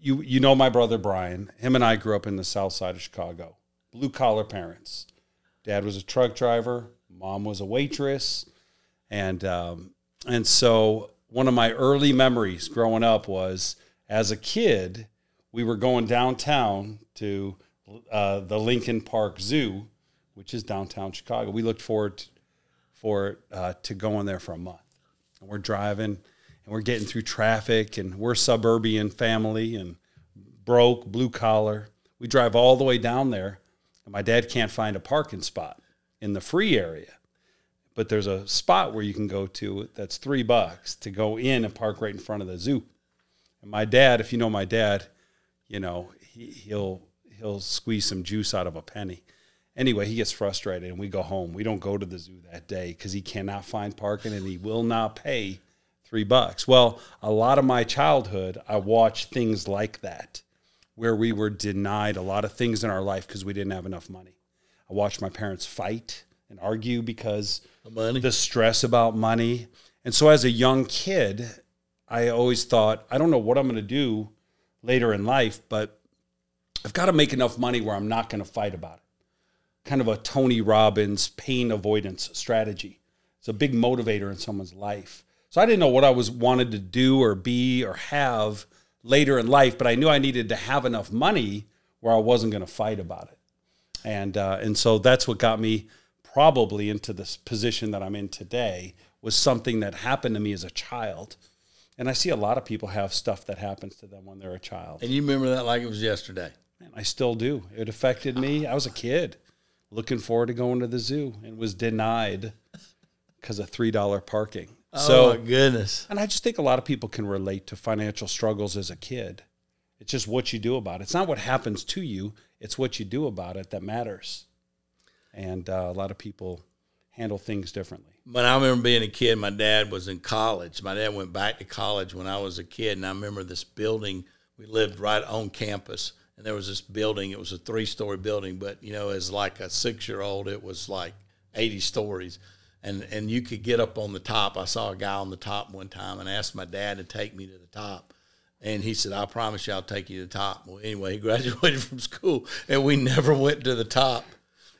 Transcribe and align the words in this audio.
you 0.00 0.22
you 0.22 0.40
know 0.40 0.54
my 0.54 0.68
brother 0.68 0.98
Brian. 0.98 1.50
Him 1.58 1.74
and 1.74 1.84
I 1.84 1.96
grew 1.96 2.16
up 2.16 2.26
in 2.26 2.36
the 2.36 2.44
South 2.44 2.72
Side 2.72 2.94
of 2.94 3.02
Chicago. 3.02 3.56
Blue 3.92 4.08
collar 4.08 4.44
parents. 4.44 5.06
Dad 5.64 5.84
was 5.84 5.96
a 5.96 6.02
truck 6.02 6.34
driver. 6.34 6.90
Mom 7.08 7.44
was 7.44 7.60
a 7.60 7.64
waitress, 7.64 8.48
and 9.10 9.44
um, 9.44 9.94
and 10.26 10.46
so 10.46 11.10
one 11.28 11.48
of 11.48 11.54
my 11.54 11.72
early 11.72 12.12
memories 12.12 12.68
growing 12.68 13.04
up 13.04 13.28
was 13.28 13.76
as 14.08 14.30
a 14.30 14.36
kid 14.36 15.06
we 15.52 15.64
were 15.64 15.76
going 15.76 16.06
downtown 16.06 16.98
to 17.14 17.56
uh, 18.10 18.40
the 18.40 18.58
Lincoln 18.58 19.00
Park 19.00 19.40
Zoo, 19.40 19.88
which 20.34 20.54
is 20.54 20.62
downtown 20.62 21.12
Chicago. 21.12 21.50
We 21.50 21.62
looked 21.62 21.82
forward 21.82 22.18
to, 22.18 22.28
for 22.92 23.38
uh, 23.50 23.74
to 23.82 23.94
going 23.94 24.26
there 24.26 24.38
for 24.38 24.52
a 24.52 24.58
month. 24.58 24.80
And 25.40 25.48
we're 25.48 25.58
driving 25.58 26.18
and 26.70 26.76
we're 26.76 26.82
getting 26.82 27.06
through 27.06 27.22
traffic 27.22 27.98
and 27.98 28.14
we're 28.14 28.36
suburban 28.36 29.10
family 29.10 29.74
and 29.74 29.96
broke, 30.64 31.04
blue 31.04 31.28
collar. 31.28 31.88
We 32.20 32.28
drive 32.28 32.54
all 32.54 32.76
the 32.76 32.84
way 32.84 32.96
down 32.96 33.30
there 33.30 33.58
and 34.04 34.12
my 34.12 34.22
dad 34.22 34.48
can't 34.48 34.70
find 34.70 34.94
a 34.94 35.00
parking 35.00 35.42
spot 35.42 35.82
in 36.20 36.32
the 36.32 36.40
free 36.40 36.78
area. 36.78 37.14
But 37.96 38.08
there's 38.08 38.28
a 38.28 38.46
spot 38.46 38.94
where 38.94 39.02
you 39.02 39.12
can 39.12 39.26
go 39.26 39.48
to 39.48 39.88
that's 39.96 40.16
three 40.16 40.44
bucks 40.44 40.94
to 40.96 41.10
go 41.10 41.36
in 41.36 41.64
and 41.64 41.74
park 41.74 42.00
right 42.00 42.14
in 42.14 42.20
front 42.20 42.40
of 42.40 42.46
the 42.46 42.56
zoo. 42.56 42.84
And 43.62 43.70
my 43.70 43.84
dad, 43.84 44.20
if 44.20 44.32
you 44.32 44.38
know 44.38 44.48
my 44.48 44.64
dad, 44.64 45.08
you 45.66 45.80
know, 45.80 46.12
he, 46.20 46.46
he'll 46.46 47.02
he'll 47.36 47.58
squeeze 47.58 48.06
some 48.06 48.22
juice 48.22 48.54
out 48.54 48.68
of 48.68 48.76
a 48.76 48.82
penny. 48.82 49.24
Anyway, 49.76 50.06
he 50.06 50.14
gets 50.14 50.30
frustrated 50.30 50.88
and 50.88 51.00
we 51.00 51.08
go 51.08 51.22
home. 51.22 51.52
We 51.52 51.64
don't 51.64 51.80
go 51.80 51.98
to 51.98 52.06
the 52.06 52.18
zoo 52.18 52.40
that 52.52 52.68
day 52.68 52.88
because 52.92 53.12
he 53.12 53.22
cannot 53.22 53.64
find 53.64 53.96
parking 53.96 54.32
and 54.32 54.46
he 54.46 54.56
will 54.56 54.84
not 54.84 55.16
pay 55.16 55.58
three 56.10 56.24
bucks. 56.24 56.66
Well, 56.66 57.00
a 57.22 57.30
lot 57.30 57.58
of 57.58 57.64
my 57.64 57.84
childhood, 57.84 58.58
I 58.68 58.76
watched 58.76 59.30
things 59.30 59.68
like 59.68 60.00
that 60.00 60.42
where 60.96 61.14
we 61.14 61.32
were 61.32 61.48
denied 61.48 62.16
a 62.16 62.22
lot 62.22 62.44
of 62.44 62.52
things 62.52 62.82
in 62.82 62.90
our 62.90 63.00
life 63.00 63.26
because 63.26 63.44
we 63.44 63.52
didn't 63.52 63.72
have 63.72 63.86
enough 63.86 64.10
money. 64.10 64.34
I 64.90 64.92
watched 64.92 65.22
my 65.22 65.28
parents 65.28 65.64
fight 65.64 66.24
and 66.50 66.58
argue 66.60 67.00
because 67.00 67.62
money. 67.88 68.18
the 68.18 68.32
stress 68.32 68.82
about 68.82 69.16
money. 69.16 69.68
And 70.04 70.12
so 70.12 70.28
as 70.28 70.44
a 70.44 70.50
young 70.50 70.84
kid, 70.84 71.48
I 72.08 72.28
always 72.28 72.64
thought, 72.64 73.06
I 73.08 73.16
don't 73.16 73.30
know 73.30 73.38
what 73.38 73.56
I'm 73.56 73.68
going 73.68 73.76
to 73.76 73.82
do 73.82 74.30
later 74.82 75.14
in 75.14 75.24
life, 75.24 75.60
but 75.68 76.00
I've 76.84 76.92
got 76.92 77.06
to 77.06 77.12
make 77.12 77.32
enough 77.32 77.56
money 77.56 77.80
where 77.80 77.94
I'm 77.94 78.08
not 78.08 78.28
going 78.28 78.42
to 78.42 78.50
fight 78.50 78.74
about 78.74 78.96
it. 78.96 79.88
Kind 79.88 80.00
of 80.00 80.08
a 80.08 80.16
Tony 80.16 80.60
Robbins 80.60 81.28
pain 81.28 81.70
avoidance 81.70 82.30
strategy. 82.32 83.00
It's 83.38 83.48
a 83.48 83.52
big 83.52 83.72
motivator 83.72 84.28
in 84.30 84.36
someone's 84.36 84.74
life. 84.74 85.24
So 85.50 85.60
I 85.60 85.66
didn't 85.66 85.80
know 85.80 85.88
what 85.88 86.04
I 86.04 86.10
was 86.10 86.30
wanted 86.30 86.70
to 86.72 86.78
do 86.78 87.20
or 87.20 87.34
be 87.34 87.84
or 87.84 87.94
have 87.94 88.66
later 89.02 89.38
in 89.38 89.48
life, 89.48 89.76
but 89.76 89.86
I 89.86 89.96
knew 89.96 90.08
I 90.08 90.18
needed 90.18 90.48
to 90.48 90.56
have 90.56 90.84
enough 90.84 91.10
money 91.10 91.66
where 91.98 92.14
I 92.14 92.18
wasn't 92.18 92.52
going 92.52 92.64
to 92.64 92.72
fight 92.72 93.00
about 93.00 93.30
it. 93.32 93.38
And 94.04 94.36
uh, 94.36 94.58
and 94.62 94.78
so 94.78 94.98
that's 94.98 95.28
what 95.28 95.38
got 95.38 95.60
me 95.60 95.88
probably 96.22 96.88
into 96.88 97.12
this 97.12 97.36
position 97.36 97.90
that 97.90 98.02
I'm 98.02 98.14
in 98.14 98.28
today 98.28 98.94
was 99.20 99.34
something 99.36 99.80
that 99.80 99.96
happened 99.96 100.36
to 100.36 100.40
me 100.40 100.52
as 100.52 100.64
a 100.64 100.70
child. 100.70 101.36
And 101.98 102.08
I 102.08 102.12
see 102.12 102.30
a 102.30 102.36
lot 102.36 102.56
of 102.56 102.64
people 102.64 102.88
have 102.88 103.12
stuff 103.12 103.44
that 103.46 103.58
happens 103.58 103.96
to 103.96 104.06
them 104.06 104.24
when 104.24 104.38
they're 104.38 104.54
a 104.54 104.60
child. 104.60 105.02
And 105.02 105.10
you 105.10 105.20
remember 105.20 105.50
that 105.50 105.66
like 105.66 105.82
it 105.82 105.88
was 105.88 106.00
yesterday. 106.00 106.52
And 106.78 106.92
I 106.94 107.02
still 107.02 107.34
do. 107.34 107.64
It 107.76 107.88
affected 107.88 108.38
me. 108.38 108.66
I 108.66 108.74
was 108.74 108.86
a 108.86 108.90
kid 108.90 109.36
looking 109.90 110.18
forward 110.18 110.46
to 110.46 110.54
going 110.54 110.80
to 110.80 110.86
the 110.86 111.00
zoo 111.00 111.34
and 111.44 111.58
was 111.58 111.74
denied 111.74 112.52
because 113.40 113.58
of 113.58 113.70
$3 113.70 114.24
parking. 114.24 114.68
Oh 114.92 115.06
so, 115.06 115.28
my 115.30 115.36
goodness. 115.36 116.06
and 116.10 116.18
I 116.18 116.26
just 116.26 116.42
think 116.42 116.58
a 116.58 116.62
lot 116.62 116.78
of 116.78 116.84
people 116.84 117.08
can 117.08 117.26
relate 117.26 117.66
to 117.68 117.76
financial 117.76 118.26
struggles 118.26 118.76
as 118.76 118.90
a 118.90 118.96
kid. 118.96 119.42
It's 120.00 120.10
just 120.10 120.26
what 120.26 120.52
you 120.52 120.58
do 120.58 120.76
about 120.76 121.00
it. 121.00 121.04
It's 121.04 121.14
not 121.14 121.28
what 121.28 121.38
happens 121.38 121.84
to 121.84 122.02
you, 122.02 122.32
it's 122.58 122.78
what 122.78 122.98
you 122.98 123.04
do 123.04 123.26
about 123.26 123.56
it 123.56 123.70
that 123.70 123.82
matters. 123.82 124.46
And 125.32 125.68
uh, 125.68 125.86
a 125.90 125.92
lot 125.92 126.10
of 126.10 126.18
people 126.18 126.64
handle 127.10 127.38
things 127.38 127.70
differently. 127.70 128.14
When 128.24 128.44
I 128.44 128.54
remember 128.54 128.82
being 128.82 129.02
a 129.02 129.08
kid, 129.08 129.36
my 129.36 129.50
dad 129.50 129.90
was 129.90 130.08
in 130.08 130.20
college. 130.20 130.82
My 130.82 130.94
dad 130.94 131.14
went 131.14 131.32
back 131.32 131.58
to 131.58 131.64
college 131.64 132.14
when 132.14 132.26
I 132.26 132.38
was 132.38 132.58
a 132.58 132.64
kid, 132.64 132.96
and 132.96 133.06
I 133.06 133.10
remember 133.10 133.44
this 133.44 133.64
building. 133.64 134.24
We 134.58 134.66
lived 134.66 134.98
right 134.98 135.22
on 135.24 135.50
campus, 135.50 136.12
and 136.36 136.44
there 136.44 136.54
was 136.54 136.68
this 136.68 136.80
building. 136.80 137.30
It 137.30 137.38
was 137.38 137.52
a 137.52 137.58
three-story 137.58 138.16
building, 138.18 138.56
but 138.56 138.82
you 138.82 138.92
know, 138.92 139.10
as 139.10 139.30
like 139.30 139.60
a 139.60 139.70
six-year-old, 139.70 140.48
it 140.48 140.62
was 140.62 140.88
like 140.88 141.14
eighty 141.54 141.80
stories, 141.80 142.38
and 142.82 143.06
and 143.10 143.30
you 143.30 143.42
could 143.42 143.62
get 143.62 143.80
up 143.80 143.98
on 143.98 144.12
the 144.12 144.20
top. 144.20 144.56
I 144.56 144.64
saw 144.64 144.90
a 144.90 144.96
guy 144.96 145.14
on 145.14 145.30
the 145.30 145.36
top 145.36 145.72
one 145.72 145.88
time, 145.88 146.18
and 146.18 146.28
asked 146.28 146.54
my 146.54 146.64
dad 146.64 146.98
to 146.98 147.04
take 147.04 147.34
me 147.34 147.46
to 147.46 147.58
the 147.58 147.66
top. 147.66 148.14
And 148.62 148.82
he 148.82 148.94
said, 148.94 149.12
"I 149.12 149.26
promise 149.26 149.66
you, 149.66 149.72
I'll 149.72 149.82
take 149.82 150.10
you 150.10 150.20
to 150.20 150.26
the 150.26 150.32
top." 150.32 150.66
Well, 150.66 150.80
anyway, 150.82 151.14
he 151.14 151.18
graduated 151.20 151.82
from 151.82 151.98
school, 151.98 152.46
and 152.68 152.84
we 152.84 152.96
never 152.96 153.34
went 153.34 153.64
to 153.64 153.74
the 153.74 153.84
top. 153.84 154.24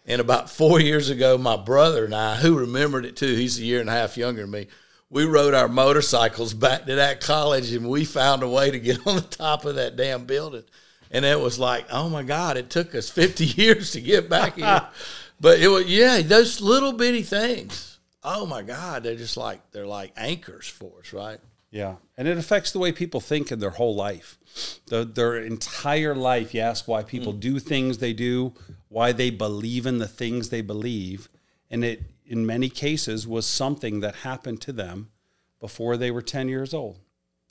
And 0.06 0.20
about 0.20 0.50
four 0.50 0.80
years 0.80 1.10
ago, 1.10 1.36
my 1.38 1.56
brother 1.56 2.04
and 2.04 2.14
I, 2.14 2.36
who 2.36 2.58
remembered 2.58 3.04
it 3.04 3.16
too, 3.16 3.34
he's 3.34 3.58
a 3.58 3.64
year 3.64 3.80
and 3.80 3.88
a 3.88 3.92
half 3.92 4.16
younger 4.16 4.42
than 4.42 4.50
me, 4.50 4.66
we 5.10 5.24
rode 5.24 5.54
our 5.54 5.68
motorcycles 5.68 6.54
back 6.54 6.86
to 6.86 6.94
that 6.94 7.20
college 7.20 7.72
and 7.72 7.88
we 7.88 8.04
found 8.04 8.42
a 8.42 8.48
way 8.48 8.70
to 8.70 8.78
get 8.78 8.98
on 9.06 9.16
the 9.16 9.22
top 9.22 9.64
of 9.64 9.74
that 9.74 9.96
damn 9.96 10.24
building. 10.24 10.64
And 11.10 11.24
it 11.24 11.40
was 11.40 11.58
like, 11.58 11.86
oh 11.90 12.08
my 12.08 12.22
God, 12.22 12.56
it 12.56 12.70
took 12.70 12.94
us 12.94 13.10
50 13.10 13.44
years 13.60 13.92
to 13.92 14.00
get 14.00 14.28
back 14.28 14.56
here. 14.56 14.86
but 15.40 15.58
it 15.58 15.68
was, 15.68 15.86
yeah, 15.86 16.22
those 16.22 16.60
little 16.60 16.92
bitty 16.92 17.22
things. 17.22 17.89
Oh 18.22 18.46
my 18.46 18.62
God, 18.62 19.02
they're 19.02 19.16
just 19.16 19.36
like, 19.36 19.70
they're 19.70 19.86
like 19.86 20.12
anchors 20.16 20.68
for 20.68 21.00
us, 21.00 21.12
right? 21.12 21.38
Yeah, 21.70 21.96
and 22.16 22.26
it 22.26 22.36
affects 22.36 22.72
the 22.72 22.80
way 22.80 22.90
people 22.90 23.20
think 23.20 23.52
in 23.52 23.60
their 23.60 23.70
whole 23.70 23.94
life. 23.94 24.38
The, 24.86 25.04
their 25.04 25.36
entire 25.36 26.16
life, 26.16 26.52
you 26.52 26.60
ask 26.60 26.88
why 26.88 27.04
people 27.04 27.32
mm. 27.32 27.40
do 27.40 27.58
things 27.60 27.98
they 27.98 28.12
do, 28.12 28.52
why 28.88 29.12
they 29.12 29.30
believe 29.30 29.86
in 29.86 29.98
the 29.98 30.08
things 30.08 30.48
they 30.48 30.62
believe, 30.62 31.28
and 31.70 31.84
it, 31.84 32.02
in 32.26 32.44
many 32.44 32.68
cases, 32.68 33.26
was 33.26 33.46
something 33.46 34.00
that 34.00 34.16
happened 34.16 34.60
to 34.62 34.72
them 34.72 35.10
before 35.60 35.96
they 35.96 36.10
were 36.10 36.22
10 36.22 36.48
years 36.48 36.74
old. 36.74 36.98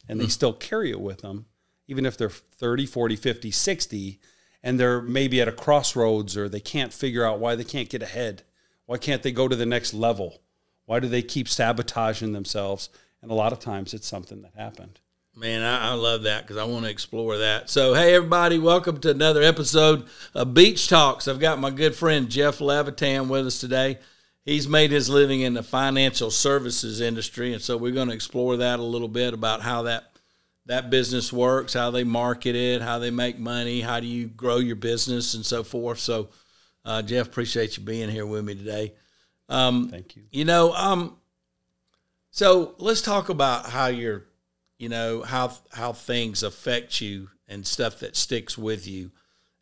And 0.08 0.20
they 0.20 0.26
mm. 0.26 0.32
still 0.32 0.54
carry 0.54 0.92
it 0.92 1.00
with 1.00 1.20
them, 1.20 1.46
even 1.88 2.06
if 2.06 2.18
they're 2.18 2.30
30, 2.30 2.86
40, 2.86 3.16
50, 3.16 3.52
60, 3.52 4.20
and 4.62 4.80
they're 4.80 5.02
maybe 5.02 5.40
at 5.40 5.48
a 5.48 5.54
crossroads 5.54 6.36
or 6.36 6.50
they 6.50 6.60
can't 6.60 6.92
figure 6.92 7.24
out 7.24 7.40
why 7.40 7.56
they 7.56 7.64
can't 7.64 7.90
get 7.90 8.02
ahead. 8.02 8.44
Why 8.86 8.98
can't 8.98 9.24
they 9.24 9.32
go 9.32 9.48
to 9.48 9.56
the 9.56 9.66
next 9.66 9.94
level? 9.94 10.42
Why 10.90 11.00
do 11.00 11.08
they 11.08 11.22
keep 11.22 11.48
sabotaging 11.48 12.34
themselves? 12.34 12.90
And 13.22 13.30
a 13.30 13.36
lot 13.36 13.54
of 13.54 13.60
times 13.60 13.94
it's 13.94 14.08
something 14.08 14.42
that 14.42 14.56
happened. 14.56 15.00
Man, 15.36 15.62
I, 15.62 15.92
I 15.92 15.94
love 15.94 16.24
that 16.24 16.42
because 16.42 16.58
I 16.58 16.64
want 16.64 16.86
to 16.86 16.90
explore 16.90 17.38
that. 17.38 17.70
So, 17.70 17.94
hey, 17.94 18.16
everybody, 18.16 18.58
welcome 18.58 19.00
to 19.02 19.12
another 19.12 19.44
episode 19.44 20.08
of 20.34 20.56
Beech 20.56 20.88
Talks. 20.88 21.28
I've 21.28 21.40
got 21.40 21.60
my 21.60 21.70
good 21.70 21.94
friend 21.94 22.28
Jeff 22.28 22.60
Levitan 22.60 23.30
with 23.30 23.46
us 23.46 23.60
today. 23.60 24.00
He's 24.46 24.68
made 24.68 24.90
his 24.90 25.12
living 25.12 25.42
in 25.42 25.54
the 25.54 25.62
financial 25.62 26.32
services 26.32 27.02
industry, 27.02 27.54
and 27.54 27.62
so 27.62 27.78
we're 27.78 27.94
going 27.94 28.08
to 28.08 28.16
explore 28.16 28.58
that 28.58 28.80
a 28.80 28.84
little 28.84 29.08
bit 29.08 29.36
about 29.36 29.62
how 29.62 29.84
that 29.84 30.12
that 30.66 30.90
business 30.90 31.32
works, 31.32 31.74
how 31.74 31.92
they 31.92 32.04
market 32.04 32.56
it, 32.56 32.82
how 32.82 32.98
they 32.98 33.12
make 33.12 33.38
money, 33.38 33.82
how 33.82 34.00
do 34.00 34.08
you 34.08 34.26
grow 34.26 34.58
your 34.58 34.76
business, 34.76 35.36
and 35.36 35.46
so 35.46 35.64
forth. 35.64 36.00
So, 36.00 36.30
uh, 36.84 37.04
Jeff, 37.04 37.28
appreciate 37.28 37.78
you 37.78 37.84
being 37.84 38.10
here 38.10 38.26
with 38.26 38.44
me 38.44 38.56
today. 38.56 38.94
Um, 39.50 39.90
Thank 39.90 40.16
you. 40.16 40.24
you 40.32 40.46
know, 40.46 40.74
um, 40.74 41.18
so 42.32 42.76
let's 42.78 43.02
talk 43.02 43.30
about 43.30 43.66
how 43.66 43.88
you're, 43.88 44.26
you 44.78 44.90
know, 44.90 45.24
how 45.24 45.52
how 45.72 45.94
things 45.94 46.44
affect 46.44 47.02
you 47.02 47.30
and 47.48 47.66
stuff 47.66 48.00
that 48.00 48.16
sticks 48.16 48.58
with 48.58 48.88
you. 48.88 49.12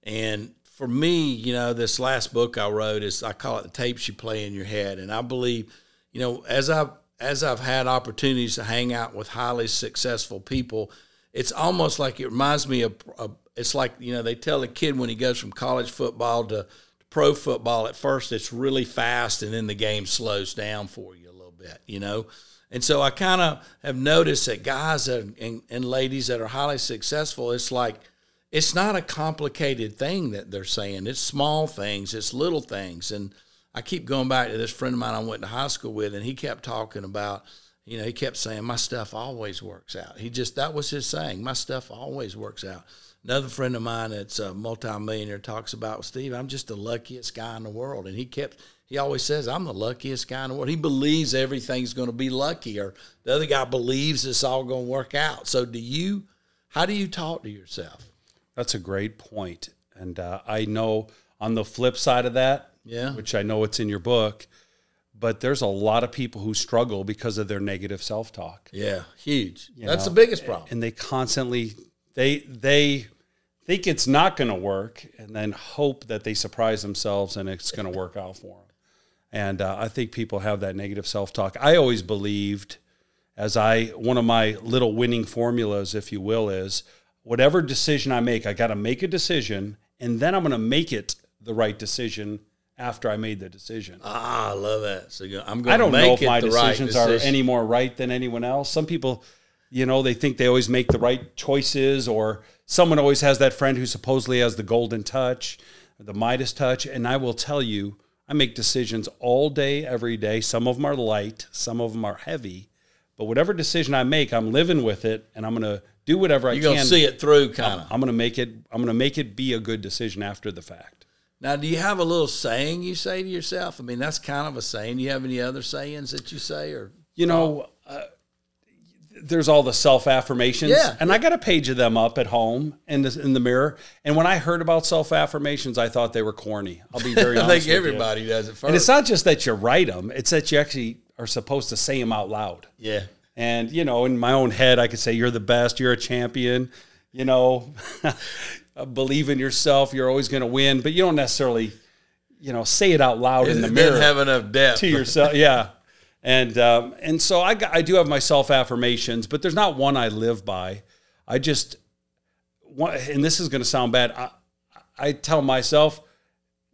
And 0.03 0.53
for 0.63 0.87
me, 0.87 1.33
you 1.33 1.53
know, 1.53 1.73
this 1.73 1.99
last 1.99 2.33
book 2.33 2.57
I 2.57 2.69
wrote 2.69 3.01
is 3.01 3.23
I 3.23 3.33
call 3.33 3.57
it 3.59 3.63
the 3.63 3.69
tapes 3.69 4.07
you 4.07 4.13
play 4.13 4.45
in 4.45 4.53
your 4.53 4.65
head. 4.65 4.99
And 4.99 5.11
I 5.11 5.21
believe, 5.21 5.73
you 6.11 6.21
know, 6.21 6.43
as 6.47 6.69
I've 6.69 6.91
as 7.19 7.43
I've 7.43 7.61
had 7.61 7.87
opportunities 7.87 8.55
to 8.55 8.63
hang 8.63 8.93
out 8.93 9.15
with 9.15 9.29
highly 9.29 9.67
successful 9.67 10.39
people, 10.39 10.91
it's 11.33 11.51
almost 11.51 11.97
like 11.97 12.19
it 12.19 12.27
reminds 12.27 12.67
me 12.67 12.83
of, 12.83 12.95
of 13.17 13.35
it's 13.55 13.73
like 13.73 13.93
you 13.99 14.13
know 14.13 14.21
they 14.21 14.35
tell 14.35 14.61
a 14.61 14.67
kid 14.67 14.97
when 14.99 15.09
he 15.09 15.15
goes 15.15 15.39
from 15.39 15.51
college 15.51 15.89
football 15.89 16.43
to 16.45 16.67
pro 17.09 17.33
football 17.33 17.87
at 17.87 17.95
first 17.95 18.31
it's 18.31 18.51
really 18.51 18.85
fast 18.85 19.41
and 19.41 19.53
then 19.53 19.67
the 19.67 19.75
game 19.75 20.05
slows 20.05 20.53
down 20.53 20.87
for 20.87 21.15
you 21.15 21.29
a 21.29 21.31
little 21.31 21.51
bit 21.51 21.79
you 21.85 21.99
know? 21.99 22.25
And 22.69 22.83
so 22.83 23.01
i 23.01 23.09
kind 23.09 23.41
of 23.41 23.65
have 23.81 23.95
noticed 23.95 24.45
that 24.47 24.63
guys 24.63 25.07
and, 25.07 25.61
and 25.69 25.85
ladies 25.85 26.27
that 26.27 26.41
are 26.41 26.47
highly 26.47 26.77
successful 26.77 27.51
it's 27.51 27.71
like 27.71 27.95
it's 28.51 28.73
not 28.73 28.95
a 28.95 29.01
complicated 29.01 29.97
thing 29.97 30.31
that 30.31 30.51
they're 30.51 30.63
saying. 30.63 31.05
It's 31.05 31.19
small 31.19 31.67
things 31.67 32.13
it's 32.13 32.33
little 32.33 32.61
things. 32.61 33.11
And 33.11 33.33
i 33.73 33.81
keep 33.81 34.05
going 34.05 34.27
back 34.27 34.49
to 34.49 34.57
this 34.57 34.71
friend 34.71 34.93
of 34.93 34.99
mine 34.99 35.13
i 35.13 35.19
went 35.19 35.43
to 35.43 35.47
high 35.47 35.67
school 35.67 35.93
with 35.93 36.13
and 36.13 36.25
he 36.25 36.33
kept 36.33 36.63
talking 36.63 37.03
about 37.03 37.45
you 37.85 37.97
know 37.97 38.03
he 38.03 38.11
kept 38.11 38.35
saying 38.35 38.63
my 38.65 38.75
stuff 38.75 39.13
always 39.13 39.63
works 39.63 39.95
out. 39.95 40.17
He 40.17 40.29
just 40.29 40.57
that 40.57 40.73
was 40.73 40.89
his 40.89 41.05
saying 41.05 41.41
my 41.41 41.53
stuff 41.53 41.89
always 41.89 42.35
works 42.35 42.65
out 42.65 42.83
Another 43.27 43.49
friend 43.49 43.75
of 43.75 43.81
mine 43.81 44.11
that's 44.11 44.39
a 44.39 44.53
multimillionaire 44.53 45.39
talks 45.39 45.73
about 45.73 46.05
Steve. 46.05 46.33
I'm 46.33 46.47
just 46.47 46.67
the 46.67 46.77
luckiest 46.77 47.35
guy 47.35 47.57
in 47.57 47.63
the 47.63 47.69
world, 47.69 48.07
and 48.07 48.15
he 48.15 48.25
kept 48.25 48.57
he 48.85 48.97
always 48.97 49.21
says 49.21 49.49
I'm 49.49 49.65
the 49.65 49.73
luckiest 49.73 50.29
guy 50.29 50.45
in 50.45 50.49
the 50.51 50.55
world. 50.55 50.69
He 50.69 50.77
believes 50.77 51.35
everything's 51.35 51.93
going 51.93 52.07
to 52.07 52.13
be 52.13 52.29
lucky, 52.29 52.79
or 52.79 52.93
the 53.23 53.33
other 53.35 53.45
guy 53.45 53.65
believes 53.65 54.25
it's 54.25 54.45
all 54.45 54.63
going 54.63 54.85
to 54.85 54.91
work 54.91 55.13
out. 55.13 55.45
So, 55.47 55.65
do 55.65 55.77
you? 55.77 56.23
How 56.69 56.85
do 56.85 56.93
you 56.93 57.07
talk 57.09 57.43
to 57.43 57.49
yourself? 57.49 58.05
That's 58.55 58.73
a 58.75 58.79
great 58.79 59.17
point. 59.17 59.69
And 59.95 60.17
uh, 60.19 60.39
I 60.47 60.63
know 60.65 61.07
on 61.39 61.53
the 61.53 61.65
flip 61.65 61.97
side 61.97 62.25
of 62.25 62.33
that, 62.35 62.71
Yeah. 62.85 63.13
which 63.13 63.35
I 63.35 63.41
know 63.43 63.63
it's 63.65 63.79
in 63.79 63.89
your 63.89 63.99
book, 63.99 64.47
but 65.17 65.41
there's 65.41 65.61
a 65.61 65.67
lot 65.67 66.03
of 66.05 66.11
people 66.13 66.41
who 66.41 66.53
struggle 66.53 67.03
because 67.03 67.37
of 67.37 67.47
their 67.49 67.59
negative 67.59 68.01
self 68.01 68.31
talk. 68.31 68.69
Yeah, 68.71 69.01
huge. 69.17 69.69
you 69.75 69.85
That's 69.85 70.05
know? 70.05 70.13
the 70.13 70.15
biggest 70.15 70.45
problem. 70.45 70.67
And 70.71 70.81
they 70.81 70.91
constantly 70.91 71.73
they 72.13 72.39
they 72.39 73.07
think 73.67 73.85
it's 73.85 74.07
not 74.07 74.37
going 74.37 74.47
to 74.47 74.55
work 74.55 75.05
and 75.17 75.35
then 75.35 75.51
hope 75.51 76.05
that 76.05 76.23
they 76.23 76.33
surprise 76.33 76.81
themselves 76.81 77.35
and 77.35 77.49
it's 77.49 77.71
going 77.71 77.91
to 77.91 77.95
work 77.95 78.15
out 78.15 78.37
for 78.37 78.55
them. 78.55 78.75
And 79.31 79.61
uh, 79.61 79.75
I 79.77 79.89
think 79.89 80.13
people 80.13 80.39
have 80.39 80.61
that 80.61 80.75
negative 80.75 81.05
self 81.05 81.33
talk. 81.33 81.57
I 81.59 81.75
always 81.75 82.01
believed, 82.01 82.77
as 83.35 83.57
I 83.57 83.87
one 83.87 84.17
of 84.17 84.23
my 84.23 84.55
little 84.61 84.95
winning 84.95 85.25
formulas, 85.25 85.93
if 85.93 86.13
you 86.13 86.21
will, 86.21 86.49
is 86.49 86.83
whatever 87.23 87.61
decision 87.61 88.13
I 88.13 88.21
make, 88.21 88.45
I 88.45 88.53
got 88.53 88.67
to 88.67 88.75
make 88.75 89.03
a 89.03 89.07
decision, 89.07 89.75
and 89.99 90.21
then 90.21 90.33
I'm 90.33 90.43
going 90.43 90.51
to 90.53 90.57
make 90.57 90.93
it 90.93 91.15
the 91.41 91.53
right 91.53 91.77
decision 91.77 92.39
after 92.77 93.09
I 93.09 93.17
made 93.17 93.41
the 93.41 93.49
decision. 93.49 93.99
Ah, 94.01 94.51
I 94.51 94.53
love 94.53 94.81
that. 94.83 95.11
So 95.11 95.25
I'm 95.25 95.61
going 95.61 95.73
I 95.73 95.77
don't 95.77 95.91
know 95.91 96.13
if 96.13 96.21
my 96.21 96.39
the 96.39 96.51
right 96.51 96.69
decisions 96.71 96.95
are 96.95 97.11
any 97.27 97.41
more 97.41 97.65
right 97.65 97.95
than 97.97 98.11
anyone 98.11 98.45
else. 98.45 98.69
Some 98.69 98.85
people, 98.85 99.25
you 99.69 99.85
know, 99.85 100.01
they 100.01 100.13
think 100.13 100.37
they 100.37 100.47
always 100.47 100.69
make 100.69 100.87
the 100.87 100.99
right 100.99 101.35
choices, 101.35 102.07
or 102.07 102.43
someone 102.67 102.99
always 102.99 103.21
has 103.21 103.39
that 103.39 103.53
friend 103.53 103.77
who 103.79 103.87
supposedly 103.87 104.39
has 104.39 104.55
the 104.55 104.63
golden 104.63 105.01
touch, 105.03 105.57
the 105.99 106.13
Midas 106.13 106.53
touch. 106.53 106.85
And 106.85 107.07
I 107.07 107.17
will 107.17 107.33
tell 107.33 107.63
you, 107.63 107.97
I 108.27 108.33
make 108.33 108.53
decisions 108.53 109.09
all 109.19 109.49
day, 109.49 109.83
every 109.83 110.17
day. 110.17 110.41
Some 110.41 110.67
of 110.67 110.75
them 110.75 110.85
are 110.85 110.95
light, 110.95 111.47
some 111.51 111.81
of 111.81 111.93
them 111.93 112.05
are 112.05 112.17
heavy. 112.17 112.69
But 113.17 113.25
whatever 113.25 113.53
decision 113.53 113.95
I 113.95 114.03
make, 114.03 114.31
I'm 114.31 114.51
living 114.51 114.83
with 114.83 115.03
it, 115.03 115.27
and 115.33 115.43
I'm 115.45 115.55
going 115.55 115.63
to 115.63 115.81
do 116.05 116.19
whatever 116.19 116.49
I 116.49 116.53
You're 116.53 116.63
can. 116.63 116.71
going 116.73 116.79
to 116.81 116.85
see 116.85 117.03
it 117.03 117.19
through, 117.19 117.53
kind 117.53 117.81
of. 117.81 117.87
I'm 117.89 117.99
going 117.99 118.07
to 118.07 118.13
make 118.13 118.37
it. 118.37 118.49
I'm 118.71 118.77
going 118.77 118.87
to 118.87 118.93
make 118.93 119.17
it 119.17 119.35
be 119.35 119.53
a 119.53 119.59
good 119.59 119.81
decision 119.81 120.21
after 120.21 120.51
the 120.51 120.61
fact. 120.61 121.05
Now, 121.41 121.55
do 121.55 121.67
you 121.67 121.77
have 121.77 121.99
a 121.99 122.03
little 122.03 122.27
saying 122.27 122.83
you 122.83 122.95
say 122.95 123.23
to 123.23 123.29
yourself? 123.29 123.79
I 123.79 123.83
mean, 123.83 123.99
that's 123.99 124.19
kind 124.19 124.47
of 124.47 124.55
a 124.55 124.61
saying. 124.61 124.97
Do 124.97 125.03
you 125.03 125.09
have 125.09 125.23
any 125.23 125.41
other 125.41 125.61
sayings 125.61 126.11
that 126.11 126.31
you 126.31 126.37
say, 126.37 126.73
or 126.73 126.91
you 127.15 127.25
know, 127.25 127.69
there's 129.23 129.47
all 129.49 129.63
the 129.63 129.73
self 129.73 130.07
affirmations, 130.07 130.71
Yeah. 130.71 130.95
and 130.99 131.11
I 131.11 131.17
got 131.17 131.33
a 131.33 131.37
page 131.37 131.69
of 131.69 131.77
them 131.77 131.97
up 131.97 132.17
at 132.17 132.27
home 132.27 132.77
in 132.87 133.01
the, 133.01 133.19
in 133.21 133.33
the 133.33 133.39
mirror. 133.39 133.77
And 134.05 134.15
when 134.15 134.27
I 134.27 134.37
heard 134.37 134.61
about 134.61 134.85
self 134.85 135.11
affirmations, 135.11 135.77
I 135.77 135.89
thought 135.89 136.13
they 136.13 136.21
were 136.21 136.33
corny. 136.33 136.81
I'll 136.93 137.01
be 137.03 137.13
very 137.15 137.37
I 137.39 137.41
honest. 137.43 137.49
think 137.49 137.61
with 137.63 137.67
you. 137.67 137.89
everybody 137.89 138.25
does 138.27 138.47
it 138.47 138.51
first. 138.53 138.63
And 138.65 138.75
it's 138.75 138.87
not 138.87 139.05
just 139.05 139.25
that 139.25 139.45
you 139.45 139.53
write 139.53 139.87
them; 139.87 140.11
it's 140.13 140.29
that 140.31 140.51
you 140.51 140.59
actually 140.59 140.97
are 141.17 141.27
supposed 141.27 141.69
to 141.69 141.77
say 141.77 141.99
them 141.99 142.11
out 142.13 142.29
loud. 142.29 142.67
yeah, 142.77 143.03
And 143.35 143.71
you 143.71 143.83
know, 143.85 144.05
in 144.05 144.17
my 144.17 144.33
own 144.33 144.51
head, 144.51 144.79
I 144.79 144.87
could 144.87 144.99
say, 144.99 145.13
"You're 145.13 145.31
the 145.31 145.39
best. 145.39 145.79
You're 145.79 145.93
a 145.93 145.97
champion." 145.97 146.71
You 147.11 147.25
know, 147.25 147.73
believe 148.93 149.29
in 149.29 149.39
yourself. 149.39 149.93
You're 149.93 150.09
always 150.09 150.27
going 150.27 150.41
to 150.41 150.47
win. 150.47 150.81
But 150.81 150.93
you 150.93 151.03
don't 151.03 151.15
necessarily, 151.15 151.71
you 152.39 152.53
know, 152.53 152.63
say 152.63 152.91
it 152.91 153.01
out 153.01 153.19
loud 153.19 153.47
in 153.47 153.61
the 153.61 153.69
mirror 153.69 153.99
have 153.99 154.17
enough 154.19 154.51
depth. 154.51 154.79
to 154.81 154.87
yourself. 154.87 155.33
Yeah. 155.33 155.69
And 156.27 156.57
um, 156.57 156.93
and 156.99 157.21
so 157.21 157.39
I, 157.39 157.55
I 157.71 157.81
do 157.81 157.95
have 157.95 158.09
my 158.09 158.19
self 158.19 158.51
affirmations, 158.51 159.27
but 159.27 159.41
there's 159.41 159.55
not 159.55 159.77
one 159.77 159.95
I 159.95 160.09
live 160.09 160.43
by. 160.43 160.83
I 161.25 161.39
just 161.39 161.77
and 162.77 163.23
this 163.23 163.39
is 163.39 163.47
going 163.47 163.61
to 163.61 163.65
sound 163.65 163.93
bad. 163.93 164.11
I, 164.11 164.31
I 164.99 165.11
tell 165.13 165.41
myself, 165.41 166.01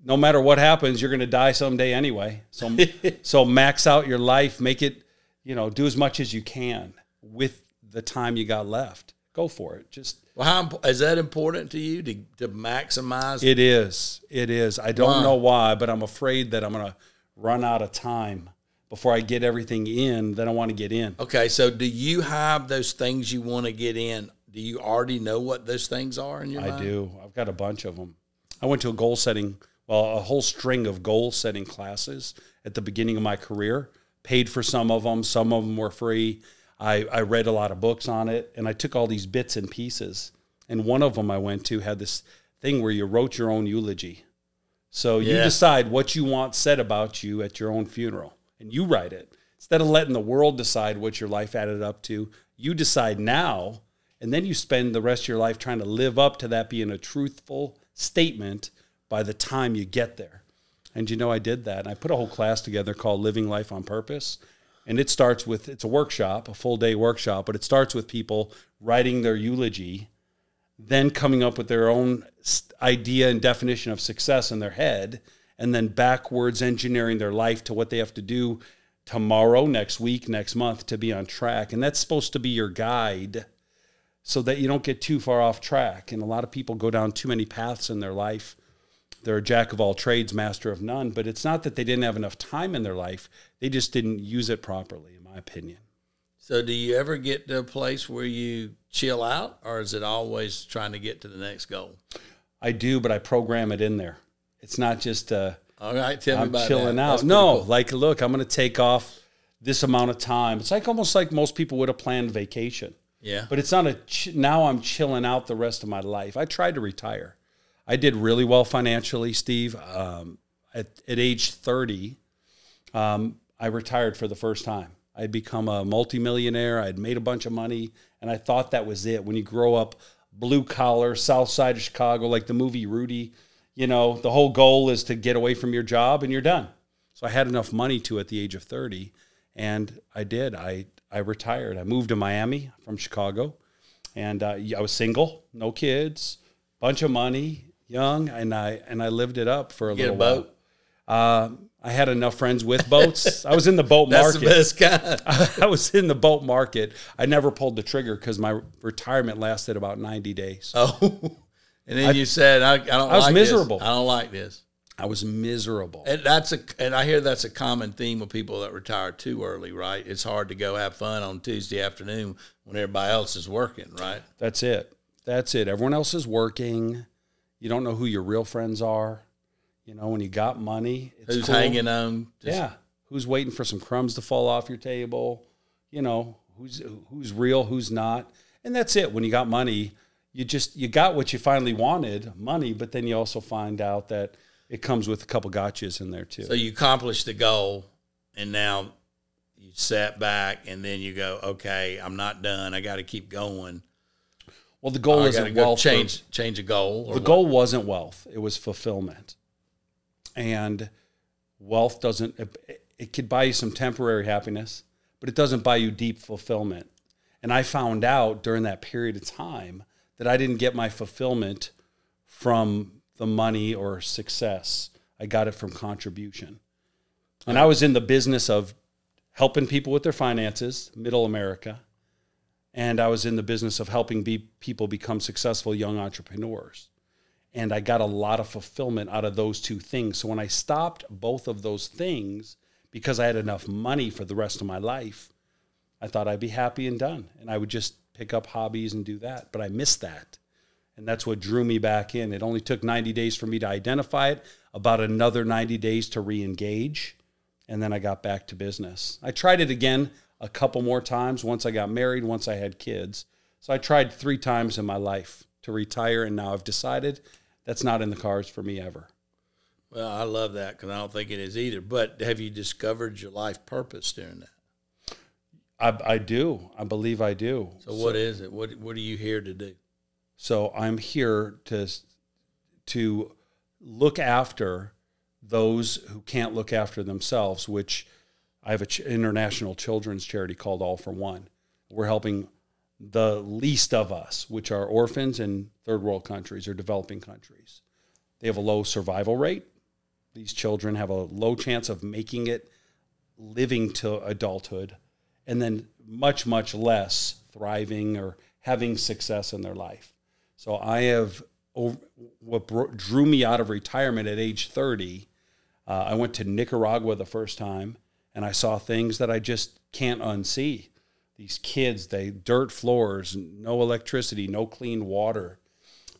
no 0.03 0.17
matter 0.17 0.41
what 0.41 0.57
happens, 0.57 0.99
you're 0.99 1.11
going 1.11 1.19
to 1.19 1.27
die 1.27 1.51
someday 1.51 1.93
anyway. 1.93 2.41
So 2.49 2.75
so 3.21 3.45
max 3.45 3.85
out 3.85 4.07
your 4.07 4.17
life, 4.17 4.59
make 4.59 4.81
it, 4.81 5.03
you 5.43 5.53
know, 5.53 5.69
do 5.69 5.85
as 5.85 5.95
much 5.95 6.19
as 6.19 6.33
you 6.33 6.41
can 6.41 6.95
with 7.21 7.61
the 7.87 8.01
time 8.01 8.35
you 8.37 8.45
got 8.45 8.65
left. 8.65 9.13
Go 9.33 9.47
for 9.47 9.75
it. 9.75 9.91
Just 9.91 10.17
Well, 10.33 10.47
how 10.47 10.79
is 10.89 10.97
that 10.97 11.19
important 11.19 11.69
to 11.73 11.79
you 11.79 12.01
to, 12.01 12.15
to 12.37 12.47
maximize? 12.49 13.43
It 13.43 13.59
is. 13.59 14.21
It 14.31 14.49
is. 14.49 14.79
I 14.79 14.93
don't 14.93 15.21
know 15.21 15.35
why, 15.35 15.75
but 15.75 15.91
I'm 15.91 16.01
afraid 16.01 16.49
that 16.51 16.63
I'm 16.63 16.73
going 16.73 16.87
to 16.87 16.95
run 17.35 17.63
out 17.63 17.83
of 17.83 17.91
time 17.91 18.49
before 18.93 19.11
I 19.11 19.21
get 19.21 19.41
everything 19.43 19.87
in 19.87 20.35
that 20.35 20.47
I 20.47 20.51
want 20.51 20.69
to 20.69 20.75
get 20.75 20.91
in. 20.91 21.15
okay, 21.19 21.47
so 21.47 21.71
do 21.71 21.83
you 21.83 22.21
have 22.21 22.67
those 22.67 22.93
things 22.93 23.33
you 23.33 23.41
want 23.41 23.65
to 23.65 23.71
get 23.73 23.97
in? 23.97 24.29
Do 24.51 24.61
you 24.61 24.79
already 24.79 25.17
know 25.17 25.39
what 25.39 25.65
those 25.65 25.87
things 25.87 26.19
are 26.19 26.43
in 26.43 26.51
your 26.51 26.61
I 26.61 26.69
mind? 26.69 26.83
do. 26.83 27.09
I've 27.23 27.33
got 27.33 27.49
a 27.49 27.53
bunch 27.53 27.85
of 27.85 27.95
them. 27.95 28.17
I 28.61 28.67
went 28.67 28.83
to 28.83 28.89
a 28.89 28.93
goal 28.93 29.15
setting, 29.15 29.57
well, 29.87 30.17
a 30.17 30.21
whole 30.21 30.43
string 30.43 30.85
of 30.85 31.01
goal 31.01 31.31
setting 31.31 31.65
classes 31.65 32.35
at 32.63 32.75
the 32.75 32.81
beginning 32.81 33.17
of 33.17 33.23
my 33.23 33.35
career. 33.35 33.89
Paid 34.21 34.47
for 34.47 34.61
some 34.61 34.91
of 34.91 35.01
them. 35.01 35.23
Some 35.23 35.51
of 35.51 35.65
them 35.65 35.75
were 35.75 35.89
free. 35.89 36.43
I, 36.79 37.05
I 37.11 37.21
read 37.21 37.47
a 37.47 37.51
lot 37.51 37.71
of 37.71 37.81
books 37.81 38.07
on 38.07 38.29
it, 38.29 38.53
and 38.55 38.67
I 38.67 38.73
took 38.73 38.95
all 38.95 39.07
these 39.07 39.25
bits 39.25 39.57
and 39.57 39.71
pieces. 39.71 40.33
And 40.69 40.85
one 40.85 41.01
of 41.01 41.15
them 41.15 41.31
I 41.31 41.39
went 41.39 41.65
to 41.65 41.79
had 41.79 41.97
this 41.97 42.21
thing 42.61 42.79
where 42.79 42.91
you 42.91 43.05
wrote 43.05 43.39
your 43.39 43.49
own 43.49 43.65
eulogy. 43.65 44.23
So 44.91 45.17
you 45.17 45.33
decide 45.33 45.89
what 45.89 46.13
you 46.13 46.25
want 46.25 46.53
said 46.53 46.79
about 46.79 47.23
you 47.23 47.41
at 47.41 47.59
your 47.59 47.71
own 47.71 47.87
funeral, 47.87 48.37
and 48.63 48.73
you 48.73 48.85
write 48.85 49.13
it. 49.13 49.35
Instead 49.57 49.81
of 49.81 49.87
letting 49.87 50.13
the 50.13 50.19
world 50.19 50.57
decide 50.57 50.97
what 50.97 51.19
your 51.19 51.29
life 51.29 51.55
added 51.55 51.81
up 51.81 52.01
to, 52.03 52.31
you 52.55 52.73
decide 52.73 53.19
now, 53.19 53.81
and 54.19 54.33
then 54.33 54.45
you 54.45 54.53
spend 54.53 54.95
the 54.95 55.01
rest 55.01 55.23
of 55.23 55.27
your 55.27 55.37
life 55.37 55.57
trying 55.59 55.79
to 55.79 55.85
live 55.85 56.17
up 56.17 56.37
to 56.37 56.47
that 56.47 56.69
being 56.69 56.89
a 56.89 56.97
truthful 56.97 57.77
statement 57.93 58.71
by 59.09 59.21
the 59.21 59.33
time 59.33 59.75
you 59.75 59.85
get 59.85 60.17
there. 60.17 60.43
And 60.95 61.09
you 61.09 61.17
know, 61.17 61.31
I 61.31 61.39
did 61.39 61.65
that. 61.65 61.79
And 61.79 61.87
I 61.87 61.93
put 61.93 62.11
a 62.11 62.15
whole 62.15 62.27
class 62.27 62.61
together 62.61 62.93
called 62.93 63.21
Living 63.21 63.47
Life 63.47 63.71
on 63.71 63.83
Purpose. 63.83 64.37
And 64.85 64.99
it 64.99 65.09
starts 65.09 65.47
with 65.47 65.69
it's 65.69 65.83
a 65.83 65.87
workshop, 65.87 66.47
a 66.47 66.53
full 66.53 66.77
day 66.77 66.95
workshop, 66.95 67.45
but 67.45 67.55
it 67.55 67.63
starts 67.63 67.93
with 67.95 68.07
people 68.07 68.51
writing 68.81 69.21
their 69.21 69.35
eulogy, 69.35 70.09
then 70.77 71.09
coming 71.09 71.41
up 71.41 71.57
with 71.57 71.67
their 71.67 71.89
own 71.89 72.25
idea 72.81 73.29
and 73.29 73.41
definition 73.41 73.91
of 73.91 74.01
success 74.01 74.51
in 74.51 74.59
their 74.59 74.71
head, 74.71 75.21
and 75.57 75.73
then 75.73 75.87
backwards 75.87 76.61
engineering 76.61 77.17
their 77.17 77.33
life 77.33 77.63
to 77.65 77.73
what 77.73 77.89
they 77.89 77.97
have 77.97 78.13
to 78.15 78.21
do 78.21 78.59
tomorrow, 79.05 79.65
next 79.65 79.99
week, 79.99 80.29
next 80.29 80.55
month 80.55 80.85
to 80.87 80.97
be 80.97 81.11
on 81.11 81.25
track. 81.25 81.73
And 81.73 81.83
that's 81.83 81.99
supposed 81.99 82.33
to 82.33 82.39
be 82.39 82.49
your 82.49 82.69
guide 82.69 83.45
so 84.23 84.41
that 84.41 84.57
you 84.57 84.67
don't 84.67 84.83
get 84.83 85.01
too 85.01 85.19
far 85.19 85.41
off 85.41 85.61
track. 85.61 86.11
And 86.11 86.21
a 86.21 86.25
lot 86.25 86.43
of 86.43 86.51
people 86.51 86.75
go 86.75 86.89
down 86.89 87.11
too 87.11 87.27
many 87.27 87.45
paths 87.45 87.89
in 87.89 87.99
their 87.99 88.13
life. 88.13 88.55
They're 89.23 89.37
a 89.37 89.41
jack 89.41 89.73
of 89.73 89.79
all 89.79 89.93
trades, 89.93 90.33
master 90.33 90.71
of 90.71 90.81
none. 90.81 91.11
But 91.11 91.27
it's 91.27 91.45
not 91.45 91.63
that 91.63 91.75
they 91.75 91.83
didn't 91.83 92.03
have 92.03 92.17
enough 92.17 92.37
time 92.37 92.75
in 92.75 92.83
their 92.83 92.95
life, 92.95 93.29
they 93.59 93.69
just 93.69 93.93
didn't 93.93 94.19
use 94.19 94.49
it 94.49 94.61
properly, 94.61 95.15
in 95.15 95.23
my 95.23 95.37
opinion. 95.37 95.79
So, 96.37 96.61
do 96.61 96.73
you 96.73 96.97
ever 96.97 97.15
get 97.15 97.47
to 97.47 97.59
a 97.59 97.63
place 97.63 98.09
where 98.09 98.25
you 98.25 98.71
chill 98.91 99.23
out, 99.23 99.59
or 99.63 99.79
is 99.79 99.93
it 99.93 100.03
always 100.03 100.65
trying 100.65 100.91
to 100.91 100.99
get 100.99 101.21
to 101.21 101.29
the 101.29 101.37
next 101.37 101.67
goal? 101.67 101.95
I 102.61 102.73
do, 102.73 102.99
but 102.99 103.13
I 103.13 103.19
program 103.19 103.71
it 103.71 103.79
in 103.79 103.95
there. 103.95 104.17
It's 104.63 104.77
not 104.79 104.99
just 104.99 105.31
uh, 105.31 105.53
All 105.79 105.93
right, 105.93 106.19
tell 106.19 106.37
me 106.47 106.57
I'm 106.59 106.67
chilling 106.67 106.95
that. 106.95 107.01
out. 107.19 107.23
No, 107.23 107.57
cool. 107.57 107.65
like, 107.65 107.91
look, 107.91 108.21
I'm 108.21 108.31
going 108.31 108.43
to 108.43 108.49
take 108.49 108.79
off 108.79 109.19
this 109.61 109.83
amount 109.83 110.09
of 110.09 110.17
time. 110.17 110.59
It's 110.59 110.71
like 110.71 110.87
almost 110.87 111.13
like 111.13 111.31
most 111.31 111.53
people 111.55 111.77
would 111.77 111.89
have 111.89 111.97
planned 111.97 112.31
vacation. 112.31 112.95
yeah, 113.21 113.45
But 113.49 113.59
it's 113.59 113.71
not 113.71 113.85
a 113.87 113.93
ch- 114.07 114.33
now 114.33 114.65
I'm 114.65 114.81
chilling 114.81 115.25
out 115.25 115.47
the 115.47 115.55
rest 115.55 115.83
of 115.83 115.89
my 115.89 115.99
life. 115.99 116.35
I 116.35 116.45
tried 116.45 116.75
to 116.75 116.81
retire. 116.81 117.35
I 117.85 117.97
did 117.97 118.15
really 118.15 118.45
well 118.45 118.63
financially, 118.65 119.33
Steve. 119.33 119.75
Um, 119.75 120.37
at, 120.73 120.87
at 121.07 121.19
age 121.19 121.51
30, 121.51 122.17
um, 122.93 123.35
I 123.59 123.67
retired 123.67 124.17
for 124.17 124.27
the 124.27 124.35
first 124.35 124.65
time. 124.65 124.91
I'd 125.15 125.31
become 125.31 125.67
a 125.67 125.85
multimillionaire. 125.85 126.81
I'd 126.81 126.97
made 126.97 127.17
a 127.17 127.21
bunch 127.21 127.45
of 127.45 127.51
money, 127.51 127.91
and 128.21 128.31
I 128.31 128.37
thought 128.37 128.71
that 128.71 128.85
was 128.85 129.05
it. 129.05 129.23
When 129.23 129.35
you 129.35 129.43
grow 129.43 129.75
up 129.75 129.95
blue 130.31 130.63
collar, 130.63 131.15
south 131.15 131.49
side 131.49 131.75
of 131.75 131.81
Chicago, 131.81 132.27
like 132.27 132.47
the 132.47 132.53
movie 132.53 132.85
Rudy, 132.85 133.33
you 133.75 133.87
know, 133.87 134.17
the 134.17 134.31
whole 134.31 134.49
goal 134.49 134.89
is 134.89 135.03
to 135.05 135.15
get 135.15 135.35
away 135.35 135.53
from 135.53 135.73
your 135.73 135.83
job 135.83 136.23
and 136.23 136.31
you're 136.31 136.41
done. 136.41 136.67
So 137.13 137.27
I 137.27 137.29
had 137.29 137.47
enough 137.47 137.71
money 137.71 137.99
to 138.01 138.19
at 138.19 138.27
the 138.27 138.39
age 138.39 138.55
of 138.55 138.63
30, 138.63 139.13
and 139.55 139.99
I 140.15 140.23
did. 140.23 140.55
I, 140.55 140.87
I 141.11 141.19
retired. 141.19 141.77
I 141.77 141.83
moved 141.83 142.09
to 142.09 142.15
Miami 142.15 142.71
from 142.83 142.97
Chicago, 142.97 143.55
and 144.15 144.41
uh, 144.41 144.57
I 144.77 144.81
was 144.81 144.91
single, 144.91 145.45
no 145.53 145.71
kids, 145.71 146.39
bunch 146.79 147.01
of 147.03 147.11
money, 147.11 147.73
young, 147.87 148.29
and 148.29 148.53
I 148.53 148.81
and 148.87 149.01
I 149.01 149.09
lived 149.09 149.37
it 149.37 149.47
up 149.47 149.71
for 149.71 149.91
a 149.91 149.95
get 149.95 150.09
a 150.09 150.13
little 150.13 150.17
while. 150.17 150.35
boat. 150.41 150.55
Uh, 151.07 151.49
I 151.85 151.91
had 151.91 152.07
enough 152.07 152.35
friends 152.35 152.63
with 152.63 152.89
boats. 152.89 153.45
I 153.45 153.53
was 153.53 153.67
in 153.67 153.75
the 153.75 153.83
boat 153.83 154.09
market. 154.09 154.39
That's 154.39 154.71
the 154.73 154.89
best 154.89 155.21
kind. 155.25 155.61
I 155.61 155.65
was 155.65 155.93
in 155.93 156.07
the 156.07 156.15
boat 156.15 156.43
market. 156.43 156.93
I 157.19 157.25
never 157.25 157.51
pulled 157.51 157.75
the 157.75 157.83
trigger 157.83 158.15
because 158.15 158.39
my 158.39 158.61
retirement 158.81 159.37
lasted 159.37 159.75
about 159.75 159.99
90 159.99 160.33
days. 160.33 160.71
Oh, 160.73 161.37
and 161.87 161.97
then 161.97 162.15
you 162.15 162.25
said, 162.25 162.61
I, 162.61 162.73
I 162.73 162.77
don't. 162.77 163.11
I 163.11 163.15
was 163.15 163.25
like 163.25 163.33
miserable. 163.33 163.79
This. 163.79 163.87
I 163.87 163.91
don't 163.91 164.05
like 164.05 164.31
this. 164.31 164.61
I 164.97 165.07
was 165.07 165.25
miserable. 165.25 166.03
And 166.05 166.23
that's 166.23 166.51
a, 166.51 166.59
and 166.77 166.93
I 166.93 167.03
hear 167.03 167.19
that's 167.19 167.43
a 167.45 167.49
common 167.49 167.93
theme 167.93 168.19
with 168.19 168.29
people 168.29 168.61
that 168.61 168.73
retire 168.73 169.11
too 169.11 169.43
early, 169.43 169.71
right? 169.71 170.05
It's 170.05 170.23
hard 170.23 170.49
to 170.49 170.55
go 170.55 170.75
have 170.75 170.95
fun 170.95 171.23
on 171.23 171.39
Tuesday 171.39 171.81
afternoon 171.81 172.37
when 172.63 172.77
everybody 172.77 173.11
else 173.11 173.35
is 173.35 173.49
working, 173.49 173.91
right? 173.99 174.21
That's 174.37 174.61
it. 174.61 174.95
That's 175.25 175.55
it. 175.55 175.67
Everyone 175.67 175.93
else 175.95 176.13
is 176.13 176.27
working. 176.27 177.05
You 177.59 177.69
don't 177.69 177.83
know 177.83 177.95
who 177.95 178.05
your 178.05 178.21
real 178.21 178.45
friends 178.45 178.81
are. 178.81 179.23
You 179.85 179.95
know, 179.95 180.09
when 180.09 180.21
you 180.21 180.29
got 180.29 180.59
money, 180.61 181.11
it's 181.19 181.35
Who's 181.35 181.45
cool. 181.45 181.55
hanging 181.55 181.87
on? 181.87 182.27
Just- 182.41 182.55
yeah. 182.57 182.71
Who's 183.09 183.27
waiting 183.27 183.51
for 183.51 183.63
some 183.65 183.79
crumbs 183.79 184.13
to 184.15 184.21
fall 184.21 184.47
off 184.47 184.69
your 184.69 184.77
table? 184.77 185.43
You 185.91 186.01
know, 186.01 186.37
who's 186.57 186.81
who's 187.09 187.31
real, 187.33 187.63
who's 187.63 187.91
not. 187.91 188.31
And 188.63 188.75
that's 188.75 188.95
it. 188.95 189.11
When 189.11 189.23
you 189.23 189.31
got 189.31 189.47
money, 189.47 189.93
you 190.33 190.43
just 190.43 190.75
you 190.75 190.87
got 190.87 191.15
what 191.15 191.31
you 191.31 191.39
finally 191.39 191.73
wanted, 191.73 192.35
money, 192.35 192.73
but 192.73 192.91
then 192.91 193.07
you 193.07 193.15
also 193.15 193.39
find 193.39 193.79
out 193.79 194.09
that 194.09 194.35
it 194.67 194.81
comes 194.81 195.07
with 195.07 195.23
a 195.23 195.25
couple 195.25 195.51
gotchas 195.51 196.01
in 196.01 196.09
there 196.09 196.25
too. 196.25 196.43
So 196.43 196.53
you 196.53 196.71
accomplished 196.71 197.25
the 197.25 197.33
goal, 197.33 197.85
and 198.35 198.51
now 198.51 198.93
you 199.55 199.69
sat 199.73 200.19
back, 200.19 200.67
and 200.67 200.83
then 200.83 200.99
you 200.99 201.13
go, 201.13 201.39
okay, 201.43 201.99
I'm 202.03 202.15
not 202.15 202.41
done. 202.41 202.73
I 202.73 202.81
got 202.81 202.95
to 202.95 203.03
keep 203.03 203.29
going. 203.29 203.83
well, 204.81 204.91
the 204.91 204.99
goal 204.99 205.19
oh, 205.19 205.23
to 205.23 205.29
isn't 205.29 205.53
wealth. 205.53 205.79
or- 205.79 205.81
change 205.81 206.29
change 206.31 206.57
a 206.57 206.63
goal. 206.63 207.05
the 207.05 207.11
what? 207.13 207.23
goal 207.23 207.45
wasn't 207.45 207.85
wealth; 207.85 208.27
it 208.33 208.39
was 208.39 208.57
fulfillment. 208.57 209.35
And 210.35 210.89
wealth 211.59 212.01
doesn't. 212.01 212.39
It, 212.39 212.81
it 212.97 213.13
could 213.13 213.29
buy 213.29 213.43
you 213.43 213.53
some 213.53 213.71
temporary 213.71 214.25
happiness, 214.25 214.83
but 215.19 215.29
it 215.29 215.35
doesn't 215.35 215.63
buy 215.63 215.75
you 215.75 215.91
deep 215.91 216.17
fulfillment. 216.17 216.89
And 217.43 217.51
I 217.53 217.61
found 217.61 218.03
out 218.03 218.41
during 218.41 218.63
that 218.63 218.81
period 218.81 219.17
of 219.17 219.25
time 219.25 219.83
that 220.17 220.27
I 220.27 220.37
didn't 220.37 220.57
get 220.57 220.75
my 220.75 220.89
fulfillment 220.89 221.71
from 222.25 223.01
the 223.17 223.27
money 223.27 223.73
or 223.73 224.01
success. 224.01 224.89
I 225.19 225.25
got 225.25 225.47
it 225.47 225.55
from 225.55 225.71
contribution. 225.71 226.59
And 227.45 227.57
I 227.59 227.65
was 227.65 227.83
in 227.83 227.93
the 227.93 228.01
business 228.01 228.49
of 228.49 228.73
helping 229.33 229.67
people 229.67 229.91
with 229.91 230.03
their 230.03 230.13
finances, 230.13 230.91
middle 230.95 231.25
America. 231.25 231.81
And 232.73 232.99
I 232.99 233.07
was 233.07 233.25
in 233.25 233.35
the 233.35 233.43
business 233.43 233.79
of 233.79 233.89
helping 233.89 234.23
be, 234.23 234.49
people 234.59 234.87
become 234.87 235.19
successful 235.19 235.75
young 235.75 235.99
entrepreneurs. 235.99 236.89
And 237.53 237.71
I 237.71 237.81
got 237.81 238.01
a 238.01 238.05
lot 238.05 238.39
of 238.39 238.47
fulfillment 238.47 239.09
out 239.11 239.25
of 239.25 239.35
those 239.35 239.61
two 239.61 239.79
things. 239.79 240.17
So 240.17 240.27
when 240.27 240.39
I 240.39 240.47
stopped 240.47 241.05
both 241.09 241.47
of 241.47 241.61
those 241.61 241.87
things, 241.87 242.57
because 242.89 243.19
I 243.19 243.27
had 243.27 243.35
enough 243.35 243.67
money 243.67 244.09
for 244.09 244.25
the 244.25 244.35
rest 244.35 244.61
of 244.61 244.67
my 244.67 244.77
life, 244.77 245.31
I 246.01 246.07
thought 246.07 246.27
I'd 246.27 246.39
be 246.39 246.49
happy 246.49 246.87
and 246.87 246.97
done. 246.97 247.29
And 247.39 247.49
I 247.49 247.57
would 247.57 247.69
just 247.69 247.95
pick 248.13 248.33
up 248.33 248.47
hobbies 248.47 248.93
and 248.93 249.05
do 249.05 249.17
that. 249.19 249.51
But 249.51 249.61
I 249.61 249.67
missed 249.69 250.01
that. 250.01 250.37
And 250.95 251.07
that's 251.07 251.25
what 251.25 251.39
drew 251.39 251.63
me 251.63 251.79
back 251.79 252.13
in. 252.13 252.33
It 252.33 252.43
only 252.43 252.61
took 252.61 252.83
90 252.83 253.13
days 253.13 253.35
for 253.35 253.47
me 253.47 253.57
to 253.59 253.67
identify 253.67 254.29
it, 254.29 254.45
about 254.73 255.01
another 255.01 255.43
90 255.43 255.77
days 255.77 256.07
to 256.09 256.21
re 256.21 256.43
engage. 256.43 257.17
And 257.67 257.81
then 257.81 257.93
I 257.93 257.99
got 257.99 258.21
back 258.21 258.47
to 258.47 258.55
business. 258.55 259.17
I 259.23 259.31
tried 259.31 259.61
it 259.61 259.71
again 259.71 260.11
a 260.39 260.49
couple 260.49 260.81
more 260.81 261.01
times 261.01 261.43
once 261.43 261.65
I 261.65 261.71
got 261.71 261.89
married, 261.89 262.23
once 262.23 262.47
I 262.47 262.55
had 262.55 262.77
kids. 262.77 263.25
So 263.59 263.73
I 263.73 263.77
tried 263.77 264.11
three 264.11 264.37
times 264.37 264.77
in 264.77 264.85
my 264.85 264.97
life 264.97 265.45
to 265.63 265.71
retire. 265.71 266.23
And 266.23 266.35
now 266.35 266.53
I've 266.53 266.63
decided 266.63 267.21
that's 267.65 267.83
not 267.83 268.01
in 268.01 268.09
the 268.09 268.15
cards 268.15 268.49
for 268.49 268.61
me 268.61 268.79
ever. 268.79 269.07
Well, 269.89 270.09
I 270.09 270.23
love 270.23 270.53
that 270.53 270.77
because 270.77 270.89
I 270.89 270.97
don't 270.97 271.13
think 271.13 271.31
it 271.31 271.39
is 271.39 271.57
either. 271.57 271.79
But 271.79 272.21
have 272.21 272.39
you 272.39 272.49
discovered 272.49 273.21
your 273.21 273.31
life 273.31 273.65
purpose 273.65 274.11
during 274.11 274.39
that? 274.41 274.49
I, 275.83 276.13
I 276.13 276.17
do. 276.17 276.71
I 276.77 276.83
believe 276.85 277.21
I 277.21 277.33
do. 277.33 277.69
So, 277.79 277.93
what 277.93 278.15
is 278.15 278.41
it? 278.41 278.51
What 278.51 278.75
What 278.77 278.95
are 278.95 279.01
you 279.01 279.17
here 279.17 279.41
to 279.41 279.53
do? 279.53 279.75
So 280.37 280.73
I'm 280.75 280.97
here 280.97 281.59
to 281.65 281.87
to 282.87 283.35
look 283.79 284.19
after 284.19 284.93
those 285.41 285.97
who 286.09 286.21
can't 286.21 286.53
look 286.53 286.73
after 286.73 287.03
themselves. 287.03 287.67
Which 287.67 288.07
I 288.63 288.71
have 288.71 288.81
an 288.81 288.87
ch- 288.87 289.01
international 289.01 289.75
children's 289.75 290.25
charity 290.25 290.55
called 290.55 290.81
All 290.81 290.97
for 290.97 291.11
One. 291.11 291.49
We're 291.91 292.07
helping 292.07 292.47
the 292.99 293.41
least 293.41 293.93
of 293.93 294.11
us, 294.11 294.49
which 294.49 294.71
are 294.71 294.85
orphans 294.85 295.39
in 295.39 295.69
third 295.85 296.01
world 296.01 296.23
countries 296.23 296.67
or 296.67 296.73
developing 296.73 297.19
countries. 297.19 297.81
They 298.39 298.47
have 298.47 298.57
a 298.57 298.61
low 298.61 298.83
survival 298.83 299.35
rate. 299.35 299.65
These 300.33 300.53
children 300.53 300.95
have 300.95 301.09
a 301.09 301.23
low 301.23 301.55
chance 301.55 301.89
of 301.89 302.03
making 302.03 302.47
it 302.47 302.71
living 303.37 303.91
to 303.93 304.23
adulthood, 304.23 304.95
and 305.47 305.61
then 305.61 305.87
much, 306.05 306.45
much 306.45 306.73
less 306.73 307.35
thriving 307.51 308.17
or 308.17 308.37
having 308.61 308.97
success 308.97 309.53
in 309.53 309.61
their 309.61 309.75
life. 309.75 310.13
So 310.55 310.77
I 310.77 311.01
have 311.01 311.43
what 311.73 312.97
drew 312.97 313.25
me 313.25 313.43
out 313.43 313.59
of 313.59 313.69
retirement 313.69 314.27
at 314.27 314.39
age 314.39 314.69
30. 314.69 315.27
Uh, 315.87 315.91
I 315.91 316.15
went 316.15 316.33
to 316.35 316.43
Nicaragua 316.43 317.15
the 317.15 317.25
first 317.25 317.57
time, 317.57 317.97
and 318.33 318.45
I 318.45 318.51
saw 318.51 318.77
things 318.77 319.17
that 319.17 319.31
I 319.31 319.39
just 319.39 319.79
can't 319.91 320.21
unsee. 320.21 320.89
These 321.37 321.59
kids, 321.59 322.07
they 322.07 322.29
dirt 322.29 322.71
floors, 322.71 323.35
no 323.35 323.81
electricity, 323.81 324.47
no 324.47 324.65
clean 324.65 325.05
water, 325.05 325.59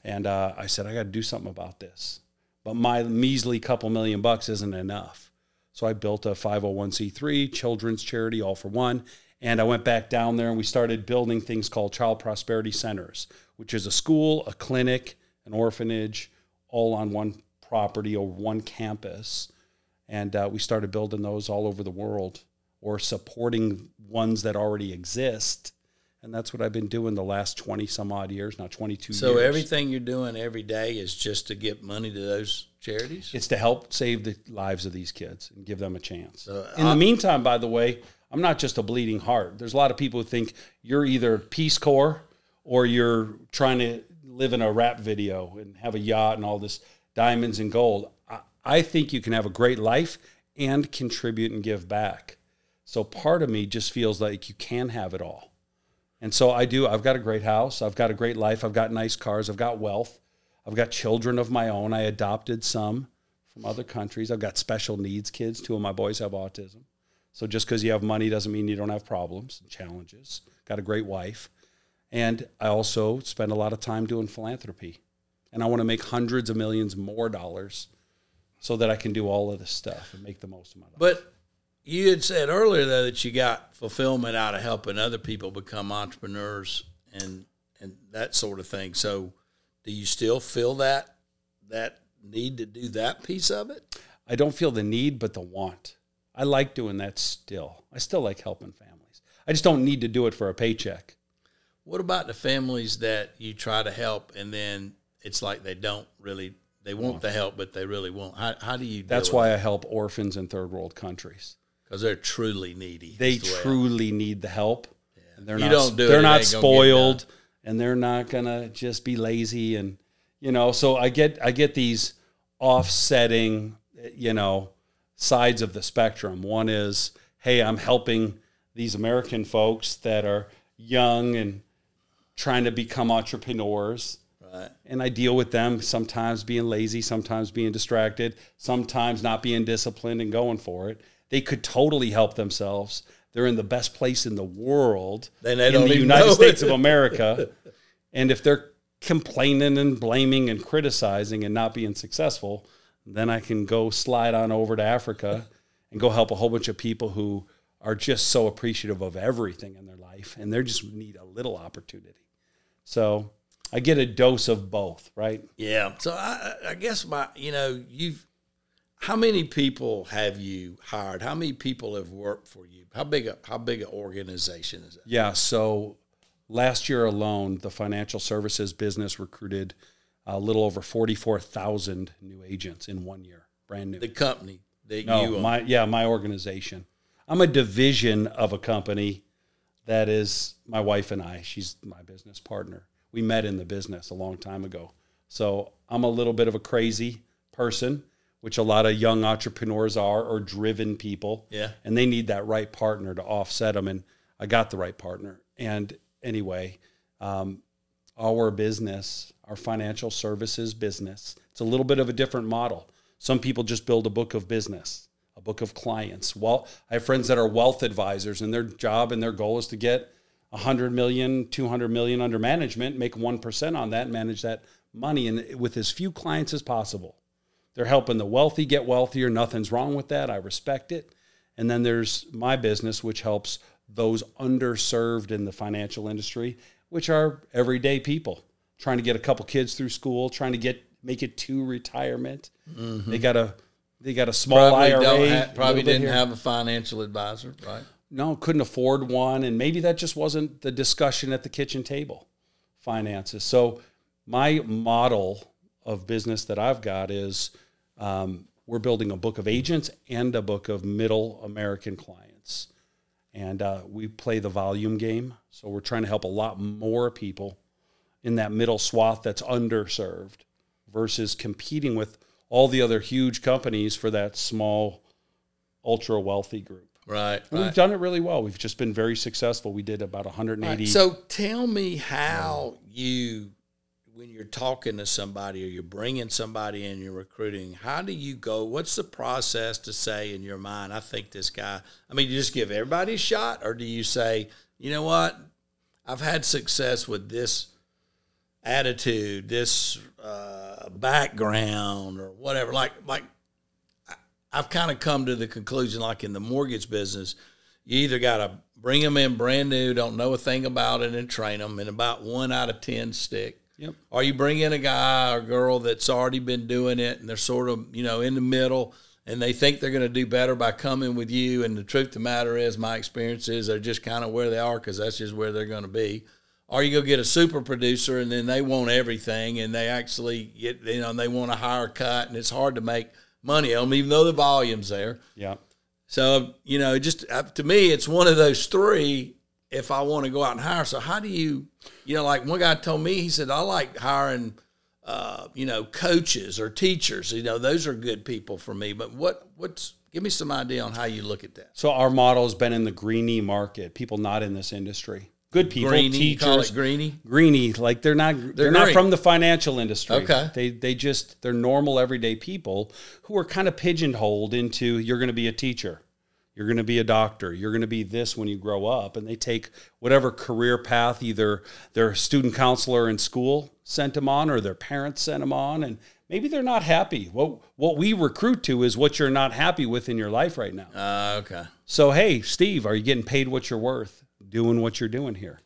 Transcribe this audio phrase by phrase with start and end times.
[0.04, 2.20] and uh, I said I got to do something about this.
[2.64, 5.32] But my measly couple million bucks isn't enough.
[5.74, 9.04] So I built a 501c3 children's charity, all for one.
[9.42, 13.28] And I went back down there and we started building things called Child Prosperity Centers,
[13.58, 15.16] which is a school, a clinic,
[15.46, 16.32] an orphanage,
[16.70, 19.52] all on one property or one campus.
[20.08, 22.44] And uh, we started building those all over the world
[22.80, 25.73] or supporting ones that already exist.
[26.24, 29.32] And that's what I've been doing the last 20 some odd years, now 22 So,
[29.32, 29.42] years.
[29.42, 33.32] everything you're doing every day is just to get money to those charities?
[33.34, 36.44] It's to help save the lives of these kids and give them a chance.
[36.44, 38.00] So, In the meantime, by the way,
[38.32, 39.60] I'm not just a bleeding heart.
[39.60, 42.22] There's a lot of people who think you're either Peace Corps
[42.64, 46.58] or you're trying to live in a rap video and have a yacht and all
[46.58, 46.80] this
[47.16, 48.10] diamonds and gold.
[48.30, 50.18] I, I think you can have a great life
[50.58, 52.38] and contribute and give back.
[52.86, 55.53] So part of me just feels like you can have it all.
[56.24, 56.88] And so I do.
[56.88, 57.82] I've got a great house.
[57.82, 58.64] I've got a great life.
[58.64, 59.50] I've got nice cars.
[59.50, 60.20] I've got wealth.
[60.66, 61.92] I've got children of my own.
[61.92, 63.10] I adopted some
[63.54, 64.32] from other countries.
[64.32, 65.60] I've got special needs kids.
[65.60, 66.84] Two of my boys have autism.
[67.34, 70.44] So just because you have money doesn't mean you don't have problems and challenges.
[70.64, 71.50] Got a great wife.
[72.10, 75.02] And I also spend a lot of time doing philanthropy.
[75.52, 77.90] And I want to make hundreds of millions more dollars
[78.60, 80.88] so that I can do all of this stuff and make the most of my
[80.88, 81.00] life.
[81.00, 81.34] But
[81.84, 85.92] you had said earlier though that you got fulfillment out of helping other people become
[85.92, 87.46] entrepreneurs and
[87.80, 88.94] and that sort of thing.
[88.94, 89.34] So
[89.84, 91.16] do you still feel that
[91.70, 93.98] that need to do that piece of it?
[94.28, 95.98] I don't feel the need, but the want.
[96.34, 97.84] I like doing that still.
[97.94, 99.22] I still like helping families.
[99.46, 101.18] I just don't need to do it for a paycheck.
[101.84, 106.08] What about the families that you try to help and then it's like they don't
[106.20, 108.38] really they want the help but they really won't.
[108.38, 111.58] How, how do you That's why I help orphans in third world countries.
[111.94, 113.16] Because they're truly needy.
[113.20, 114.88] They the truly need the help.
[115.38, 117.28] And they're You not don't do they're it not spoiled
[117.64, 120.00] and they're not going to just be lazy and
[120.40, 122.16] you know, so I get I get these
[122.60, 123.78] offsetting,
[124.16, 124.72] you know,
[125.18, 126.42] sides of the spectrum.
[126.42, 128.40] One is, hey, I'm helping
[128.74, 131.62] these American folks that are young and
[132.36, 134.18] trying to become entrepreneurs.
[134.52, 134.72] right.
[134.88, 140.22] And I deal with them sometimes being lazy, sometimes being distracted, sometimes not being disciplined
[140.22, 141.00] and going for it.
[141.34, 143.02] They could totally help themselves.
[143.32, 147.50] They're in the best place in the world, in the United States of America.
[148.14, 148.70] and if they're
[149.02, 152.68] complaining and blaming and criticizing and not being successful,
[153.08, 155.48] then I can go slide on over to Africa
[155.92, 157.48] and go help a whole bunch of people who
[157.82, 161.58] are just so appreciative of everything in their life and they just need a little
[161.58, 162.28] opportunity.
[162.84, 163.32] So
[163.74, 165.44] I get a dose of both, right?
[165.58, 165.98] Yeah.
[165.98, 168.24] So I, I guess my, you know, you've,
[169.04, 171.22] how many people have you hired?
[171.22, 172.86] How many people have worked for you?
[172.94, 175.02] How big a how big an organization is it?
[175.06, 175.34] Yeah.
[175.34, 175.98] So
[176.48, 179.74] last year alone, the financial services business recruited
[180.26, 184.00] a little over forty-four thousand new agents in one year, brand new.
[184.00, 185.42] The company that no, you own.
[185.42, 186.86] my yeah, my organization.
[187.28, 189.26] I'm a division of a company
[189.86, 191.42] that is my wife and I.
[191.42, 192.88] She's my business partner.
[193.12, 194.94] We met in the business a long time ago.
[195.28, 198.04] So I'm a little bit of a crazy person,
[198.44, 201.48] which a lot of young entrepreneurs are, or driven people.
[201.50, 201.70] Yeah.
[201.86, 203.88] And they need that right partner to offset them.
[203.88, 204.04] And
[204.38, 205.40] I got the right partner.
[205.58, 206.80] And anyway,
[207.22, 207.62] um,
[208.20, 212.90] our business, our financial services business, it's a little bit of a different model.
[213.18, 215.08] Some people just build a book of business,
[215.38, 216.36] a book of clients.
[216.36, 219.68] Well, I have friends that are wealth advisors, and their job and their goal is
[219.68, 220.12] to get
[220.50, 225.78] 100 million, 200 million under management, make 1% on that, manage that money and with
[225.78, 227.16] as few clients as possible.
[227.76, 229.30] They're helping the wealthy get wealthier.
[229.30, 230.30] Nothing's wrong with that.
[230.30, 231.14] I respect it.
[231.58, 236.58] And then there's my business, which helps those underserved in the financial industry,
[236.90, 238.46] which are everyday people
[238.78, 242.50] trying to get a couple kids through school, trying to get make it to retirement.
[242.72, 243.12] Mm-hmm.
[243.12, 243.56] They got a
[244.00, 245.30] they got a small probably IRA.
[245.30, 247.84] ha- probably didn't have a financial advisor, right?
[248.14, 252.28] no, couldn't afford one, and maybe that just wasn't the discussion at the kitchen table.
[252.78, 253.44] Finances.
[253.44, 253.82] So
[254.28, 255.54] my model
[255.84, 257.52] of business that I've got is
[257.98, 262.68] um, we're building a book of agents and a book of middle American clients,
[263.34, 265.36] and uh, we play the volume game.
[265.50, 267.60] So we're trying to help a lot more people
[268.24, 270.42] in that middle swath that's underserved
[270.92, 272.18] versus competing with
[272.50, 275.04] all the other huge companies for that small,
[275.84, 276.88] ultra wealthy group.
[277.06, 277.42] Right.
[277.52, 277.64] Right.
[277.64, 278.44] We've done it really well.
[278.44, 279.74] We've just been very successful.
[279.74, 280.86] We did about 180.
[280.86, 283.52] So tell me how you,
[284.16, 288.36] when you're talking to somebody or you're bringing somebody in, you're recruiting, how do you
[288.36, 288.64] go?
[288.64, 292.38] What's the process to say in your mind, I think this guy, I mean, you
[292.38, 295.38] just give everybody a shot, or do you say, you know what,
[296.06, 297.68] I've had success with this
[298.62, 302.72] attitude, this uh, background, or whatever?
[302.72, 303.24] Like, like,
[304.52, 307.34] I've kind of come to the conclusion, like in the mortgage business,
[307.84, 311.16] you either got to bring them in brand new, don't know a thing about it,
[311.16, 313.63] and train them, and about one out of ten stick.
[313.78, 313.96] Yep.
[314.12, 317.38] Or you bring in a guy or girl that's already been doing it, and they're
[317.38, 318.94] sort of you know in the middle,
[319.26, 321.64] and they think they're going to do better by coming with you.
[321.64, 324.50] And the truth of the matter is, my experience is they're just kind of where
[324.50, 326.24] they are because that's just where they're going to be.
[326.68, 330.44] Or you go get a super producer, and then they want everything, and they actually
[330.44, 333.08] get you know they want a higher cut, and it's hard to make
[333.42, 335.20] money on them, even though the volume's there.
[335.36, 335.56] yeah.
[336.08, 339.36] So you know, just uh, to me, it's one of those three.
[339.74, 341.68] If I want to go out and hire, so how do you,
[342.06, 344.54] you know, like one guy told me, he said I like hiring,
[345.04, 347.32] uh, you know, coaches or teachers.
[347.32, 348.94] You know, those are good people for me.
[348.94, 351.72] But what, what's, give me some idea on how you look at that.
[351.74, 353.94] So our model has been in the greenie market.
[353.96, 355.32] People not in this industry.
[355.54, 356.72] Good people, Greeny, call teachers.
[356.72, 357.20] greeny.
[357.28, 360.16] greenie, like they're not they're, not from the financial industry.
[360.16, 360.50] Okay.
[360.52, 362.92] They they just they're normal everyday people
[363.24, 366.02] who are kind of pigeonholed into you're going to be a teacher.
[366.56, 367.52] You're going to be a doctor.
[367.52, 369.18] You're going to be this when you grow up.
[369.18, 371.64] And they take whatever career path either
[371.94, 375.84] their student counselor in school sent them on or their parents sent them on.
[375.84, 375.98] And
[376.30, 377.26] maybe they're not happy.
[377.26, 380.74] What, what we recruit to is what you're not happy with in your life right
[380.74, 380.88] now.
[380.94, 381.64] Uh, okay.
[381.86, 385.60] So, hey, Steve, are you getting paid what you're worth doing what you're doing here?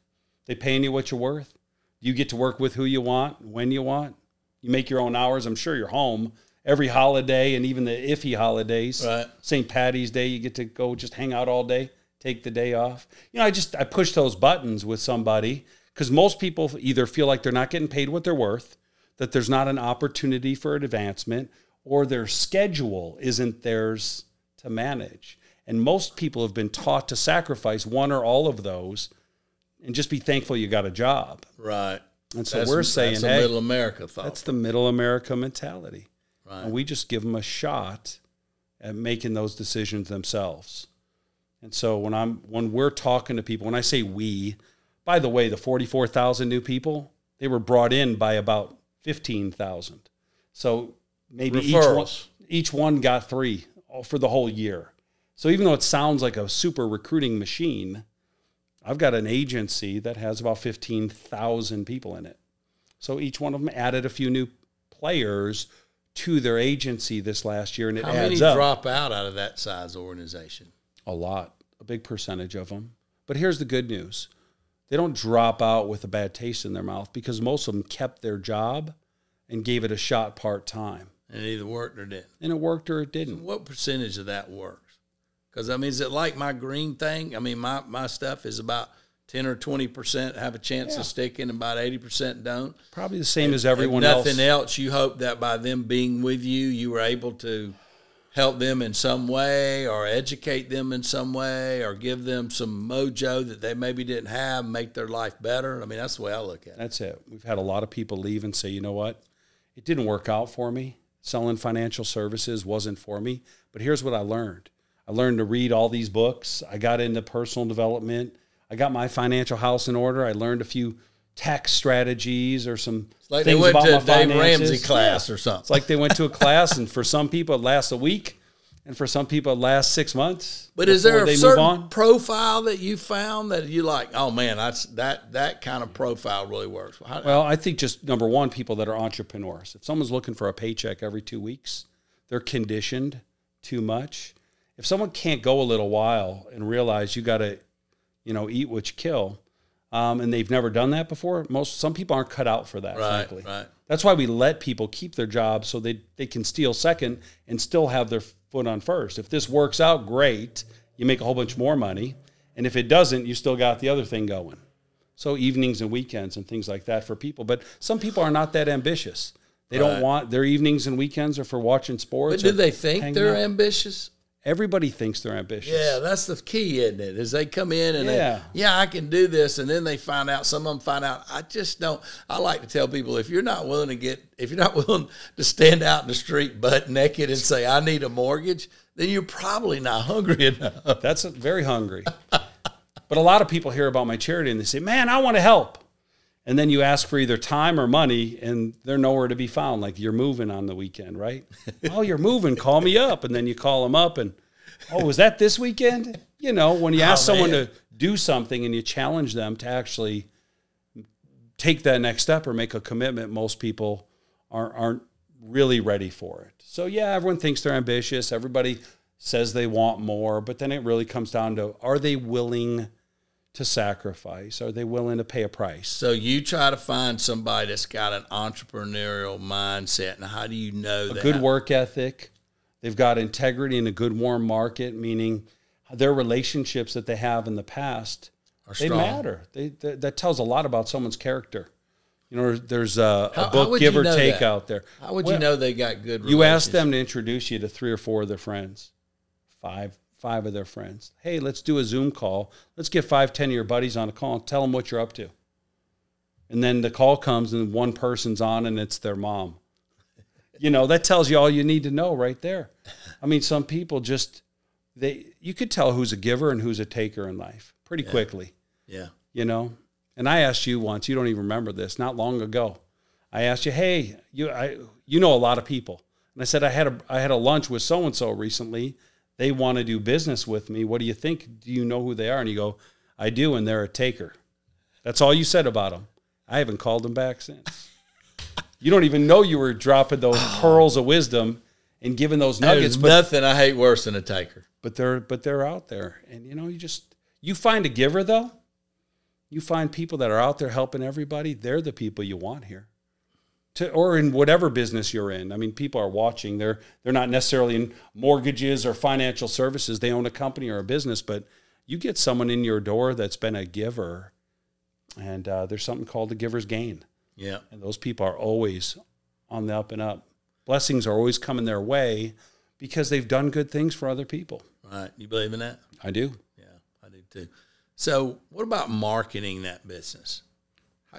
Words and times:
They 0.46 0.56
paying 0.56 0.84
you 0.84 0.94
what 0.94 1.12
you're 1.12 1.20
worth? 1.20 1.54
You 2.00 2.14
get 2.14 2.30
to 2.30 2.38
work 2.38 2.60
with 2.60 2.76
who 2.76 2.86
you 2.86 3.02
want, 3.02 3.44
when 3.44 3.72
you 3.72 3.82
want. 3.82 4.16
You 4.62 4.70
make 4.70 4.90
your 4.90 5.02
own 5.02 5.16
hours. 5.16 5.46
I'm 5.46 5.56
sure 5.56 5.76
you're 5.76 5.88
home 5.88 6.32
every 6.68 6.90
holiday 6.90 7.56
and 7.56 7.66
even 7.66 7.86
the 7.86 7.92
iffy 8.12 8.38
holidays. 8.38 9.04
Right. 9.04 9.26
St. 9.42 9.68
Patty's 9.68 10.12
Day, 10.12 10.28
you 10.28 10.38
get 10.38 10.54
to 10.56 10.66
go 10.66 10.94
just 10.94 11.16
hang 11.16 11.34
out 11.34 11.48
all 11.48 11.64
day, 11.64 11.90
take 12.20 12.44
the 12.44 12.52
day 12.52 12.74
off. 12.74 13.08
You 13.32 13.40
know, 13.40 13.46
I 13.46 13.52
just 13.52 13.76
I 13.76 13.86
push 13.86 14.12
those 14.12 14.36
buttons 14.36 14.86
with 14.86 15.00
somebody 15.00 15.66
because 15.94 16.12
most 16.12 16.40
people 16.40 16.70
either 16.78 17.08
feel 17.08 17.26
like 17.26 17.42
they're 17.42 17.52
not 17.52 17.70
getting 17.72 17.88
paid 17.88 18.10
what 18.10 18.24
they're 18.26 18.36
worth, 18.36 18.78
that 19.16 19.32
there's 19.32 19.50
not 19.50 19.68
an 19.68 19.80
opportunity 19.80 20.54
for 20.54 20.76
advancement, 20.76 21.50
or 21.84 22.06
their 22.06 22.28
schedule 22.28 23.18
isn't 23.22 23.64
theirs 23.64 24.26
to 24.58 24.70
manage. 24.70 25.40
And 25.66 25.82
most 25.82 26.16
people 26.18 26.42
have 26.44 26.54
been 26.54 26.70
taught 26.70 27.08
to 27.08 27.16
sacrifice 27.16 27.86
one 27.86 28.12
or 28.12 28.24
all 28.24 28.48
of 28.48 28.64
those 28.64 29.10
and 29.84 29.96
just 29.96 30.10
be 30.10 30.20
thankful 30.20 30.58
you 30.58 30.68
got 30.68 30.86
a 30.86 30.92
job. 30.92 31.46
Right. 31.58 32.00
And 32.36 32.46
so 32.46 32.58
That's- 32.58 32.70
we're 32.70 32.84
saying, 32.84 33.14
that's 33.14 33.22
the 33.22 33.30
hey, 33.30 33.42
middle 33.42 33.58
America 33.58 34.08
thought. 34.08 34.26
that's 34.26 34.42
the 34.42 34.54
middle 34.54 34.88
America 34.88 35.36
mentality. 35.36 36.08
Right. 36.50 36.64
And 36.64 36.72
we 36.72 36.84
just 36.84 37.10
give 37.10 37.24
them 37.24 37.36
a 37.36 37.42
shot 37.42 38.20
at 38.80 38.96
making 38.96 39.34
those 39.34 39.56
decisions 39.56 40.08
themselves. 40.08 40.88
And 41.62 41.74
so 41.74 41.98
when 41.98 42.14
I'm 42.14 42.38
when 42.48 42.72
we're 42.72 42.92
talking 42.92 43.36
to 43.36 43.44
people, 43.44 43.66
when 43.66 43.76
I 43.76 43.82
say 43.82 44.04
we, 44.04 44.56
by 45.04 45.20
the 45.20 45.30
way, 45.30 45.50
the 45.50 45.58
44,000 45.58 46.48
new 46.48 46.62
people, 46.62 47.12
they 47.40 47.48
were 47.48 47.60
brought 47.60 47.92
in 47.92 48.16
by 48.16 48.34
about 48.34 48.78
15,000. 49.02 50.10
So 50.54 50.96
maybe 51.30 51.60
each 51.60 51.76
one, 51.76 52.08
each 52.48 52.74
one 52.74 53.02
got 53.02 53.30
3 53.30 53.66
for 54.04 54.18
the 54.18 54.30
whole 54.30 54.50
year. 54.50 54.94
So 55.36 55.50
even 55.50 55.66
though 55.66 55.74
it 55.74 55.84
sounds 55.84 56.22
like 56.22 56.38
a 56.38 56.50
super 56.50 56.88
recruiting 56.88 57.38
machine, 57.40 58.04
I've 58.84 58.98
got 58.98 59.14
an 59.14 59.28
agency 59.28 60.00
that 60.00 60.18
has 60.18 60.40
about 60.40 60.60
15,000 60.60 61.86
people 61.86 62.16
in 62.16 62.26
it. 62.26 62.40
So 63.00 63.20
each 63.20 63.40
one 63.40 63.54
of 63.54 63.62
them 63.62 63.70
added 63.74 64.06
a 64.06 64.10
few 64.10 64.30
new 64.30 64.48
players 64.90 65.68
to 66.18 66.40
their 66.40 66.58
agency 66.58 67.20
this 67.20 67.46
last 67.46 67.78
year, 67.78 67.90
and 67.90 67.98
it 67.98 68.06
How 68.06 68.12
adds 68.12 68.40
many 68.40 68.44
up 68.44 68.56
drop 68.56 68.86
out 68.86 69.12
out 69.12 69.26
of 69.26 69.36
that 69.36 69.60
size 69.60 69.96
organization? 69.96 70.74
a 71.06 71.14
lot, 71.14 71.56
a 71.80 71.84
big 71.84 72.04
percentage 72.04 72.54
of 72.56 72.70
them. 72.70 72.92
But 73.28 73.38
here's 73.38 73.60
the 73.60 73.66
good 73.66 73.88
news: 73.90 74.28
they 74.90 74.98
don't 74.98 75.16
drop 75.16 75.62
out 75.62 75.88
with 75.88 76.04
a 76.04 76.08
bad 76.08 76.34
taste 76.34 76.66
in 76.66 76.74
their 76.74 76.84
mouth 76.84 77.14
because 77.14 77.42
most 77.42 77.68
of 77.68 77.74
them 77.74 77.84
kept 77.84 78.22
their 78.22 78.38
job 78.38 78.94
and 79.50 79.64
gave 79.64 79.84
it 79.84 79.92
a 79.92 79.98
shot 79.98 80.36
part 80.36 80.66
time. 80.66 81.10
And 81.30 81.44
it 81.44 81.48
either 81.48 81.66
worked 81.66 81.98
or 81.98 82.06
didn't. 82.06 82.28
And 82.42 82.52
it 82.52 82.60
worked 82.60 82.90
or 82.90 83.02
it 83.02 83.12
didn't. 83.12 83.44
What 83.44 83.66
percentage 83.66 84.18
of 84.18 84.26
that 84.28 84.50
works? 84.50 84.98
Because 85.52 85.70
I 85.70 85.78
mean, 85.78 85.90
is 85.90 86.02
it 86.02 86.12
like 86.12 86.36
my 86.38 86.54
green 86.54 86.96
thing? 86.96 87.36
I 87.36 87.40
mean, 87.40 87.60
my 87.60 87.82
my 87.88 88.08
stuff 88.08 88.46
is 88.46 88.60
about 88.60 88.90
ten 89.28 89.46
or 89.46 89.56
twenty 89.56 89.88
percent 89.88 90.36
have 90.36 90.56
a 90.56 90.60
chance 90.60 90.94
Yeah. 90.96 91.02
of 91.02 91.06
sticking, 91.06 91.44
and 91.44 91.52
about 91.52 91.78
eighty 91.78 91.98
percent 91.98 92.44
don't. 92.44 92.76
Probably 92.92 93.18
the 93.20 93.26
same 93.26 93.54
as 93.54 93.66
everyone 93.66 94.04
if 94.04 94.10
else. 94.10 94.26
nothing 94.26 94.40
else, 94.40 94.78
you 94.78 94.92
hope 94.92 95.20
that 95.20 95.40
by 95.40 95.58
them 95.58 95.84
being 95.84 96.22
with 96.22 96.42
you, 96.44 96.68
you 96.68 96.92
were 96.92 97.00
able 97.02 97.34
to 97.34 97.74
help 98.34 98.60
them 98.60 98.82
in 98.84 98.94
some 98.94 99.28
way, 99.28 99.88
or 99.88 100.06
educate 100.06 100.70
them 100.70 100.94
in 100.94 101.02
some 101.02 101.34
way, 101.34 101.84
or 101.84 101.96
give 101.96 102.24
them 102.24 102.52
some 102.52 102.88
mojo 102.88 103.48
that 103.48 103.62
they 103.62 103.74
maybe 103.74 104.04
didn't 104.04 104.28
have, 104.30 104.64
make 104.64 104.94
their 104.94 105.08
life 105.08 105.34
better. 105.42 105.82
I 105.82 105.86
mean, 105.88 105.98
that's 105.98 106.18
the 106.18 106.22
way 106.22 106.34
I 106.34 106.40
look 106.42 106.68
at 106.68 106.74
it. 106.74 106.78
That's 106.78 107.02
it. 107.02 107.20
We've 107.28 107.44
had 107.44 107.58
a 107.58 107.62
lot 107.62 107.82
of 107.82 107.90
people 107.90 108.18
leave 108.20 108.44
and 108.44 108.56
say, 108.56 108.70
you 108.70 108.80
know 108.80 108.92
what? 108.92 109.24
It 109.76 109.86
didn't 109.86 110.06
work 110.06 110.30
out 110.30 110.52
for 110.52 110.72
me. 110.72 110.98
Selling 111.22 111.58
financial 111.58 112.06
services 112.06 112.64
wasn't 112.64 113.00
for 113.00 113.20
me. 113.20 113.42
But 113.74 113.82
here's 113.82 114.04
what 114.04 114.14
I 114.14 114.20
learned 114.20 114.70
I 115.08 115.12
learned 115.14 115.40
to 115.40 115.44
read 115.44 115.72
all 115.72 115.90
these 115.90 116.10
books. 116.10 116.62
I 116.72 116.78
got 116.78 117.02
into 117.02 117.22
personal 117.24 117.68
development. 117.68 118.36
I 118.70 118.76
got 118.76 118.92
my 118.92 119.08
financial 119.08 119.58
house 119.58 119.88
in 119.88 119.96
order. 119.96 120.26
I 120.26 120.32
learned 120.34 120.62
a 120.62 120.66
few 120.66 120.98
tax 121.36 121.72
strategies 121.72 122.68
or 122.68 122.78
some 122.78 123.10
Like 123.30 123.46
they 123.46 123.52
things 123.52 123.62
went 123.62 123.72
about 123.76 123.86
to 123.86 123.92
Dave 123.92 124.04
finances. 124.30 124.70
Ramsey 124.72 124.86
class 124.86 125.30
Yeah. 125.30 125.36
or 125.36 125.38
something. 125.38 125.60
It's 125.62 125.70
like 125.70 125.88
they 125.88 125.96
went 125.96 126.16
to 126.16 126.26
a 126.26 126.30
class, 126.30 126.78
and 126.78 126.90
for 126.90 127.04
some 127.04 127.30
people 127.30 127.56
it 127.56 127.62
lasts 127.62 127.92
a 127.92 127.98
week, 127.98 128.40
and 128.86 128.98
for 128.98 129.06
some 129.06 129.26
people 129.28 129.54
it 129.54 129.60
lasts 129.60 129.94
six 129.94 130.16
months. 130.16 130.72
But 130.76 130.90
is 130.90 131.04
there 131.04 131.24
a 131.24 131.36
certain 131.36 131.90
profile 131.90 132.64
that 132.64 132.80
you 132.80 132.98
found 132.98 133.52
that 133.52 133.68
you 133.68 133.84
like? 133.84 134.10
Oh 134.14 134.32
man, 134.32 134.58
that's 134.58 134.86
that 134.96 135.32
that 135.34 135.62
kind 135.62 135.84
of 135.84 135.94
profile 135.94 136.48
really 136.48 136.68
works. 136.68 137.00
How, 137.06 137.22
Well, 137.24 137.42
I 137.44 137.56
think 137.56 137.78
just 137.78 138.04
number 138.04 138.28
one, 138.28 138.50
people 138.50 138.76
that 138.78 138.88
are 138.88 138.98
entrepreneurs. 138.98 139.76
If 139.76 139.86
someone's 139.86 140.12
looking 140.12 140.34
for 140.34 140.48
a 140.48 140.54
paycheck 140.54 141.04
every 141.04 141.22
two 141.22 141.40
weeks, 141.40 141.86
they're 142.30 142.40
conditioned 142.40 143.22
too 143.62 143.82
much. 143.82 144.34
If 144.78 144.86
someone 144.86 145.10
can't 145.12 145.42
go 145.42 145.60
a 145.62 145.64
little 145.64 145.90
while 145.90 146.48
and 146.54 146.68
realize 146.70 147.16
you 147.16 147.22
got 147.22 147.40
to, 147.40 147.60
you 148.28 148.34
know, 148.34 148.50
eat 148.50 148.68
what 148.70 148.90
you 148.90 148.96
kill, 148.96 149.40
um, 149.94 150.20
and 150.20 150.34
they've 150.34 150.52
never 150.52 150.70
done 150.70 150.90
that 150.90 151.08
before, 151.08 151.46
most 151.50 151.80
some 151.80 151.94
people 151.94 152.16
aren't 152.16 152.30
cut 152.30 152.46
out 152.48 152.68
for 152.68 152.82
that. 152.82 152.98
right, 152.98 153.28
frankly, 153.28 153.44
right. 153.48 153.68
that's 153.88 154.04
why 154.04 154.14
we 154.14 154.28
let 154.28 154.60
people 154.60 154.90
keep 154.90 155.16
their 155.16 155.26
jobs 155.26 155.70
so 155.70 155.80
they 155.80 156.02
they 156.18 156.28
can 156.28 156.44
steal 156.44 156.74
second 156.74 157.20
and 157.48 157.62
still 157.62 157.88
have 157.88 158.10
their 158.10 158.20
foot 158.20 158.68
on 158.68 158.82
first. 158.82 159.18
If 159.18 159.30
this 159.30 159.48
works 159.48 159.80
out, 159.80 160.06
great, 160.06 160.66
you 160.98 161.06
make 161.06 161.22
a 161.22 161.24
whole 161.24 161.36
bunch 161.36 161.58
more 161.58 161.78
money, 161.78 162.16
and 162.58 162.68
if 162.68 162.76
it 162.76 162.90
doesn't, 162.90 163.26
you 163.26 163.34
still 163.34 163.56
got 163.56 163.80
the 163.80 163.88
other 163.88 164.04
thing 164.04 164.26
going. 164.26 164.58
So 165.16 165.38
evenings 165.38 165.82
and 165.82 165.90
weekends 165.90 166.36
and 166.36 166.46
things 166.46 166.68
like 166.68 166.86
that 166.86 167.06
for 167.06 167.16
people. 167.16 167.46
But 167.46 167.64
some 167.80 167.98
people 167.98 168.22
are 168.22 168.30
not 168.30 168.54
that 168.54 168.68
ambitious. 168.68 169.34
They 169.70 169.78
don't 169.78 170.02
want 170.02 170.30
their 170.30 170.44
evenings 170.44 170.88
and 170.88 170.98
weekends 170.98 171.40
are 171.40 171.44
for 171.44 171.60
watching 171.60 171.98
sports. 171.98 172.42
But 172.42 172.52
do 172.52 172.56
they 172.56 172.72
think 172.72 173.16
they're 173.16 173.36
out. 173.36 173.42
ambitious? 173.42 174.12
Everybody 174.48 174.90
thinks 174.92 175.20
they're 175.20 175.36
ambitious. 175.36 175.74
Yeah, 175.74 176.00
that's 176.00 176.26
the 176.26 176.38
key, 176.38 176.80
isn't 176.80 177.02
it? 177.02 177.18
Is 177.18 177.32
they 177.32 177.46
come 177.46 177.74
in 177.74 177.98
and 177.98 178.06
Yeah. 178.06 178.40
they, 178.54 178.62
yeah, 178.62 178.80
I 178.80 178.86
can 178.86 179.10
do 179.10 179.28
this, 179.28 179.60
and 179.60 179.70
then 179.70 179.84
they 179.84 179.98
find 179.98 180.30
out. 180.30 180.46
Some 180.46 180.66
of 180.66 180.72
them 180.72 180.80
find 180.80 181.04
out. 181.04 181.24
I 181.30 181.42
just 181.42 181.82
don't. 181.82 182.02
I 182.30 182.38
like 182.40 182.62
to 182.62 182.68
tell 182.68 182.88
people 182.88 183.18
if 183.18 183.30
you're 183.30 183.42
not 183.42 183.68
willing 183.68 183.90
to 183.90 183.96
get, 183.98 184.24
if 184.38 184.50
you're 184.50 184.58
not 184.58 184.74
willing 184.88 185.10
to 185.36 185.44
stand 185.44 185.84
out 185.84 186.04
in 186.04 186.08
the 186.08 186.14
street 186.16 186.62
butt 186.62 186.90
naked 186.90 187.30
and 187.30 187.38
say 187.38 187.68
I 187.68 187.82
need 187.82 188.04
a 188.04 188.10
mortgage, 188.10 188.70
then 188.96 189.10
you're 189.10 189.22
probably 189.22 189.82
not 189.82 190.04
hungry 190.06 190.46
enough. 190.58 191.02
That's 191.02 191.26
a- 191.26 191.30
very 191.30 191.64
hungry. 191.64 192.06
but 192.32 193.18
a 193.18 193.20
lot 193.20 193.42
of 193.42 193.50
people 193.50 193.72
hear 193.72 193.88
about 193.88 194.08
my 194.08 194.16
charity 194.16 194.50
and 194.50 194.60
they 194.62 194.64
say, 194.66 194.80
"Man, 194.80 195.10
I 195.10 195.18
want 195.18 195.36
to 195.36 195.42
help." 195.42 195.78
And 196.48 196.58
then 196.58 196.70
you 196.70 196.82
ask 196.82 197.10
for 197.10 197.20
either 197.20 197.38
time 197.38 197.78
or 197.78 197.88
money, 197.88 198.40
and 198.42 198.74
they're 198.86 198.98
nowhere 198.98 199.28
to 199.28 199.36
be 199.36 199.48
found. 199.48 199.82
Like 199.82 200.00
you're 200.00 200.14
moving 200.14 200.50
on 200.50 200.66
the 200.66 200.76
weekend, 200.76 201.20
right? 201.20 201.46
oh, 201.92 202.02
you're 202.02 202.18
moving. 202.18 202.56
Call 202.56 202.80
me 202.80 202.98
up, 202.98 203.26
and 203.26 203.36
then 203.36 203.48
you 203.48 203.54
call 203.54 203.84
them 203.84 203.96
up, 203.96 204.18
and 204.18 204.34
oh, 204.92 205.06
was 205.06 205.18
that 205.18 205.40
this 205.40 205.60
weekend? 205.60 206.20
You 206.40 206.54
know, 206.54 206.74
when 206.74 206.94
you 206.94 207.02
oh, 207.02 207.06
ask 207.06 207.26
someone 207.26 207.50
to 207.50 207.70
do 207.96 208.16
something 208.16 208.64
and 208.64 208.74
you 208.74 208.82
challenge 208.82 209.34
them 209.34 209.58
to 209.58 209.68
actually 209.68 210.30
take 211.58 211.84
that 211.84 212.00
next 212.00 212.24
step 212.24 212.48
or 212.48 212.54
make 212.54 212.74
a 212.74 212.80
commitment, 212.80 213.32
most 213.32 213.60
people 213.60 214.08
aren't, 214.50 214.76
aren't 214.76 215.04
really 215.42 215.80
ready 215.80 216.10
for 216.10 216.44
it. 216.44 216.54
So, 216.60 216.86
yeah, 216.86 217.14
everyone 217.14 217.40
thinks 217.40 217.62
they're 217.62 217.74
ambitious. 217.74 218.32
Everybody 218.32 218.80
says 219.18 219.54
they 219.54 219.68
want 219.68 220.00
more, 220.00 220.40
but 220.42 220.60
then 220.60 220.72
it 220.72 220.84
really 220.84 221.06
comes 221.06 221.32
down 221.32 221.56
to 221.58 221.76
are 221.82 222.00
they 222.00 222.16
willing 222.16 222.88
to 223.58 223.66
sacrifice? 223.66 224.62
Are 224.62 224.72
they 224.72 224.84
willing 224.84 225.18
to 225.18 225.24
pay 225.24 225.44
a 225.44 225.50
price? 225.50 225.88
So 225.90 226.12
you 226.12 226.42
try 226.42 226.70
to 226.70 226.78
find 226.78 227.20
somebody 227.20 227.68
that's 227.70 227.86
got 227.86 228.14
an 228.14 228.24
entrepreneurial 228.32 229.40
mindset, 229.40 230.16
and 230.16 230.26
how 230.26 230.48
do 230.48 230.56
you 230.56 230.72
know 230.72 231.10
A 231.12 231.14
that? 231.16 231.24
good 231.24 231.42
work 231.42 231.70
ethic. 231.72 232.32
They've 232.82 232.96
got 232.96 233.18
integrity 233.18 233.78
in 233.78 233.88
a 233.88 233.92
good 233.92 234.18
warm 234.18 234.46
market, 234.46 234.94
meaning 234.96 235.48
their 235.92 236.14
relationships 236.14 236.94
that 236.94 237.06
they 237.08 237.16
have 237.16 237.48
in 237.48 237.56
the 237.56 237.64
past 237.64 238.30
Are 238.68 238.74
they 238.76 238.86
strong. 238.86 239.02
matter. 239.02 239.44
They, 239.54 239.70
that 239.70 240.02
that 240.02 240.18
tells 240.18 240.38
a 240.40 240.44
lot 240.44 240.66
about 240.66 240.88
someone's 240.88 241.18
character. 241.18 241.70
You 242.30 242.38
know, 242.38 242.56
there's 242.58 242.98
a, 242.98 243.32
How- 243.36 243.46
a 243.48 243.52
book, 243.52 243.80
Give 243.80 243.96
or 243.96 244.04
know 244.04 244.16
Take, 244.16 244.40
that? 244.40 244.44
out 244.44 244.68
there. 244.68 244.84
How 245.02 245.14
would 245.14 245.26
Well, 245.26 245.34
you 245.36 245.40
know 245.40 245.56
they 245.56 245.74
got 245.74 246.04
good? 246.04 246.26
You 246.26 246.44
ask 246.44 246.72
them 246.72 246.92
to 246.92 247.00
introduce 247.00 247.50
you 247.50 247.58
to 247.60 247.68
three 247.70 247.92
or 247.92 247.98
four 247.98 248.22
of 248.24 248.28
their 248.28 248.38
friends, 248.38 248.92
five, 249.62 249.98
five 250.18 250.46
of 250.46 250.54
their 250.54 250.66
friends. 250.66 251.12
Hey, 251.22 251.40
let's 251.40 251.62
do 251.62 251.78
a 251.78 251.84
Zoom 251.84 252.12
call. 252.12 252.52
Let's 252.76 252.90
get 252.90 253.06
five, 253.06 253.34
ten 253.34 253.50
of 253.50 253.54
your 253.54 253.64
buddies 253.64 253.96
on 253.98 254.10
a 254.10 254.12
call 254.12 254.36
and 254.36 254.48
tell 254.48 254.62
them 254.62 254.72
what 254.72 254.92
you're 254.92 255.00
up 255.02 255.14
to. 255.14 255.30
And 256.50 256.64
then 256.64 256.82
the 256.82 256.90
call 256.92 257.18
comes 257.18 257.54
and 257.54 257.74
one 257.74 257.94
person's 257.94 258.42
on 258.42 258.66
and 258.66 258.80
it's 258.80 258.98
their 258.98 259.16
mom. 259.16 259.56
You 260.60 260.72
know, 260.72 260.88
that 260.88 261.04
tells 261.04 261.30
you 261.30 261.38
all 261.38 261.52
you 261.52 261.64
need 261.64 261.84
to 261.84 261.92
know 261.92 262.16
right 262.16 262.42
there. 262.42 262.72
I 263.22 263.28
mean, 263.28 263.42
some 263.42 263.64
people 263.64 264.00
just 264.00 264.42
they 264.96 265.28
you 265.40 265.54
could 265.54 265.70
tell 265.70 265.92
who's 265.92 266.12
a 266.12 266.18
giver 266.18 266.50
and 266.50 266.62
who's 266.64 266.80
a 266.80 266.86
taker 266.86 267.30
in 267.30 267.38
life 267.38 267.76
pretty 267.86 268.02
quickly 268.02 268.54
Yeah. 268.88 269.10
you 269.34 269.46
know. 269.46 269.74
And 270.16 270.28
I 270.28 270.40
asked 270.40 270.66
you 270.66 270.80
once, 270.80 271.08
you 271.08 271.14
don't 271.14 271.28
even 271.28 271.44
remember 271.44 271.72
this, 271.72 272.00
not 272.00 272.16
long 272.16 272.42
ago. 272.42 272.80
I 273.32 273.44
asked 273.44 273.68
you, 273.68 273.72
"Hey, 273.72 274.16
you 274.32 274.50
I 274.50 274.78
you 275.06 275.20
know 275.20 275.32
a 275.32 275.38
lot 275.38 275.60
of 275.60 275.66
people." 275.66 276.02
And 276.34 276.42
I 276.42 276.46
said 276.46 276.64
I 276.64 276.70
had 276.70 276.88
a 276.88 276.98
I 277.08 277.20
had 277.20 277.30
a 277.30 277.36
lunch 277.36 277.70
with 277.70 277.84
so 277.84 278.04
and 278.08 278.16
so 278.16 278.32
recently. 278.32 278.98
They 279.38 279.52
want 279.52 279.78
to 279.78 279.84
do 279.84 280.00
business 280.00 280.48
with 280.48 280.70
me. 280.70 280.84
What 280.84 281.00
do 281.00 281.06
you 281.06 281.14
think? 281.14 281.60
Do 281.60 281.72
you 281.72 281.86
know 281.86 282.04
who 282.04 282.16
they 282.16 282.30
are? 282.30 282.40
And 282.40 282.50
you 282.50 282.56
go, 282.56 282.78
"I 283.18 283.30
do, 283.30 283.56
and 283.56 283.68
they're 283.68 283.84
a 283.84 283.88
taker." 283.88 284.34
That's 285.04 285.22
all 285.22 285.34
you 285.34 285.44
said 285.44 285.68
about 285.68 285.92
them. 285.92 286.08
I 286.48 286.60
haven't 286.60 286.78
called 286.78 287.04
them 287.04 287.14
back 287.14 287.42
since. 287.42 287.90
you 288.80 288.92
don't 288.92 289.04
even 289.04 289.28
know 289.28 289.42
you 289.42 289.60
were 289.60 289.74
dropping 289.74 290.20
those 290.20 290.38
oh. 290.38 290.58
pearls 290.62 290.98
of 290.98 291.06
wisdom 291.06 291.62
and 292.02 292.16
giving 292.18 292.40
those 292.40 292.62
nuggets, 292.62 292.96
There's 292.96 292.98
but 292.98 293.10
nothing 293.10 293.44
I 293.44 293.56
hate 293.56 293.76
worse 293.76 294.06
than 294.06 294.16
a 294.16 294.22
taker. 294.22 294.66
but 294.82 294.96
they're 294.96 295.20
but 295.20 295.44
they're 295.44 295.66
out 295.66 295.88
there 295.88 296.22
and 296.30 296.46
you 296.46 296.56
know 296.56 296.68
you 296.68 296.78
just 296.78 297.16
you 297.42 297.56
find 297.56 297.86
a 297.86 297.90
giver 297.90 298.24
though 298.24 298.52
you 299.50 299.62
find 299.62 299.92
people 299.92 300.18
that 300.20 300.30
are 300.30 300.40
out 300.40 300.60
there 300.60 300.70
helping 300.70 301.02
everybody 301.02 301.54
they're 301.54 301.82
the 301.82 301.94
people 301.94 302.24
you 302.24 302.38
want 302.38 302.66
here 302.66 302.88
to 303.78 303.90
or 303.92 304.18
in 304.18 304.32
whatever 304.32 304.70
business 304.70 305.14
you're 305.14 305.32
in 305.32 305.52
i 305.52 305.58
mean 305.58 305.72
people 305.72 306.00
are 306.02 306.10
watching 306.10 306.58
they're 306.58 306.80
they're 307.04 307.14
not 307.14 307.30
necessarily 307.30 307.76
in 307.76 307.94
mortgages 308.14 308.86
or 308.86 308.94
financial 308.94 309.48
services 309.48 310.00
they 310.00 310.12
own 310.12 310.26
a 310.26 310.30
company 310.32 310.70
or 310.70 310.80
a 310.80 310.84
business 310.84 311.22
but 311.22 311.46
you 311.86 311.98
get 311.98 312.18
someone 312.18 312.50
in 312.50 312.64
your 312.64 312.80
door 312.80 313.14
that's 313.14 313.38
been 313.38 313.56
a 313.56 313.66
giver 313.66 314.34
and 315.20 315.48
uh, 315.48 315.66
there's 315.66 315.84
something 315.84 316.06
called 316.06 316.30
the 316.30 316.36
giver's 316.36 316.66
gain 316.66 317.04
Yeah. 317.36 317.60
and 317.72 317.82
those 317.82 317.98
people 317.98 318.26
are 318.26 318.38
always 318.38 318.98
on 319.50 319.68
the 319.68 319.76
up 319.76 319.92
and 319.92 320.02
up 320.02 320.28
blessings 320.66 321.08
are 321.08 321.14
always 321.14 321.38
coming 321.38 321.66
their 321.66 321.82
way 321.82 322.34
because 322.78 323.10
they've 323.10 323.28
done 323.28 323.50
good 323.50 323.72
things 323.72 323.96
for 323.96 324.08
other 324.10 324.26
people 324.26 324.62
Right. 324.92 325.12
You 325.18 325.28
believe 325.28 325.54
in 325.54 325.60
that? 325.60 325.80
i 326.04 326.12
do 326.12 326.34
Yeah, 326.58 326.66
I 327.06 327.10
do 327.10 327.18
too. 327.30 327.48
So, 328.00 328.40
what 328.50 328.64
about 328.64 328.90
marketing 328.92 329.64
that 329.64 329.88
business? 329.88 330.44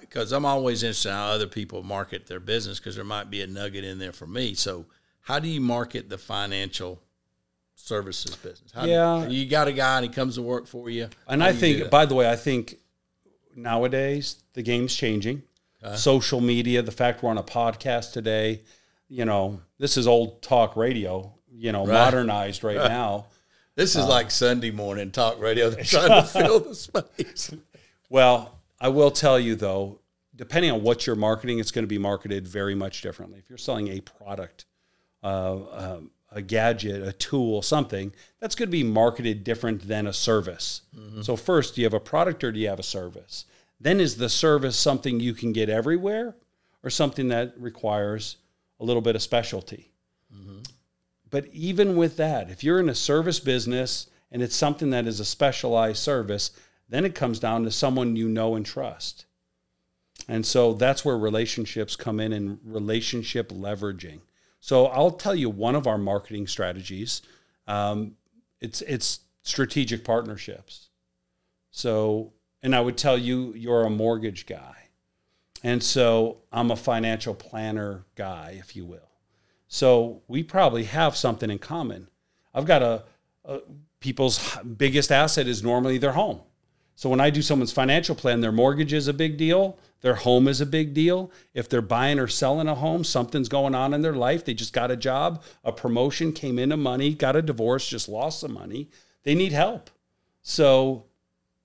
Because 0.01 0.33
I'm 0.33 0.45
always 0.45 0.83
interested 0.83 1.09
in 1.11 1.15
how 1.15 1.27
other 1.29 1.47
people 1.47 1.83
market 1.83 2.27
their 2.27 2.41
business 2.41 2.79
because 2.79 2.95
there 2.97 3.05
might 3.05 3.31
be 3.31 3.43
a 3.43 3.47
nugget 3.47 3.85
in 3.85 3.99
there 3.99 4.13
for 4.13 4.27
me. 4.27 4.55
So, 4.55 4.87
how 5.23 5.39
do 5.39 5.49
you 5.49 5.61
market 5.61 6.09
the 6.09 6.19
financial 6.19 7.01
services 7.75 8.35
business? 8.37 8.73
How 8.73 8.83
do- 8.85 8.91
Yeah. 8.91 9.27
you 9.29 9.47
got 9.47 9.69
a 9.69 9.73
guy 9.73 9.99
and 9.99 10.05
he 10.07 10.11
comes 10.13 10.35
to 10.37 10.43
work 10.43 10.67
for 10.67 10.89
you. 10.91 11.09
And 11.27 11.43
How 11.43 11.49
I 11.49 11.53
think, 11.53 11.91
by 11.91 12.07
the 12.07 12.15
way, 12.15 12.29
I 12.31 12.37
think 12.37 12.77
nowadays 13.55 14.37
the 14.55 14.63
game's 14.63 14.95
changing. 14.95 15.43
Social 15.95 16.41
media, 16.41 16.83
the 16.83 16.91
fact 16.93 17.23
we're 17.23 17.31
on 17.31 17.39
a 17.39 17.43
podcast 17.43 18.13
today, 18.13 18.63
you 19.09 19.25
know, 19.25 19.61
this 19.79 19.97
is 19.97 20.09
old 20.09 20.43
talk 20.43 20.77
radio, 20.77 21.33
you 21.53 21.71
know, 21.71 21.87
Right. 21.87 21.93
modernized 21.95 22.65
right 22.65 22.77
now. 22.89 23.27
this 23.77 23.95
uh, 23.97 24.01
is 24.01 24.07
like 24.07 24.31
Sunday 24.33 24.73
morning 24.73 25.13
talk 25.13 25.41
radio. 25.41 25.71
They're 25.71 25.85
trying 25.85 26.09
to 26.23 26.29
fill 26.29 26.61
the 26.61 26.75
space. 26.75 27.53
Well, 28.11 28.58
I 28.81 28.89
will 28.89 29.11
tell 29.11 29.39
you 29.39 29.55
though, 29.55 30.01
depending 30.35 30.71
on 30.71 30.83
what 30.83 31.07
you're 31.07 31.17
marketing, 31.17 31.59
it's 31.59 31.71
going 31.71 31.85
to 31.85 31.89
be 31.89 31.99
marketed 31.99 32.47
very 32.47 32.75
much 32.75 33.03
differently. 33.03 33.39
If 33.39 33.49
you're 33.51 33.59
selling 33.59 33.89
a 33.89 34.01
product, 34.01 34.67
uh, 35.23 35.57
um, 35.73 36.11
a 36.31 36.43
gadget, 36.43 37.03
a 37.03 37.13
tool, 37.13 37.63
something, 37.63 38.13
that's 38.39 38.55
going 38.55 38.69
to 38.69 38.71
be 38.71 38.85
marketed 38.85 39.43
different 39.45 39.89
than 39.89 40.07
a 40.07 40.13
service. 40.13 40.83
So, 41.23 41.37
first, 41.37 41.75
do 41.75 41.81
you 41.81 41.87
have 41.87 41.95
a 41.95 42.01
product 42.01 42.45
or 42.45 42.53
do 42.53 42.61
you 42.61 42.69
have 42.69 42.79
a 42.79 42.85
service? 42.85 43.47
Then 43.81 43.99
is 44.01 44.17
the 44.17 44.29
service 44.29 44.77
something 44.77 45.21
you 45.21 45.35
can 45.35 45.53
get 45.53 45.69
everywhere 45.69 46.37
or 46.85 46.91
something 46.91 47.29
that 47.29 47.55
requires 47.59 48.37
a 48.79 48.85
little 48.85 49.03
bit 49.03 49.17
of 49.17 49.23
specialty? 49.23 49.91
But 51.31 51.47
even 51.53 51.97
with 51.97 52.17
that, 52.19 52.51
if 52.51 52.63
you're 52.63 52.81
in 52.81 52.89
a 52.89 52.95
service 52.95 53.41
business 53.41 54.07
and 54.31 54.43
it's 54.43 54.57
something 54.57 54.91
that 54.91 55.07
is 55.07 55.21
a 55.21 55.25
specialized 55.25 55.99
service, 55.99 56.51
then 56.89 57.05
it 57.05 57.15
comes 57.15 57.39
down 57.39 57.65
to 57.65 57.71
someone 57.71 58.17
you 58.17 58.29
know 58.29 58.55
and 58.55 58.65
trust. 58.65 59.27
And 60.27 60.45
so 60.45 60.75
that's 60.75 61.05
where 61.05 61.17
relationships 61.17 61.97
come 61.97 62.21
in 62.21 62.33
and 62.33 62.59
relationship 62.65 63.51
leveraging. 63.51 64.21
So 64.61 64.87
I'll 64.87 65.13
tell 65.13 65.35
you 65.35 65.51
one 65.51 65.75
of 65.75 65.87
our 65.87 65.99
marketing 65.99 66.47
strategies. 66.47 67.23
Um, 67.67 68.17
it's 68.61 68.83
it's 68.83 69.21
strategic 69.43 70.05
partnerships. 70.05 70.89
So, 71.71 72.33
and 72.63 72.75
I 72.75 72.81
would 72.81 72.97
tell 72.97 73.17
you 73.17 73.55
you're 73.55 73.85
a 73.85 73.91
mortgage 73.91 74.47
guy, 74.47 74.89
and 75.63 75.83
so 75.83 76.39
I'm 76.51 76.71
a 76.71 76.77
financial 76.77 77.35
planner 77.35 78.05
guy, 78.17 78.57
if 78.59 78.75
you 78.75 78.85
will. 78.85 79.11
So 79.69 80.23
we 80.27 80.43
probably 80.43 80.85
have 80.85 81.17
something 81.17 81.51
in 81.51 81.59
common. 81.59 82.09
I've 82.55 82.65
got 82.65 82.83
a, 82.83 83.05
a 83.45 83.61
people's 84.01 84.57
biggest 84.77 85.13
asset 85.13 85.47
is 85.47 85.63
normally 85.63 85.99
their 85.99 86.13
home. 86.13 86.41
So 86.99 87.09
when 87.09 87.21
I 87.21 87.31
do 87.31 87.43
someone's 87.43 87.71
financial 87.71 88.17
plan, 88.17 88.41
their 88.41 88.51
mortgage 88.51 88.93
is 88.93 89.07
a 89.07 89.13
big 89.13 89.37
deal, 89.37 89.79
their 90.01 90.17
home 90.17 90.49
is 90.49 90.61
a 90.61 90.67
big 90.67 90.95
deal. 90.95 91.31
If 91.55 91.69
they're 91.69 91.81
buying 91.81 92.19
or 92.19 92.27
selling 92.27 92.67
a 92.67 92.75
home, 92.75 93.05
something's 93.05 93.49
going 93.49 93.73
on 93.73 93.95
in 93.95 94.03
their 94.03 94.17
life. 94.17 94.45
They 94.45 94.53
just 94.53 94.73
got 94.73 94.91
a 94.91 94.97
job, 94.97 95.45
a 95.63 95.71
promotion, 95.71 96.33
came 96.33 96.59
into 96.59 96.77
money, 96.77 97.15
got 97.15 97.37
a 97.37 97.41
divorce, 97.41 97.89
just 97.89 98.09
lost 98.09 98.41
some 98.41 98.53
money. 98.53 98.91
They 99.23 99.37
need 99.37 99.53
help. 99.53 99.91
So 100.43 101.05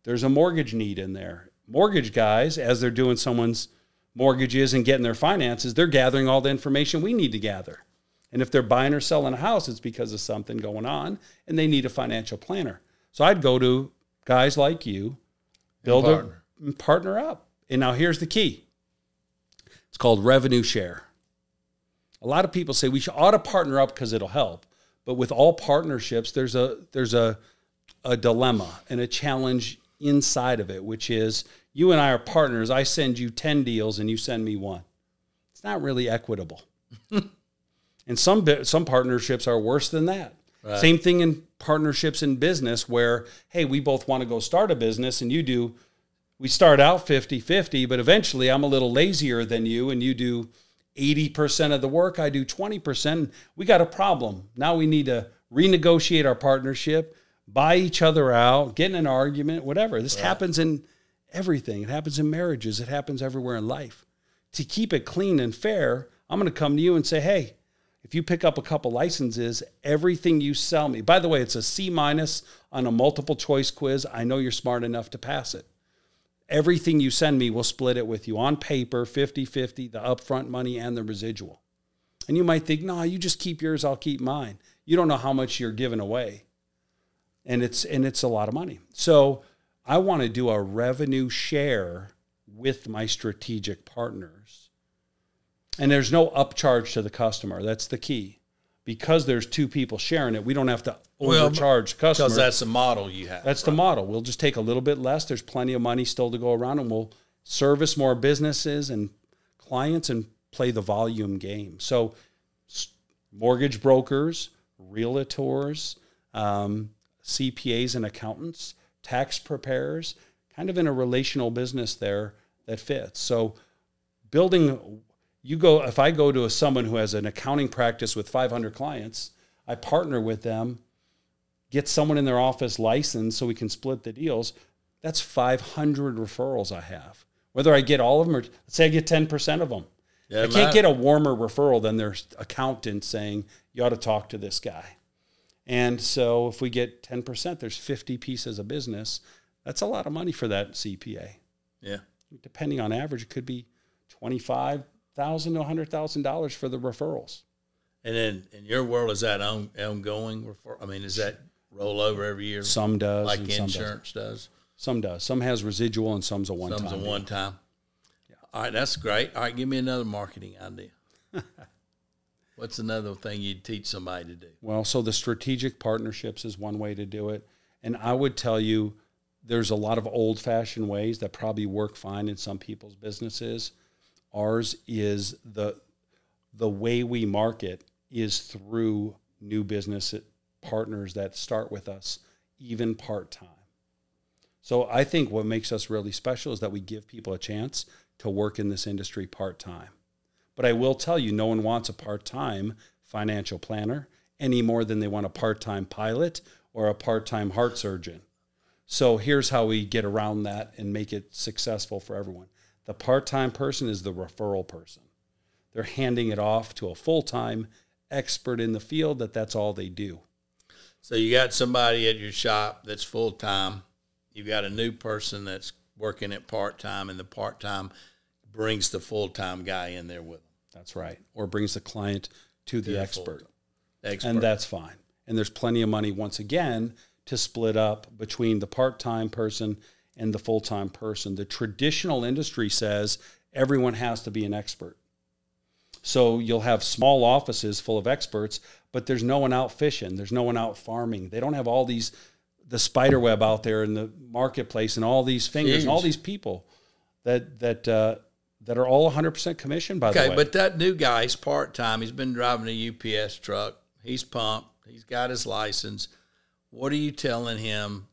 there's 0.04 0.22
a 0.22 0.30
mortgage 0.30 0.76
need 0.76 1.00
in 1.00 1.14
there. 1.14 1.50
Mortgage 1.68 2.14
guys, 2.14 2.60
as 2.60 2.80
they're 2.80 2.92
doing 2.92 3.18
someone's 3.18 3.70
mortgages 4.14 4.72
and 4.72 4.86
getting 4.86 5.02
their 5.02 5.16
finances, 5.16 5.74
they're 5.74 5.88
gathering 5.88 6.28
all 6.28 6.42
the 6.42 6.52
information 6.52 7.02
we 7.02 7.12
need 7.12 7.32
to 7.32 7.40
gather. 7.40 7.80
And 8.32 8.44
if 8.44 8.52
they're 8.52 8.62
buying 8.62 8.94
or 8.94 9.02
selling 9.02 9.34
a 9.34 9.38
house, 9.38 9.68
it's 9.68 9.80
because 9.80 10.14
of 10.14 10.20
something 10.20 10.58
going 10.58 10.86
on 10.86 11.18
and 11.48 11.58
they 11.58 11.66
need 11.66 11.88
a 11.88 11.90
financial 11.90 12.38
planner. 12.38 12.82
So 13.12 13.26
I'd 13.26 13.42
go 13.42 13.58
to 13.58 13.92
guys 14.26 14.58
like 14.58 14.86
you, 14.86 15.18
build 15.84 16.06
partner. 16.06 16.44
a 16.68 16.72
partner 16.74 17.20
up. 17.20 17.48
And 17.70 17.80
now 17.80 17.94
here's 17.94 18.20
the 18.20 18.26
key. 18.28 18.66
It's 19.88 19.98
called 19.98 20.24
revenue 20.24 20.64
share. 20.64 21.04
A 22.22 22.28
lot 22.28 22.46
of 22.46 22.52
people 22.52 22.74
say 22.74 22.88
we 22.88 23.00
should 23.00 23.14
ought 23.16 23.32
to 23.32 23.40
partner 23.40 23.80
up 23.80 23.94
because 23.94 24.14
it'll 24.14 24.30
help. 24.30 24.66
But 25.06 25.16
with 25.16 25.32
all 25.32 25.54
partnerships, 25.54 26.32
there's 26.32 26.56
a 26.56 26.78
there's 26.94 27.14
a 27.14 27.38
a 28.06 28.18
dilemma 28.18 28.82
and 28.90 29.00
a 29.00 29.08
challenge 29.08 29.80
inside 30.00 30.60
of 30.60 30.70
it, 30.70 30.84
which 30.84 31.10
is 31.10 31.44
you 31.74 31.92
and 31.92 32.00
I 32.00 32.12
are 32.12 32.20
partners. 32.20 32.70
I 32.70 32.84
send 32.84 33.20
you 33.20 33.30
10 33.30 33.64
deals 33.64 34.00
and 34.00 34.10
you 34.10 34.18
send 34.18 34.46
me 34.46 34.56
one. 34.56 34.84
It's 35.52 35.64
not 35.64 35.82
really 35.82 36.10
equitable. 36.10 36.62
and 37.12 38.20
some 38.20 38.46
some 38.64 38.86
partnerships 38.86 39.48
are 39.48 39.60
worse 39.60 39.90
than 39.90 40.06
that. 40.06 40.34
Right. 40.64 40.80
Same 40.80 40.98
thing 40.98 41.20
in 41.20 41.44
partnerships 41.60 42.24
in 42.24 42.38
business 42.38 42.88
where 42.88 43.26
hey, 43.50 43.66
we 43.66 43.80
both 43.80 44.08
want 44.08 44.22
to 44.22 44.30
go 44.30 44.40
start 44.40 44.72
a 44.72 44.76
business 44.76 45.22
and 45.22 45.32
you 45.32 45.44
do 45.44 45.76
we 46.40 46.48
start 46.48 46.80
out 46.80 47.06
50-50, 47.06 47.88
but 47.88 48.00
eventually 48.00 48.50
I'm 48.50 48.64
a 48.64 48.68
little 48.68 48.92
lazier 48.92 49.46
than 49.46 49.66
you 49.66 49.92
and 49.92 50.02
you 50.02 50.14
do 50.14 50.50
80% 50.98 51.74
of 51.74 51.82
the 51.82 51.88
work, 51.88 52.20
I 52.20 52.30
do 52.30 52.46
20%. 52.46 53.32
We 53.56 53.66
got 53.66 53.82
a 53.82 53.86
problem. 53.86 54.50
Now 54.56 54.76
we 54.76 54.86
need 54.86 55.06
to 55.06 55.30
renegotiate 55.52 56.26
our 56.26 56.36
partnership, 56.36 57.16
buy 57.48 57.78
each 57.78 58.02
other 58.02 58.32
out, 58.32 58.76
get 58.76 58.92
in 58.92 58.96
an 58.96 59.08
argument, 59.08 59.64
whatever. 59.64 60.02
This 60.02 60.16
happens 60.16 60.60
in 60.60 60.84
everything. 61.32 61.84
It 61.84 61.90
happens 61.90 62.20
in 62.20 62.30
marriages, 62.30 62.80
it 62.80 62.88
happens 62.88 63.22
everywhere 63.22 63.56
in 63.56 63.68
life. 63.68 64.06
To 64.54 64.64
keep 64.64 64.94
it 64.94 65.06
clean 65.06 65.40
and 65.40 65.56
fair, 65.56 66.10
I'm 66.30 66.40
going 66.40 66.52
to 66.52 66.60
come 66.60 66.76
to 66.76 66.82
you 66.82 66.96
and 66.96 67.06
say, 67.06 67.20
"Hey, 67.20 67.54
if 68.04 68.14
you 68.14 68.22
pick 68.22 68.44
up 68.44 68.58
a 68.58 68.62
couple 68.62 68.92
licenses, 68.92 69.64
everything 69.84 70.42
you 70.42 70.54
sell 70.54 70.90
me. 70.90 71.02
By 71.02 71.20
the 71.20 71.30
way, 71.30 71.42
it's 71.42 71.56
a 71.56 71.64
C 71.64 71.90
minus 71.90 72.44
on 72.72 72.86
a 72.86 72.92
multiple 72.92 73.36
choice 73.36 73.72
quiz. 73.72 74.06
I 74.12 74.24
know 74.24 74.38
you're 74.38 74.52
smart 74.52 74.84
enough 74.84 75.10
to 75.12 75.18
pass 75.18 75.56
it. 75.56 75.66
Everything 76.50 77.00
you 77.00 77.10
send 77.10 77.40
me 77.40 77.50
will 77.50 77.64
split 77.64 77.98
it 77.98 78.06
with 78.06 78.28
you 78.28 78.38
on 78.38 78.58
paper 78.58 79.06
50 79.06 79.46
50 79.46 79.88
the 79.88 80.00
upfront 80.00 80.50
money 80.50 80.78
and 80.78 80.98
the 80.98 81.04
residual. 81.04 81.62
And 82.28 82.36
you 82.38 82.44
might 82.44 82.66
think 82.66 82.82
no 82.82 83.02
you 83.04 83.18
just 83.18 83.40
keep 83.40 83.62
yours 83.62 83.86
i'll 83.86 83.96
keep 83.96 84.20
mine. 84.20 84.60
You 84.86 84.98
don't 84.98 85.08
know 85.08 85.18
how 85.18 85.34
much 85.34 85.60
you're 85.60 85.72
giving 85.72 86.02
away. 86.02 86.44
And 87.46 87.64
it's 87.64 87.86
and 87.86 88.06
it's 88.06 88.24
a 88.24 88.28
lot 88.28 88.50
of 88.50 88.54
money. 88.54 88.82
So 88.94 89.44
i 89.86 89.98
want 89.98 90.22
to 90.22 90.30
do 90.30 90.50
a 90.50 90.62
revenue 90.62 91.30
share 91.30 92.12
with 92.46 92.88
my 92.90 93.06
strategic 93.06 93.86
partners 93.86 94.43
and 95.80 95.92
there's 95.92 96.12
no 96.12 96.30
upcharge 96.30 96.94
to 96.94 97.02
the 97.02 97.10
customer 97.10 97.62
that's 97.64 97.88
the 97.88 97.98
key 97.98 98.40
because 98.86 99.26
there's 99.26 99.46
two 99.46 99.68
people 99.68 99.98
sharing 99.98 100.36
it 100.36 100.44
we 100.46 100.54
don't 100.54 100.68
have 100.68 100.84
to 100.84 100.96
Well, 101.20 101.46
overcharge 101.46 101.98
customers 101.98 102.34
Because 102.34 102.36
that's 102.36 102.60
the 102.60 102.66
model 102.66 103.10
you 103.10 103.28
have. 103.30 103.44
that's 103.44 103.64
the 103.64 103.72
model. 103.72 104.06
We'll 104.06 104.22
just 104.22 104.40
take 104.40 104.56
a 104.58 104.62
little 104.62 104.82
bit 104.82 104.98
less. 104.98 105.26
There's 105.26 105.42
plenty 105.42 105.74
of 105.74 105.82
money 105.82 106.06
still 106.06 106.30
to 106.32 106.38
go 106.38 106.52
around, 106.54 106.80
and 106.80 106.92
we'll 106.92 107.12
service 107.44 107.96
more 107.98 108.14
businesses 108.16 108.90
and 108.90 109.10
clients 109.58 110.10
and 110.10 110.26
play 110.52 110.70
the 110.72 110.82
volume 110.82 111.38
game. 111.38 111.80
So, 111.80 112.14
mortgage 113.32 113.82
brokers, 113.82 114.50
realtors, 114.92 115.96
um, 116.34 116.92
CPAs 117.24 117.96
and 117.96 118.06
accountants, 118.06 118.76
tax 119.02 119.40
preparers, 119.40 120.16
kind 120.56 120.70
of 120.70 120.78
in 120.78 120.88
a 120.88 120.94
relational 120.94 121.52
business 121.52 121.96
there 121.96 122.36
that 122.66 122.80
fits. 122.80 123.20
So, 123.20 123.56
building, 124.30 125.02
you 125.44 125.58
go, 125.58 125.84
if 125.84 126.00
I 126.00 126.12
go 126.12 126.32
to 126.32 126.46
a, 126.46 126.50
someone 126.50 126.86
who 126.86 126.96
has 126.96 127.14
an 127.14 127.26
accounting 127.26 127.68
practice 127.68 128.16
with 128.16 128.30
500 128.30 128.74
clients, 128.74 129.32
I 129.68 129.76
partner 129.76 130.20
with 130.20 130.42
them 130.42 130.80
get 131.70 131.88
someone 131.88 132.20
in 132.20 132.26
their 132.26 132.40
office 132.40 132.78
licensed 132.78 133.38
so 133.38 133.48
we 133.48 133.56
can 133.56 133.68
split 133.68 134.04
the 134.04 134.14
deals, 134.14 134.54
that's 135.02 135.20
500 135.20 136.18
referrals 136.18 136.72
I 136.72 136.82
have. 136.82 137.26
Whether 137.52 137.74
I 137.74 137.82
get 137.82 138.00
all 138.00 138.22
of 138.22 138.28
them 138.28 138.36
or 138.36 138.42
let's 138.42 138.76
say 138.76 138.86
I 138.86 138.90
get 138.90 139.08
10% 139.08 139.62
of 139.62 139.70
them. 139.70 139.86
Yeah, 140.30 140.44
I 140.44 140.48
can't 140.48 140.74
get 140.74 140.86
a 140.86 140.92
warmer 140.92 141.36
referral 141.36 141.82
than 141.82 141.98
their 141.98 142.16
accountant 142.38 143.04
saying, 143.04 143.46
you 143.74 143.84
ought 143.84 143.90
to 143.90 143.98
talk 143.98 144.30
to 144.30 144.38
this 144.38 144.60
guy. 144.60 144.98
And 145.66 146.00
so 146.00 146.48
if 146.48 146.62
we 146.62 146.70
get 146.70 147.02
10%, 147.02 147.60
there's 147.60 147.78
50 147.78 148.18
pieces 148.18 148.60
of 148.60 148.68
business. 148.68 149.22
That's 149.66 149.82
a 149.82 149.86
lot 149.88 150.06
of 150.06 150.14
money 150.14 150.32
for 150.32 150.48
that 150.48 150.74
CPA. 150.74 151.38
Yeah. 151.82 151.98
Depending 152.42 152.80
on 152.80 152.92
average, 152.92 153.24
it 153.24 153.30
could 153.30 153.46
be 153.46 153.66
$25,000 155.18 155.44
to 155.86 155.86
$100,000 155.86 156.56
for 156.56 156.70
the 156.70 156.80
referrals. 156.80 157.42
And 158.04 158.16
then 158.16 158.44
in 158.52 158.66
your 158.66 158.84
world, 158.84 159.12
is 159.12 159.22
that 159.22 159.42
on, 159.42 159.70
ongoing? 159.80 160.46
Refer, 160.46 160.78
I 160.82 160.86
mean, 160.86 161.04
is 161.04 161.16
that 161.16 161.40
roll 161.72 162.02
over 162.02 162.24
every 162.26 162.46
year 162.46 162.64
Some 162.64 162.98
does. 162.98 163.26
like 163.26 163.40
and 163.40 163.52
some 163.52 163.64
insurance 163.66 164.12
does? 164.12 164.50
Some 164.76 165.02
does. 165.02 165.24
Some 165.24 165.42
has 165.42 165.64
residual 165.64 166.14
and 166.14 166.24
some's 166.24 166.50
a 166.50 166.54
one 166.54 166.78
Some's 166.78 166.92
a 166.92 166.96
time. 166.96 167.06
one 167.06 167.26
time. 167.26 167.60
All 168.54 168.62
right, 168.64 168.74
that's 168.74 168.98
great. 168.98 169.36
All 169.36 169.42
right, 169.42 169.56
give 169.56 169.68
me 169.68 169.78
another 169.78 170.06
marketing 170.06 170.54
idea. 170.62 170.90
What's 172.56 172.78
another 172.78 173.16
thing 173.16 173.42
you'd 173.42 173.64
teach 173.64 173.88
somebody 173.88 174.26
to 174.26 174.36
do? 174.36 174.48
Well, 174.62 174.86
so 174.86 175.02
the 175.02 175.12
strategic 175.14 175.80
partnerships 175.80 176.46
is 176.46 176.58
one 176.58 176.78
way 176.78 176.94
to 176.94 177.06
do 177.06 177.30
it. 177.30 177.48
And 177.82 177.98
I 177.98 178.14
would 178.14 178.38
tell 178.38 178.60
you 178.60 178.94
there's 179.44 179.72
a 179.72 179.76
lot 179.76 179.98
of 179.98 180.06
old 180.06 180.40
fashioned 180.40 180.88
ways 180.88 181.18
that 181.20 181.34
probably 181.34 181.66
work 181.66 181.96
fine 181.96 182.30
in 182.30 182.38
some 182.38 182.60
people's 182.60 182.96
businesses. 182.96 183.72
Ours 184.34 184.76
is 184.88 185.36
the 185.46 185.76
the 186.56 186.70
way 186.70 187.04
we 187.04 187.26
market 187.26 187.84
is 188.12 188.40
through 188.40 189.16
new 189.42 189.64
business 189.64 190.14
partners 190.62 191.14
that 191.16 191.36
start 191.36 191.72
with 191.72 191.90
us 191.90 192.20
even 192.60 192.96
part-time. 192.96 193.50
So 194.62 194.88
I 194.90 195.04
think 195.04 195.30
what 195.30 195.46
makes 195.46 195.72
us 195.72 195.90
really 195.90 196.12
special 196.12 196.54
is 196.54 196.60
that 196.62 196.72
we 196.72 196.80
give 196.80 197.08
people 197.08 197.34
a 197.34 197.40
chance 197.40 197.86
to 198.20 198.30
work 198.30 198.60
in 198.60 198.70
this 198.70 198.88
industry 198.88 199.26
part-time. 199.26 199.90
But 200.56 200.66
I 200.66 200.74
will 200.74 200.96
tell 200.96 201.18
you, 201.18 201.32
no 201.32 201.48
one 201.48 201.64
wants 201.64 201.90
a 201.90 201.94
part 201.94 202.24
time 202.26 202.76
financial 203.02 203.60
planner 203.60 204.08
any 204.40 204.62
more 204.62 204.86
than 204.86 205.00
they 205.00 205.08
want 205.08 205.26
a 205.26 205.30
part 205.30 205.60
time 205.60 205.86
pilot 205.86 206.42
or 206.74 206.88
a 206.88 206.94
part 206.94 207.26
time 207.26 207.52
heart 207.52 207.78
surgeon. 207.78 208.22
So 208.86 209.18
here's 209.18 209.50
how 209.50 209.66
we 209.66 209.86
get 209.86 210.06
around 210.06 210.44
that 210.44 210.74
and 210.78 210.94
make 210.94 211.12
it 211.12 211.34
successful 211.34 212.00
for 212.00 212.16
everyone. 212.16 212.48
The 212.86 212.94
part 212.94 213.26
time 213.26 213.52
person 213.52 213.88
is 213.88 214.04
the 214.04 214.14
referral 214.14 214.68
person. 214.68 215.04
They're 215.74 215.84
handing 215.84 216.30
it 216.30 216.40
off 216.40 216.76
to 216.76 216.90
a 216.90 216.96
full 216.96 217.22
time 217.22 217.68
expert 218.12 218.60
in 218.60 218.74
the 218.74 218.80
field 218.80 219.20
that 219.20 219.34
that's 219.34 219.56
all 219.56 219.74
they 219.74 219.90
do. 219.90 220.20
So 221.02 221.16
you 221.16 221.32
got 221.32 221.54
somebody 221.54 222.08
at 222.08 222.18
your 222.18 222.32
shop 222.32 222.86
that's 222.86 223.04
full 223.04 223.32
time. 223.32 223.84
You've 224.32 224.48
got 224.48 224.64
a 224.64 224.70
new 224.70 224.92
person 224.92 225.46
that's 225.46 225.74
working 225.98 226.32
at 226.32 226.48
part 226.48 226.80
time, 226.80 227.10
and 227.10 227.20
the 227.20 227.24
part 227.24 227.60
time 227.60 227.92
brings 228.52 228.90
the 228.90 229.00
full 229.00 229.30
time 229.30 229.64
guy 229.64 229.90
in 229.90 230.08
there 230.08 230.22
with 230.22 230.40
them. 230.40 230.50
That's 230.74 230.96
right. 230.96 231.20
Or 231.34 231.48
brings 231.48 231.74
the 231.74 231.82
client 231.82 232.30
to 232.68 232.82
the 232.82 232.92
the 232.92 233.02
expert. 233.02 233.48
Expert. 234.04 234.30
and 234.30 234.42
that's 234.42 234.66
fine. 234.66 234.96
And 235.28 235.38
there's 235.38 235.50
plenty 235.50 235.82
of 235.82 235.90
money 235.90 236.12
once 236.12 236.40
again 236.40 236.94
to 237.26 237.38
split 237.38 237.78
up 237.78 238.18
between 238.18 238.60
the 238.60 238.68
part-time 238.68 239.30
person 239.30 239.78
and 240.18 240.34
the 240.34 240.40
full 240.40 240.62
time 240.62 240.90
person. 240.90 241.36
The 241.36 241.46
traditional 241.46 242.24
industry 242.24 242.70
says 242.70 243.18
everyone 243.54 243.96
has 243.96 244.22
to 244.24 244.32
be 244.32 244.46
an 244.46 244.54
expert. 244.54 244.98
So 246.02 246.40
you'll 246.40 246.62
have 246.62 246.84
small 246.84 247.24
offices 247.24 247.80
full 247.80 247.98
of 247.98 248.08
experts, 248.08 248.60
but 248.92 249.06
there's 249.06 249.24
no 249.24 249.40
one 249.40 249.54
out 249.54 249.72
fishing. 249.72 250.16
There's 250.16 250.32
no 250.32 250.44
one 250.44 250.58
out 250.58 250.78
farming. 250.78 251.30
They 251.30 251.40
don't 251.40 251.54
have 251.54 251.68
all 251.68 251.86
these 251.86 252.12
the 252.68 252.80
spider 252.80 253.20
web 253.20 253.44
out 253.44 253.64
there 253.64 253.84
in 253.84 253.94
the 253.94 254.10
marketplace 254.32 254.96
and 254.96 255.06
all 255.06 255.24
these 255.24 255.48
fingers 255.48 255.84
and 255.84 255.92
all 255.92 256.02
these 256.02 256.18
people 256.18 256.66
that 257.24 257.60
that 257.60 257.88
uh, 257.88 258.16
that 258.62 258.78
are 258.78 258.88
all 258.88 259.12
100% 259.12 259.58
commission 259.58 260.00
by 260.00 260.10
okay, 260.10 260.24
the 260.24 260.30
way. 260.30 260.36
Okay, 260.36 260.36
but 260.36 260.52
that 260.54 260.78
new 260.78 260.96
guy's 260.96 261.36
part 261.36 261.74
time. 261.74 262.02
He's 262.02 262.12
been 262.12 262.34
driving 262.34 262.68
a 262.68 262.90
UPS 262.90 263.38
truck. 263.40 263.78
He's 264.02 264.24
pumped. 264.24 264.70
He's 264.88 265.04
got 265.04 265.30
his 265.30 265.46
license. 265.46 266.08
What 266.70 266.92
are 266.92 266.98
you 266.98 267.12
telling 267.12 267.58
him? 267.58 268.08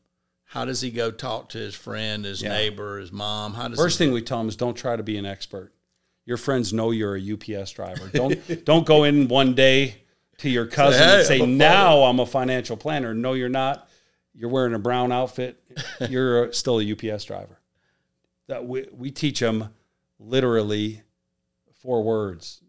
How 0.51 0.65
does 0.65 0.81
he 0.81 0.91
go 0.91 1.11
talk 1.11 1.47
to 1.49 1.57
his 1.57 1.75
friend, 1.75 2.25
his 2.25 2.41
Yeah. 2.41 2.49
neighbor, 2.49 2.99
his 2.99 3.09
mom? 3.09 3.53
How 3.53 3.69
does 3.69 3.79
First 3.79 3.97
thing 3.97 4.11
we 4.11 4.21
tell 4.21 4.41
him 4.41 4.49
is 4.49 4.57
don't 4.57 4.73
try 4.75 4.97
to 4.97 5.03
be 5.03 5.15
an 5.17 5.25
expert. 5.25 5.71
Your 6.25 6.35
friends 6.35 6.73
know 6.73 6.91
you're 6.91 7.15
a 7.15 7.21
UPS 7.21 7.71
driver. 7.71 8.09
Don't 8.09 8.65
don't 8.65 8.85
go 8.85 9.05
in 9.05 9.29
one 9.29 9.53
day 9.53 10.01
to 10.39 10.49
your 10.49 10.65
cousin 10.65 11.01
"Hey, 11.01 11.17
and 11.19 11.25
say, 11.25 11.39
I'm 11.41 11.57
"Now 11.57 12.03
I'm 12.03 12.19
a 12.19 12.25
financial 12.25 12.75
planner." 12.75 13.13
No, 13.13 13.31
you're 13.31 13.47
not. 13.47 13.87
You're 14.33 14.49
wearing 14.49 14.73
a 14.73 14.79
brown 14.79 15.13
outfit. 15.13 15.63
You're 16.09 16.51
still 16.51 16.81
a 16.81 16.91
UPS 16.91 17.23
driver. 17.23 17.59
That 18.47 18.65
we 18.65 18.87
we 18.91 19.09
teach 19.09 19.39
them 19.39 19.73
literally 20.19 21.01
four 21.81 22.03
words. 22.03 22.61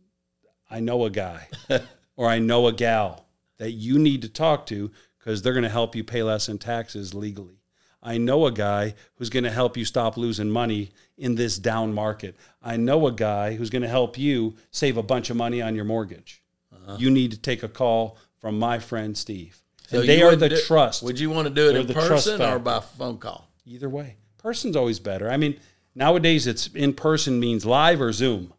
I 0.71 0.79
know 0.79 1.05
a 1.05 1.11
guy 1.11 1.49
or 2.17 2.29
I 2.29 2.39
know 2.39 2.69
a 2.69 2.73
gal 2.73 3.27
that 3.59 3.73
you 3.73 3.99
need 3.99 4.23
to 4.23 4.29
talk 4.29 4.67
to 4.67 4.93
because 5.19 5.43
they're 5.43 5.53
going 5.53 5.65
to 5.65 5.69
help 5.69 5.97
you 5.97 6.05
pay 6.05 6.23
less 6.23 6.49
in 6.49 6.59
taxes 6.59 7.13
legally. 7.13 7.59
I 8.03 8.19
know 8.19 8.47
a 8.47 8.53
guy 8.53 8.95
who's 9.17 9.31
going 9.31 9.45
to 9.45 9.51
help 9.51 9.77
you 9.77 9.85
stop 9.85 10.17
losing 10.17 10.51
money 10.51 10.91
in 11.17 11.37
this 11.37 11.59
down 11.59 11.95
market. 11.95 12.37
I 12.63 12.77
know 12.77 13.07
a 13.07 13.13
guy 13.13 13.55
who's 13.55 13.71
going 13.71 13.83
to 13.83 13.89
help 13.89 14.19
you 14.19 14.57
save 14.71 14.97
a 14.97 15.03
bunch 15.03 15.31
of 15.31 15.37
money 15.37 15.63
on 15.63 15.77
your 15.77 15.85
mortgage. 15.85 16.43
Uh-huh. 16.73 16.97
You 16.99 17.11
need 17.11 17.31
to 17.31 17.39
take 17.39 17.63
a 17.63 17.69
call 17.69 18.19
from 18.39 18.59
my 18.59 18.81
friend 18.81 19.17
Steve. 19.17 19.63
So 19.87 20.01
and 20.01 20.09
they 20.09 20.23
are 20.23 20.35
the 20.35 20.49
do- 20.49 20.61
trust. 20.63 21.03
Would 21.03 21.21
you 21.21 21.31
want 21.31 21.47
to 21.49 21.55
do 21.55 21.69
it 21.69 21.73
They're 21.73 21.83
in 21.83 22.09
person 22.09 22.43
or 22.43 22.59
by 22.59 22.81
phone 22.81 23.19
call? 23.19 23.49
Either 23.67 23.89
way, 23.89 24.17
person's 24.39 24.75
always 24.75 24.99
better. 24.99 25.31
I 25.31 25.37
mean, 25.37 25.61
nowadays 25.95 26.47
it's 26.47 26.67
in 26.69 26.95
person 26.95 27.39
means 27.39 27.65
live 27.65 28.01
or 28.01 28.13
Zoom. 28.13 28.53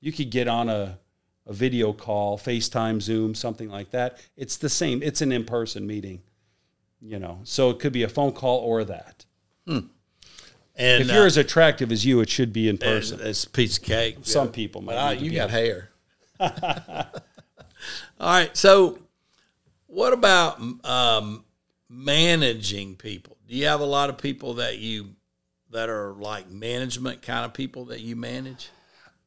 You 0.00 0.12
could 0.12 0.30
get 0.30 0.46
on 0.46 0.68
a, 0.68 0.98
a 1.46 1.52
video 1.52 1.92
call, 1.92 2.38
FaceTime, 2.38 3.00
Zoom, 3.00 3.34
something 3.34 3.68
like 3.68 3.90
that. 3.90 4.18
It's 4.36 4.56
the 4.56 4.68
same. 4.68 5.02
It's 5.02 5.20
an 5.22 5.32
in 5.32 5.44
person 5.44 5.86
meeting, 5.86 6.22
you 7.06 7.18
know. 7.18 7.40
So 7.44 7.70
it 7.70 7.78
could 7.78 7.92
be 7.92 8.02
a 8.02 8.08
phone 8.08 8.32
call 8.32 8.58
or 8.58 8.84
that. 8.84 9.24
And 10.78 11.02
If 11.02 11.10
uh, 11.10 11.14
you're 11.14 11.26
as 11.26 11.36
attractive 11.36 11.90
as 11.90 12.04
you, 12.04 12.20
it 12.20 12.28
should 12.28 12.52
be 12.52 12.68
in 12.68 12.78
person. 12.78 13.18
it's 13.22 13.44
a 13.44 13.50
piece 13.50 13.78
of 13.78 13.84
cake. 13.84 14.18
Some 14.22 14.52
people 14.52 14.82
might. 14.82 15.20
You 15.20 15.30
got 15.30 15.50
hair. 15.50 15.90
All 16.40 16.50
right. 18.20 18.54
So, 18.56 18.98
what 19.86 20.12
about 20.12 20.60
um, 20.84 21.44
managing 21.88 22.96
people? 22.96 23.38
Do 23.48 23.54
you 23.54 23.66
have 23.66 23.80
a 23.80 23.86
lot 23.86 24.10
of 24.10 24.18
people 24.18 24.54
that 24.54 24.78
you 24.78 25.14
that 25.70 25.88
are 25.88 26.12
like 26.12 26.50
management 26.50 27.22
kind 27.22 27.44
of 27.44 27.54
people 27.54 27.86
that 27.86 28.00
you 28.00 28.16
manage? 28.16 28.70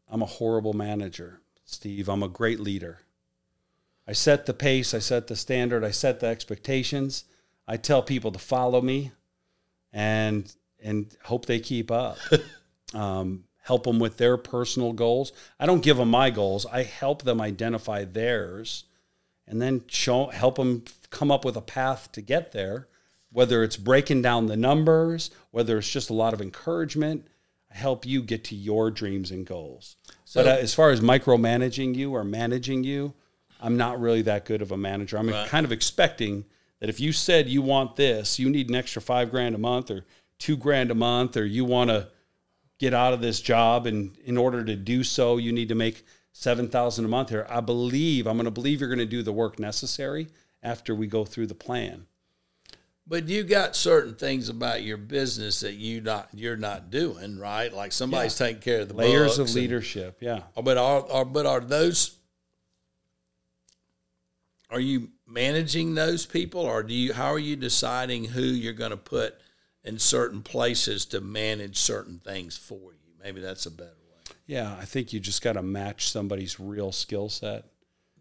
I'm 0.07 0.21
a 0.21 0.27
horrible 0.27 0.73
manager, 0.73 1.41
Steve. 1.65 2.09
I'm 2.09 2.23
a 2.23 2.29
great 2.29 2.59
leader. 2.59 2.99
I 4.07 4.13
set 4.13 4.47
the 4.47 4.55
pace, 4.55 4.93
I 4.95 4.99
set 4.99 5.27
the 5.27 5.35
standard, 5.35 5.83
I 5.83 5.91
set 5.91 6.19
the 6.19 6.25
expectations. 6.27 7.25
I 7.69 7.77
tell 7.77 8.01
people 8.01 8.32
to 8.32 8.39
follow 8.39 8.82
me 8.82 9.12
and 9.93 10.51
and 10.82 11.15
hope 11.23 11.45
they 11.45 11.60
keep 11.60 11.91
up. 11.91 12.17
um, 12.93 13.43
help 13.62 13.84
them 13.84 13.99
with 13.99 14.17
their 14.17 14.38
personal 14.38 14.93
goals. 14.93 15.32
I 15.60 15.65
don't 15.65 15.84
give 15.84 15.97
them 15.97 16.10
my 16.10 16.32
goals. 16.32 16.65
I 16.65 16.84
help 16.84 17.21
them 17.23 17.39
identify 17.39 18.03
theirs 18.05 18.86
and 19.49 19.62
then 19.62 19.84
show 19.88 20.27
help 20.27 20.55
them 20.55 20.84
come 21.10 21.32
up 21.32 21.43
with 21.43 21.58
a 21.58 21.62
path 21.62 22.12
to 22.13 22.21
get 22.21 22.53
there 22.53 22.88
whether 23.32 23.63
it's 23.63 23.77
breaking 23.77 24.21
down 24.21 24.45
the 24.45 24.55
numbers 24.55 25.32
whether 25.51 25.77
it's 25.77 25.89
just 25.89 26.10
a 26.10 26.13
lot 26.13 26.34
of 26.34 26.41
encouragement 26.41 27.27
I 27.71 27.77
help 27.77 28.05
you 28.05 28.21
get 28.21 28.45
to 28.45 28.55
your 28.55 28.91
dreams 28.91 29.32
and 29.32 29.45
goals 29.45 29.97
but 30.34 30.47
uh, 30.47 30.51
as 30.51 30.73
far 30.73 30.91
as 30.91 31.01
micromanaging 31.01 31.95
you 31.95 32.13
or 32.13 32.23
managing 32.23 32.84
you 32.84 33.13
i'm 33.60 33.75
not 33.75 33.99
really 33.99 34.21
that 34.21 34.45
good 34.45 34.62
of 34.62 34.71
a 34.71 34.77
manager 34.77 35.17
i'm 35.17 35.29
kind 35.47 35.65
of 35.65 35.71
expecting 35.71 36.45
that 36.79 36.89
if 36.89 36.99
you 36.99 37.11
said 37.11 37.47
you 37.49 37.61
want 37.61 37.95
this 37.95 38.39
you 38.39 38.49
need 38.49 38.69
an 38.69 38.75
extra 38.75 39.01
five 39.01 39.31
grand 39.31 39.55
a 39.55 39.59
month 39.59 39.91
or 39.91 40.05
two 40.37 40.57
grand 40.57 40.91
a 40.91 40.95
month 40.95 41.35
or 41.37 41.45
you 41.45 41.65
want 41.65 41.89
to 41.89 42.07
get 42.77 42.93
out 42.93 43.13
of 43.13 43.21
this 43.21 43.41
job 43.41 43.85
and 43.85 44.17
in 44.23 44.37
order 44.37 44.63
to 44.63 44.75
do 44.75 45.03
so 45.03 45.37
you 45.37 45.51
need 45.51 45.69
to 45.69 45.75
make 45.75 46.05
7000 46.31 47.03
a 47.03 47.07
month 47.07 47.29
here 47.29 47.45
i 47.49 47.59
believe 47.59 48.25
i'm 48.25 48.37
going 48.37 48.45
to 48.45 48.51
believe 48.51 48.79
you're 48.79 48.89
going 48.89 48.99
to 48.99 49.05
do 49.05 49.23
the 49.23 49.33
work 49.33 49.59
necessary 49.59 50.27
after 50.61 50.93
we 50.93 51.07
go 51.07 51.25
through 51.25 51.47
the 51.47 51.55
plan. 51.55 52.05
But 53.07 53.27
you 53.27 53.43
got 53.43 53.75
certain 53.75 54.15
things 54.15 54.49
about 54.49 54.83
your 54.83 54.97
business 54.97 55.61
that 55.61 55.73
you 55.73 55.99
not 55.99 56.29
you're 56.33 56.57
not 56.57 56.91
doing 56.91 57.39
right. 57.39 57.73
Like 57.73 57.91
somebody's 57.91 58.35
taking 58.35 58.61
care 58.61 58.81
of 58.81 58.89
the 58.89 58.93
layers 58.93 59.39
of 59.39 59.47
and- 59.47 59.55
leadership 59.55 60.17
yeah. 60.21 60.43
But 60.61 60.77
are, 60.77 61.09
are 61.09 61.25
but 61.25 61.47
are 61.47 61.59
those 61.59 62.15
are 64.69 64.79
you 64.79 65.09
managing 65.29 65.95
those 65.95 66.25
people 66.25 66.61
or 66.61 66.81
do 66.83 66.93
you 66.93 67.13
how 67.13 67.31
are 67.31 67.39
you 67.39 67.55
deciding 67.55 68.25
who 68.25 68.41
you're 68.41 68.73
going 68.73 68.91
to 68.91 68.97
put 68.97 69.35
in 69.83 69.99
certain 69.99 70.41
places 70.41 71.05
to 71.05 71.21
manage 71.21 71.77
certain 71.77 72.17
things 72.19 72.57
for 72.57 72.93
you? 72.93 73.13
Maybe 73.23 73.39
that's 73.41 73.65
a 73.65 73.71
better 73.71 73.89
way. 73.89 74.35
yeah 74.47 74.75
i 74.79 74.85
think 74.85 75.13
you 75.13 75.19
just 75.19 75.41
got 75.41 75.53
to 75.53 75.61
match 75.61 76.09
somebody's 76.09 76.59
real 76.59 76.91
skill 76.91 77.29
set 77.29 77.65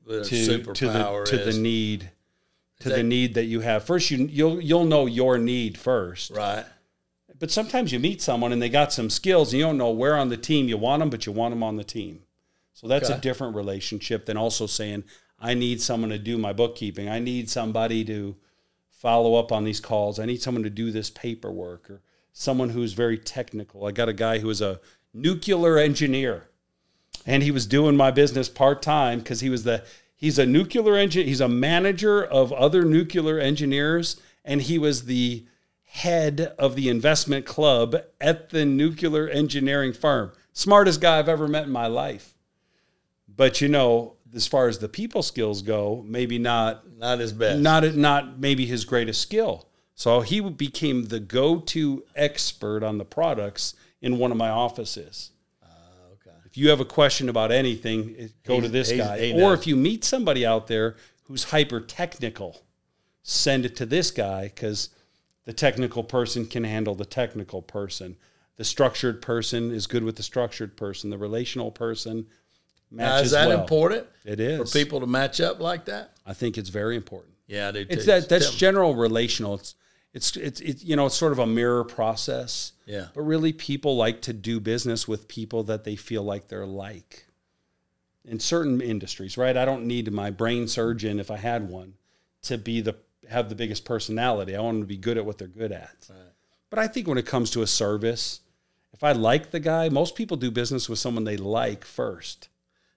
to, 0.07 0.23
to 0.75 0.87
the 0.87 1.23
to 1.27 1.41
is 1.41 1.57
the 1.57 1.63
need 1.63 2.11
to 2.81 2.89
that- 2.89 2.97
the 2.97 3.03
need 3.03 3.35
that 3.35 3.45
you 3.45 3.61
have 3.61 3.85
first 3.85 4.11
you 4.11 4.27
you'll 4.27 4.61
you'll 4.61 4.85
know 4.85 5.07
your 5.07 5.39
need 5.39 5.79
first 5.79 6.31
right. 6.31 6.65
but 7.39 7.51
sometimes 7.51 7.93
you 7.93 7.99
meet 7.99 8.21
someone 8.21 8.53
and 8.53 8.61
they 8.61 8.69
got 8.69 8.93
some 8.93 9.09
skills 9.11 9.53
and 9.53 9.61
you 9.61 9.67
don't 9.67 9.79
know 9.79 9.91
where 9.91 10.17
on 10.17 10.29
the 10.29 10.37
team 10.37 10.69
you 10.69 10.77
want 10.77 11.01
them 11.01 11.11
but 11.11 11.27
you 11.27 11.33
want 11.33 11.53
them 11.53 11.63
on 11.63 11.77
the 11.77 11.85
team 11.85 12.23
so 12.75 12.87
that's 12.87 13.09
a 13.09 13.19
different 13.19 13.57
relationship 13.57 14.27
than 14.27 14.37
also 14.37 14.67
saying 14.67 15.03
i 15.41 15.55
need 15.55 15.81
someone 15.81 16.11
to 16.11 16.19
do 16.19 16.39
my 16.39 16.53
bookkeeping. 16.53 17.09
I 17.09 17.19
need 17.19 17.49
somebody 17.49 18.05
to 18.05 18.37
follow 18.91 19.37
up 19.37 19.53
on 19.53 19.65
these 19.65 19.81
calls. 19.81 20.19
I 20.19 20.27
need 20.27 20.43
someone 20.43 20.65
to 20.65 20.71
do 20.71 20.91
this 20.91 21.11
paperwork 21.11 21.89
or 21.89 22.03
someone 22.33 22.71
who's 22.71 22.93
very 22.93 23.19
technical. 23.19 23.87
I 23.87 23.93
got 23.93 24.09
a 24.09 24.13
guy 24.13 24.39
who 24.39 24.51
is 24.51 24.61
a 24.61 24.81
nuclear 25.15 25.79
engineer 25.79 26.49
and 27.27 27.43
he 27.43 27.51
was 27.51 27.67
doing 27.67 27.97
my 27.97 28.11
business 28.11 28.49
part 28.49 28.83
time 28.83 29.21
because 29.21 29.41
he 29.41 29.51
was 29.51 29.65
the 29.65 29.85
he's 30.15 30.39
a 30.39 30.47
nuclear 30.47 30.97
engine 30.97 31.27
he's 31.27 31.41
a 31.41 31.49
manager 31.49 32.25
of 32.25 32.53
other 32.53 32.85
nuclear 32.85 33.39
engineers 33.39 34.21
and 34.45 34.63
he 34.63 34.79
was 34.79 35.05
the 35.05 35.47
head 35.85 36.55
of 36.59 36.75
the 36.75 36.89
investment 36.89 37.47
club 37.47 37.97
at 38.21 38.51
the 38.51 38.65
nuclear 38.65 39.29
engineering 39.29 39.93
firm. 39.93 40.33
Smartest 40.53 41.01
guy 41.01 41.19
i've 41.19 41.29
ever 41.29 41.49
met 41.49 41.65
in 41.65 41.71
my 41.71 41.87
life. 41.87 42.35
But 43.29 43.61
you 43.61 43.69
know 43.69 44.17
as 44.35 44.47
far 44.47 44.69
as 44.69 44.79
the 44.79 44.89
people 44.89 45.23
skills 45.23 45.63
go 45.63 46.05
maybe 46.07 46.39
not 46.39 46.85
Not 46.99 47.21
as 47.21 47.33
best. 47.33 47.61
not 47.61 47.95
not 47.97 48.39
maybe 48.39 48.67
his 48.67 48.85
greatest 48.85 49.21
skill. 49.21 49.67
So 49.95 50.21
he 50.21 50.41
became 50.41 51.07
the 51.07 51.19
go-to 51.19 52.05
expert 52.15 52.83
on 52.85 52.99
the 52.99 53.05
products 53.05 53.75
in 54.01 54.19
one 54.19 54.31
of 54.31 54.37
my 54.37 54.49
offices. 54.49 55.31
okay. 56.13 56.37
If 56.47 56.57
you 56.57 56.69
have 56.71 56.79
a 56.81 56.85
question 56.85 57.29
about 57.29 57.51
anything, 57.51 58.15
it- 58.17 58.43
go 58.45 58.61
to 58.61 58.69
this 58.69 58.93
guy. 58.93 59.19
he 59.19 59.43
Or 59.43 59.55
if 59.55 59.67
you 59.67 59.75
meet 59.77 60.05
somebody 60.05 60.47
out 60.47 60.69
there 60.69 60.97
who's 61.25 61.45
hyper 61.45 61.81
technical, 61.81 62.63
send 63.23 63.65
it 63.67 63.75
to 63.77 63.87
this 63.87 64.11
guy 64.13 64.45
because 64.45 64.91
the 65.47 65.53
technical 65.53 66.05
person 66.05 66.47
can 66.47 66.65
handle 66.65 66.95
the 66.95 67.05
technical 67.05 67.61
person. 67.63 68.17
The 68.57 68.65
structured 68.65 69.21
person 69.23 69.71
is 69.73 69.87
good 69.87 70.05
with 70.05 70.17
the 70.17 70.23
structured 70.23 70.77
person. 70.77 71.11
The 71.11 71.19
relational 71.19 71.71
person 71.71 72.27
Now, 72.91 73.19
is 73.19 73.33
that 73.33 73.49
well. 73.49 73.61
important 73.61 74.07
It 74.25 74.41
is 74.41 74.59
for 74.59 74.79
people 74.79 75.01
to 75.01 75.07
match 75.07 75.41
up 75.41 75.61
like 75.61 75.87
that? 75.87 76.13
I 76.25 76.33
think 76.33 76.57
it's 76.57 76.71
very 76.71 76.97
important. 76.97 77.35
Yeah, 77.47 77.69
I 77.69 77.73
do. 77.73 77.87
It's 77.89 78.07
that 78.07 78.29
that's 78.29 78.47
Tell 78.47 78.53
me. 78.53 78.59
general 78.59 78.95
relational. 78.95 79.55
It's 79.55 79.75
it's 80.15 80.37
it's 80.37 80.61
it, 80.61 80.85
you 80.85 80.97
know 80.97 81.07
it's 81.07 81.15
sort 81.15 81.33
of 81.33 81.39
a 81.39 81.47
mirror 81.47 81.85
process. 81.85 82.73
Yeah. 82.87 83.07
But 83.15 83.23
really, 83.23 83.53
people 83.53 83.97
like 83.97 84.23
to 84.23 84.33
do 84.33 84.61
business 84.61 85.07
with 85.07 85.29
people 85.29 85.65
that 85.65 85.85
they 85.85 85.97
feel 85.97 86.23
like 86.23 86.49
they're 86.49 86.67
like. 86.67 87.27
In 88.25 88.41
certain 88.41 88.83
industries, 88.83 89.39
right? 89.39 89.57
I 89.57 89.65
don't 89.65 89.87
need 89.87 90.13
my 90.13 90.31
brain 90.31 90.69
surgeon 90.69 91.19
if 91.19 91.31
I 91.31 91.39
had 91.39 91.71
one 91.71 91.95
to 92.43 92.59
be 92.59 92.83
the 92.83 92.97
have 93.31 93.49
the 93.49 93.55
biggest 93.55 93.87
personality. 93.87 94.55
I 94.55 94.61
want 94.61 94.77
them 94.77 94.83
to 94.83 94.87
be 94.87 94.99
good 94.99 95.17
at 95.17 95.25
what 95.25 95.39
they're 95.39 95.49
good 95.49 95.73
at. 95.73 96.09
But 96.69 96.79
I 96.79 96.89
think 96.89 97.09
when 97.09 97.17
it 97.17 97.25
comes 97.25 97.51
to 97.53 97.63
a 97.63 97.67
service, 97.67 98.41
if 98.93 99.03
I 99.03 99.13
like 99.13 99.51
the 99.51 99.61
guy, 99.61 99.89
most 99.89 100.15
people 100.15 100.37
do 100.37 100.51
business 100.51 100.89
with 100.89 100.99
someone 100.99 101.25
they 101.25 101.37
like 101.39 101.85
first. 101.85 102.49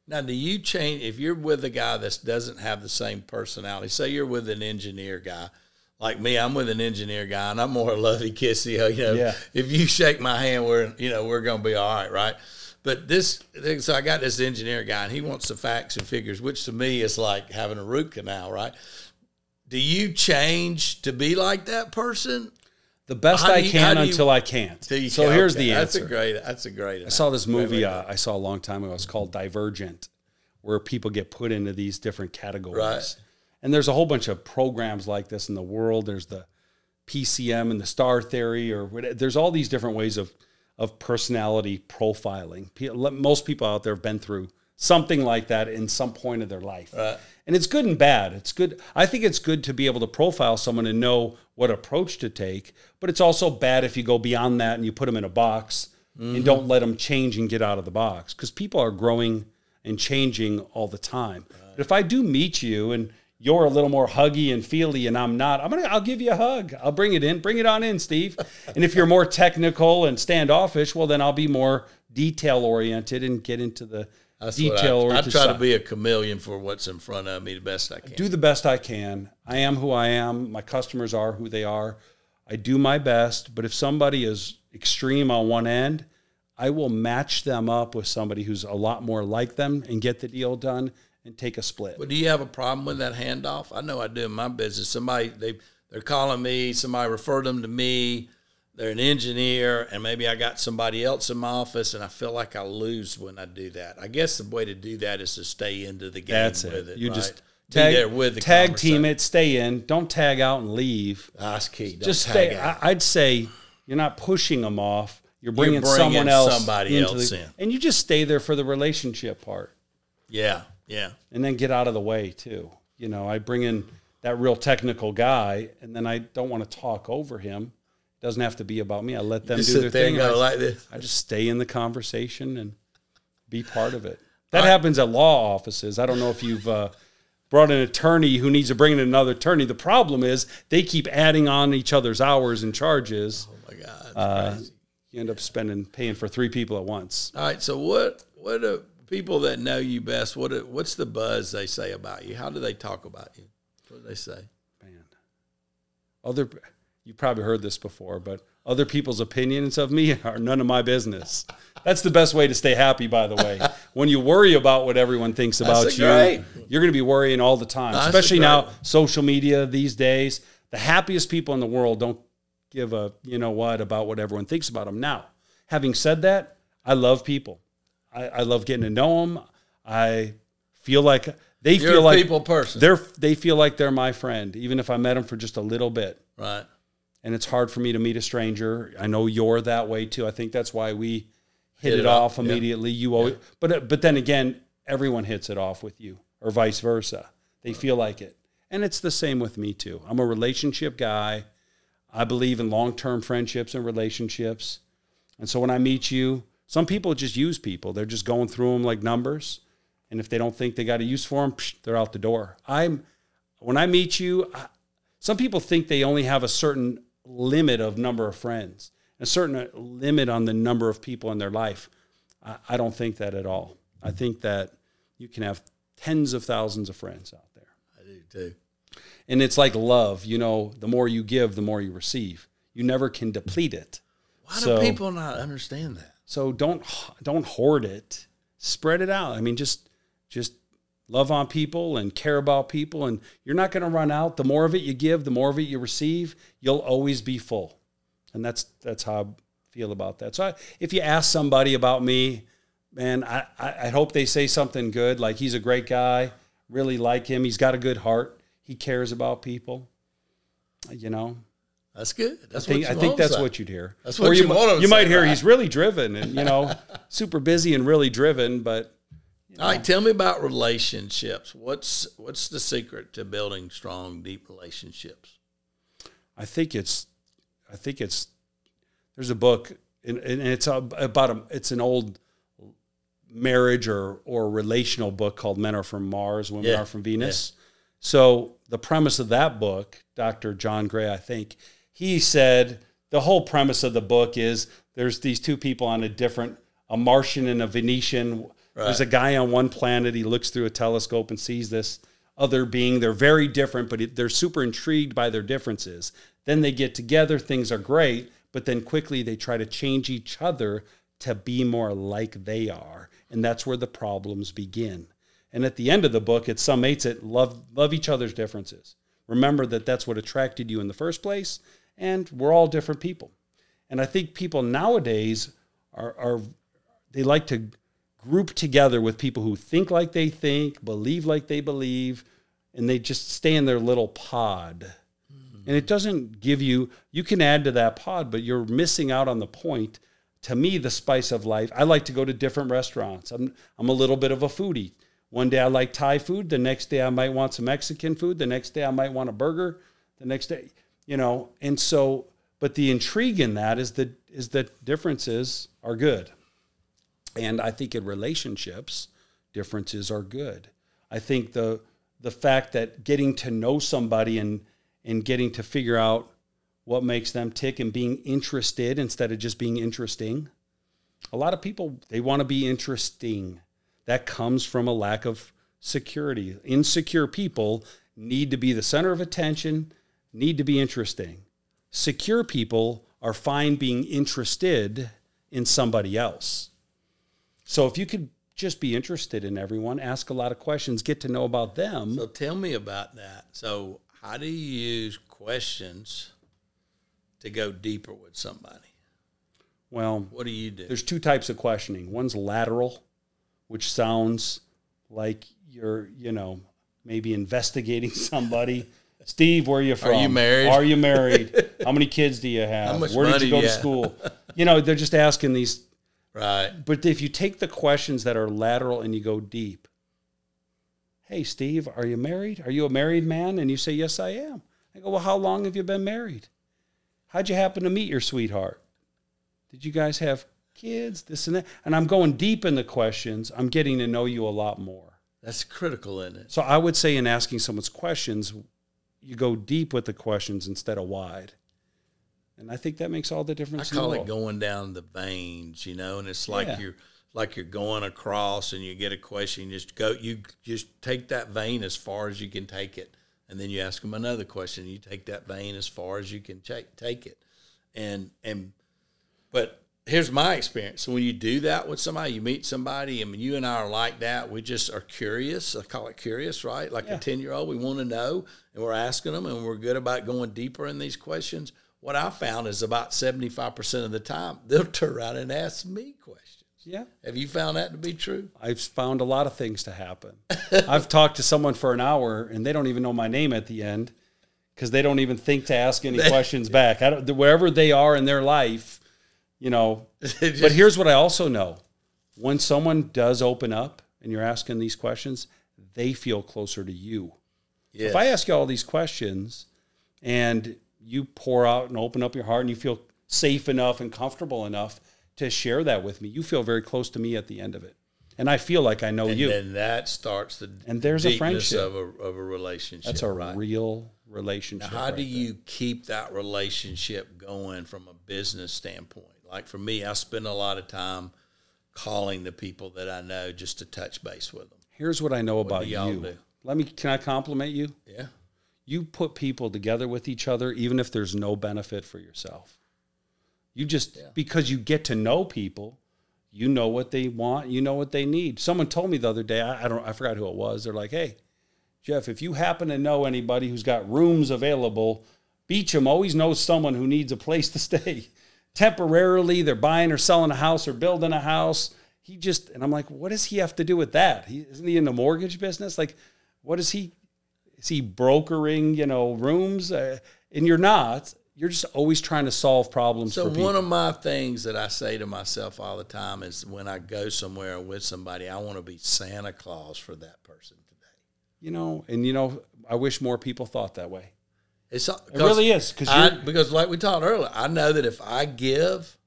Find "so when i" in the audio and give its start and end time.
205.49-205.77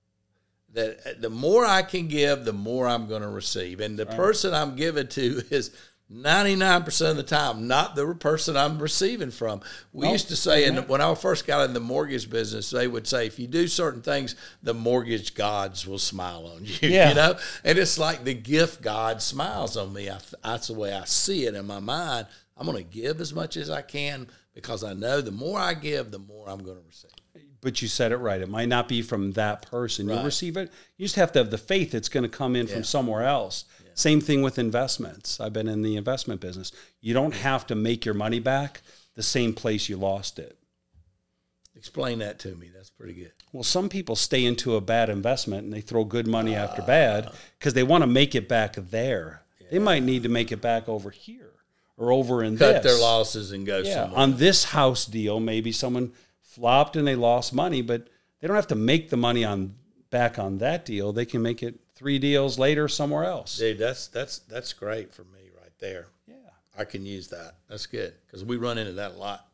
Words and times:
that 0.73 1.21
the 1.23 1.31
more 1.31 1.65
I 1.65 1.83
can 1.83 2.09
give, 2.09 2.45
the 2.45 2.53
more 2.53 2.87
I'm 2.89 3.07
going 3.07 3.23
to 3.23 3.29
receive, 3.29 3.81
and 3.81 3.99
the 3.99 4.07
person 4.07 4.53
I'm 4.53 4.77
giving 4.77 5.09
to 5.09 5.43
is 5.51 5.71
99% 6.15 7.11
of 7.11 7.17
the 7.17 7.23
time, 7.23 7.67
not 7.67 7.95
the 7.97 8.15
person 8.15 8.57
I'm 8.57 8.79
receiving 8.79 9.31
from. 9.31 9.61
We 9.93 10.09
used 10.09 10.29
to 10.29 10.37
say, 10.37 10.65
and 10.65 10.89
when 10.89 11.01
I 11.01 11.15
first 11.15 11.47
got 11.47 11.65
in 11.65 11.75
the 11.75 11.81
mortgage 11.81 12.31
business, 12.31 12.71
they 12.71 12.87
would 12.87 13.07
say, 13.07 13.27
if 13.27 13.39
you 13.39 13.47
do 13.47 13.67
certain 13.67 14.01
things, 14.03 14.37
the 14.63 14.75
mortgage 14.75 15.35
gods 15.35 15.87
will 15.87 15.99
smile 15.99 16.47
on 16.55 16.65
you. 16.65 16.75
Yeah. 16.95 17.09
You 17.11 17.15
know? 17.17 17.39
And 17.65 17.79
it's 17.79 17.99
like 17.99 18.25
the 18.25 18.35
gift 18.35 18.81
God 18.83 19.21
smiles 19.21 19.77
on 19.77 19.93
me. 19.93 20.09
I, 20.09 20.19
that's 20.43 20.69
the 20.69 20.75
way 20.75 20.93
I 20.93 21.05
see 21.05 21.47
it 21.47 21.55
in 21.55 21.67
my 21.67 21.81
mind. 21.81 22.27
I'm 22.57 22.67
going 22.67 22.79
to 22.79 22.85
give 22.85 23.21
as 23.21 23.35
much 23.35 23.57
as 23.57 23.69
I 23.69 23.83
can 23.83 24.29
because 24.55 24.85
I 24.85 24.93
know 24.93 25.21
the 25.21 25.33
more 25.33 25.59
I 25.59 25.75
give, 25.75 26.11
the 26.13 26.21
more 26.21 26.49
I'm 26.49 26.63
going 26.63 26.77
to 26.79 26.87
receive. 26.87 27.11
But 27.61 27.81
you 27.83 27.89
said 27.89 28.13
it 28.13 28.19
right. 28.19 28.41
It 28.43 28.49
might 28.51 28.69
not 28.69 28.89
be 28.89 29.01
from 29.01 29.33
that 29.33 29.63
person. 29.71 30.07
You'll 30.09 30.23
receive 30.23 30.57
it. 30.59 30.71
You 30.99 31.07
just 31.07 31.17
have 31.17 31.33
to 31.33 31.39
have 31.41 31.51
the 31.51 31.59
faith 31.59 31.95
it's 31.95 32.11
going 32.11 32.23
to 32.23 32.29
come 32.29 32.55
in 32.55 32.67
Yeah. 32.67 32.75
from 32.75 32.85
somewhere 32.85 33.23
else. 33.25 33.65
Same 33.95 34.21
thing 34.21 34.43
with 34.43 34.59
investments. 34.59 35.41
I've 35.41 35.53
been 35.53 35.69
in 35.69 35.83
the 35.83 35.97
investment 35.97 36.41
business. 36.41 36.73
You 37.01 37.15
don't 37.15 37.35
have 37.35 37.67
to 37.69 37.75
make 37.75 38.05
your 38.05 38.15
money 38.15 38.41
back 38.41 38.83
the 39.15 39.23
same 39.23 39.55
place 39.55 39.89
you 39.89 39.97
lost 39.97 40.39
it. 40.39 40.59
Explain 41.77 42.19
that 42.21 42.39
to 42.41 42.55
me. 42.55 42.71
That's 42.75 42.91
pretty 42.91 43.15
good. 43.15 43.33
Well, 43.53 43.63
some 43.63 43.89
people 43.89 44.17
stay 44.17 44.45
into 44.45 44.77
a 44.77 44.81
bad 44.81 45.11
investment 45.11 45.65
and 45.65 45.73
they 45.73 45.81
throw 45.81 46.05
good 46.05 46.27
money 46.27 46.55
after 46.55 46.83
ah. 46.83 46.87
bad 46.87 47.31
because 47.59 47.75
they 47.75 47.83
want 47.83 48.03
to 48.03 48.07
make 48.07 48.35
it 48.35 48.49
back 48.49 48.75
there. 48.75 49.43
They 49.71 49.79
might 49.79 50.03
need 50.03 50.23
to 50.23 50.29
make 50.29 50.53
it 50.53 50.61
back 50.61 50.89
over 50.89 51.11
here 51.11 51.51
or 51.97 52.13
over 52.13 52.43
in 52.43 52.57
Cut 52.57 52.83
this. 52.83 52.93
their 52.93 53.01
losses 53.01 53.53
and 53.53 53.67
go 53.67 53.79
Yeah, 53.79 53.95
somewhere. 53.95 54.21
on 54.21 54.37
this 54.37 54.65
house 54.65 55.05
deal, 55.07 55.41
maybe 55.41 55.73
someone 55.73 56.13
flopped 56.41 56.97
and 56.97 57.07
they 57.07 57.17
lost 57.17 57.53
money, 57.53 57.83
but 57.83 58.09
they 58.41 58.47
don't 58.47 58.57
have 58.57 58.67
to 58.69 58.75
make 58.75 59.11
the 59.11 59.17
money 59.17 59.45
on 59.45 59.75
back 60.11 60.39
on 60.39 60.59
that 60.59 60.85
deal. 60.85 61.13
They 61.13 61.25
can 61.25 61.43
make 61.43 61.63
it 61.63 61.81
three 61.95 62.19
deals 62.19 62.59
later 62.59 62.89
somewhere 62.89 63.25
else. 63.25 63.59
Dude, 63.59 63.79
that's 63.79 64.09
that's 64.09 64.39
that's 64.41 64.73
great 64.73 65.13
for 65.13 65.23
me 65.25 65.51
right 65.61 65.73
there. 65.79 66.07
Yeah. 66.27 66.35
I 66.77 66.85
can 66.85 67.07
use 67.07 67.29
that. 67.29 67.57
That's 67.69 67.87
good 67.87 68.15
because 68.27 68.45
we 68.45 68.57
run 68.57 68.79
into 68.79 68.93
that 68.93 69.13
a 69.13 69.15
lot. 69.15 69.47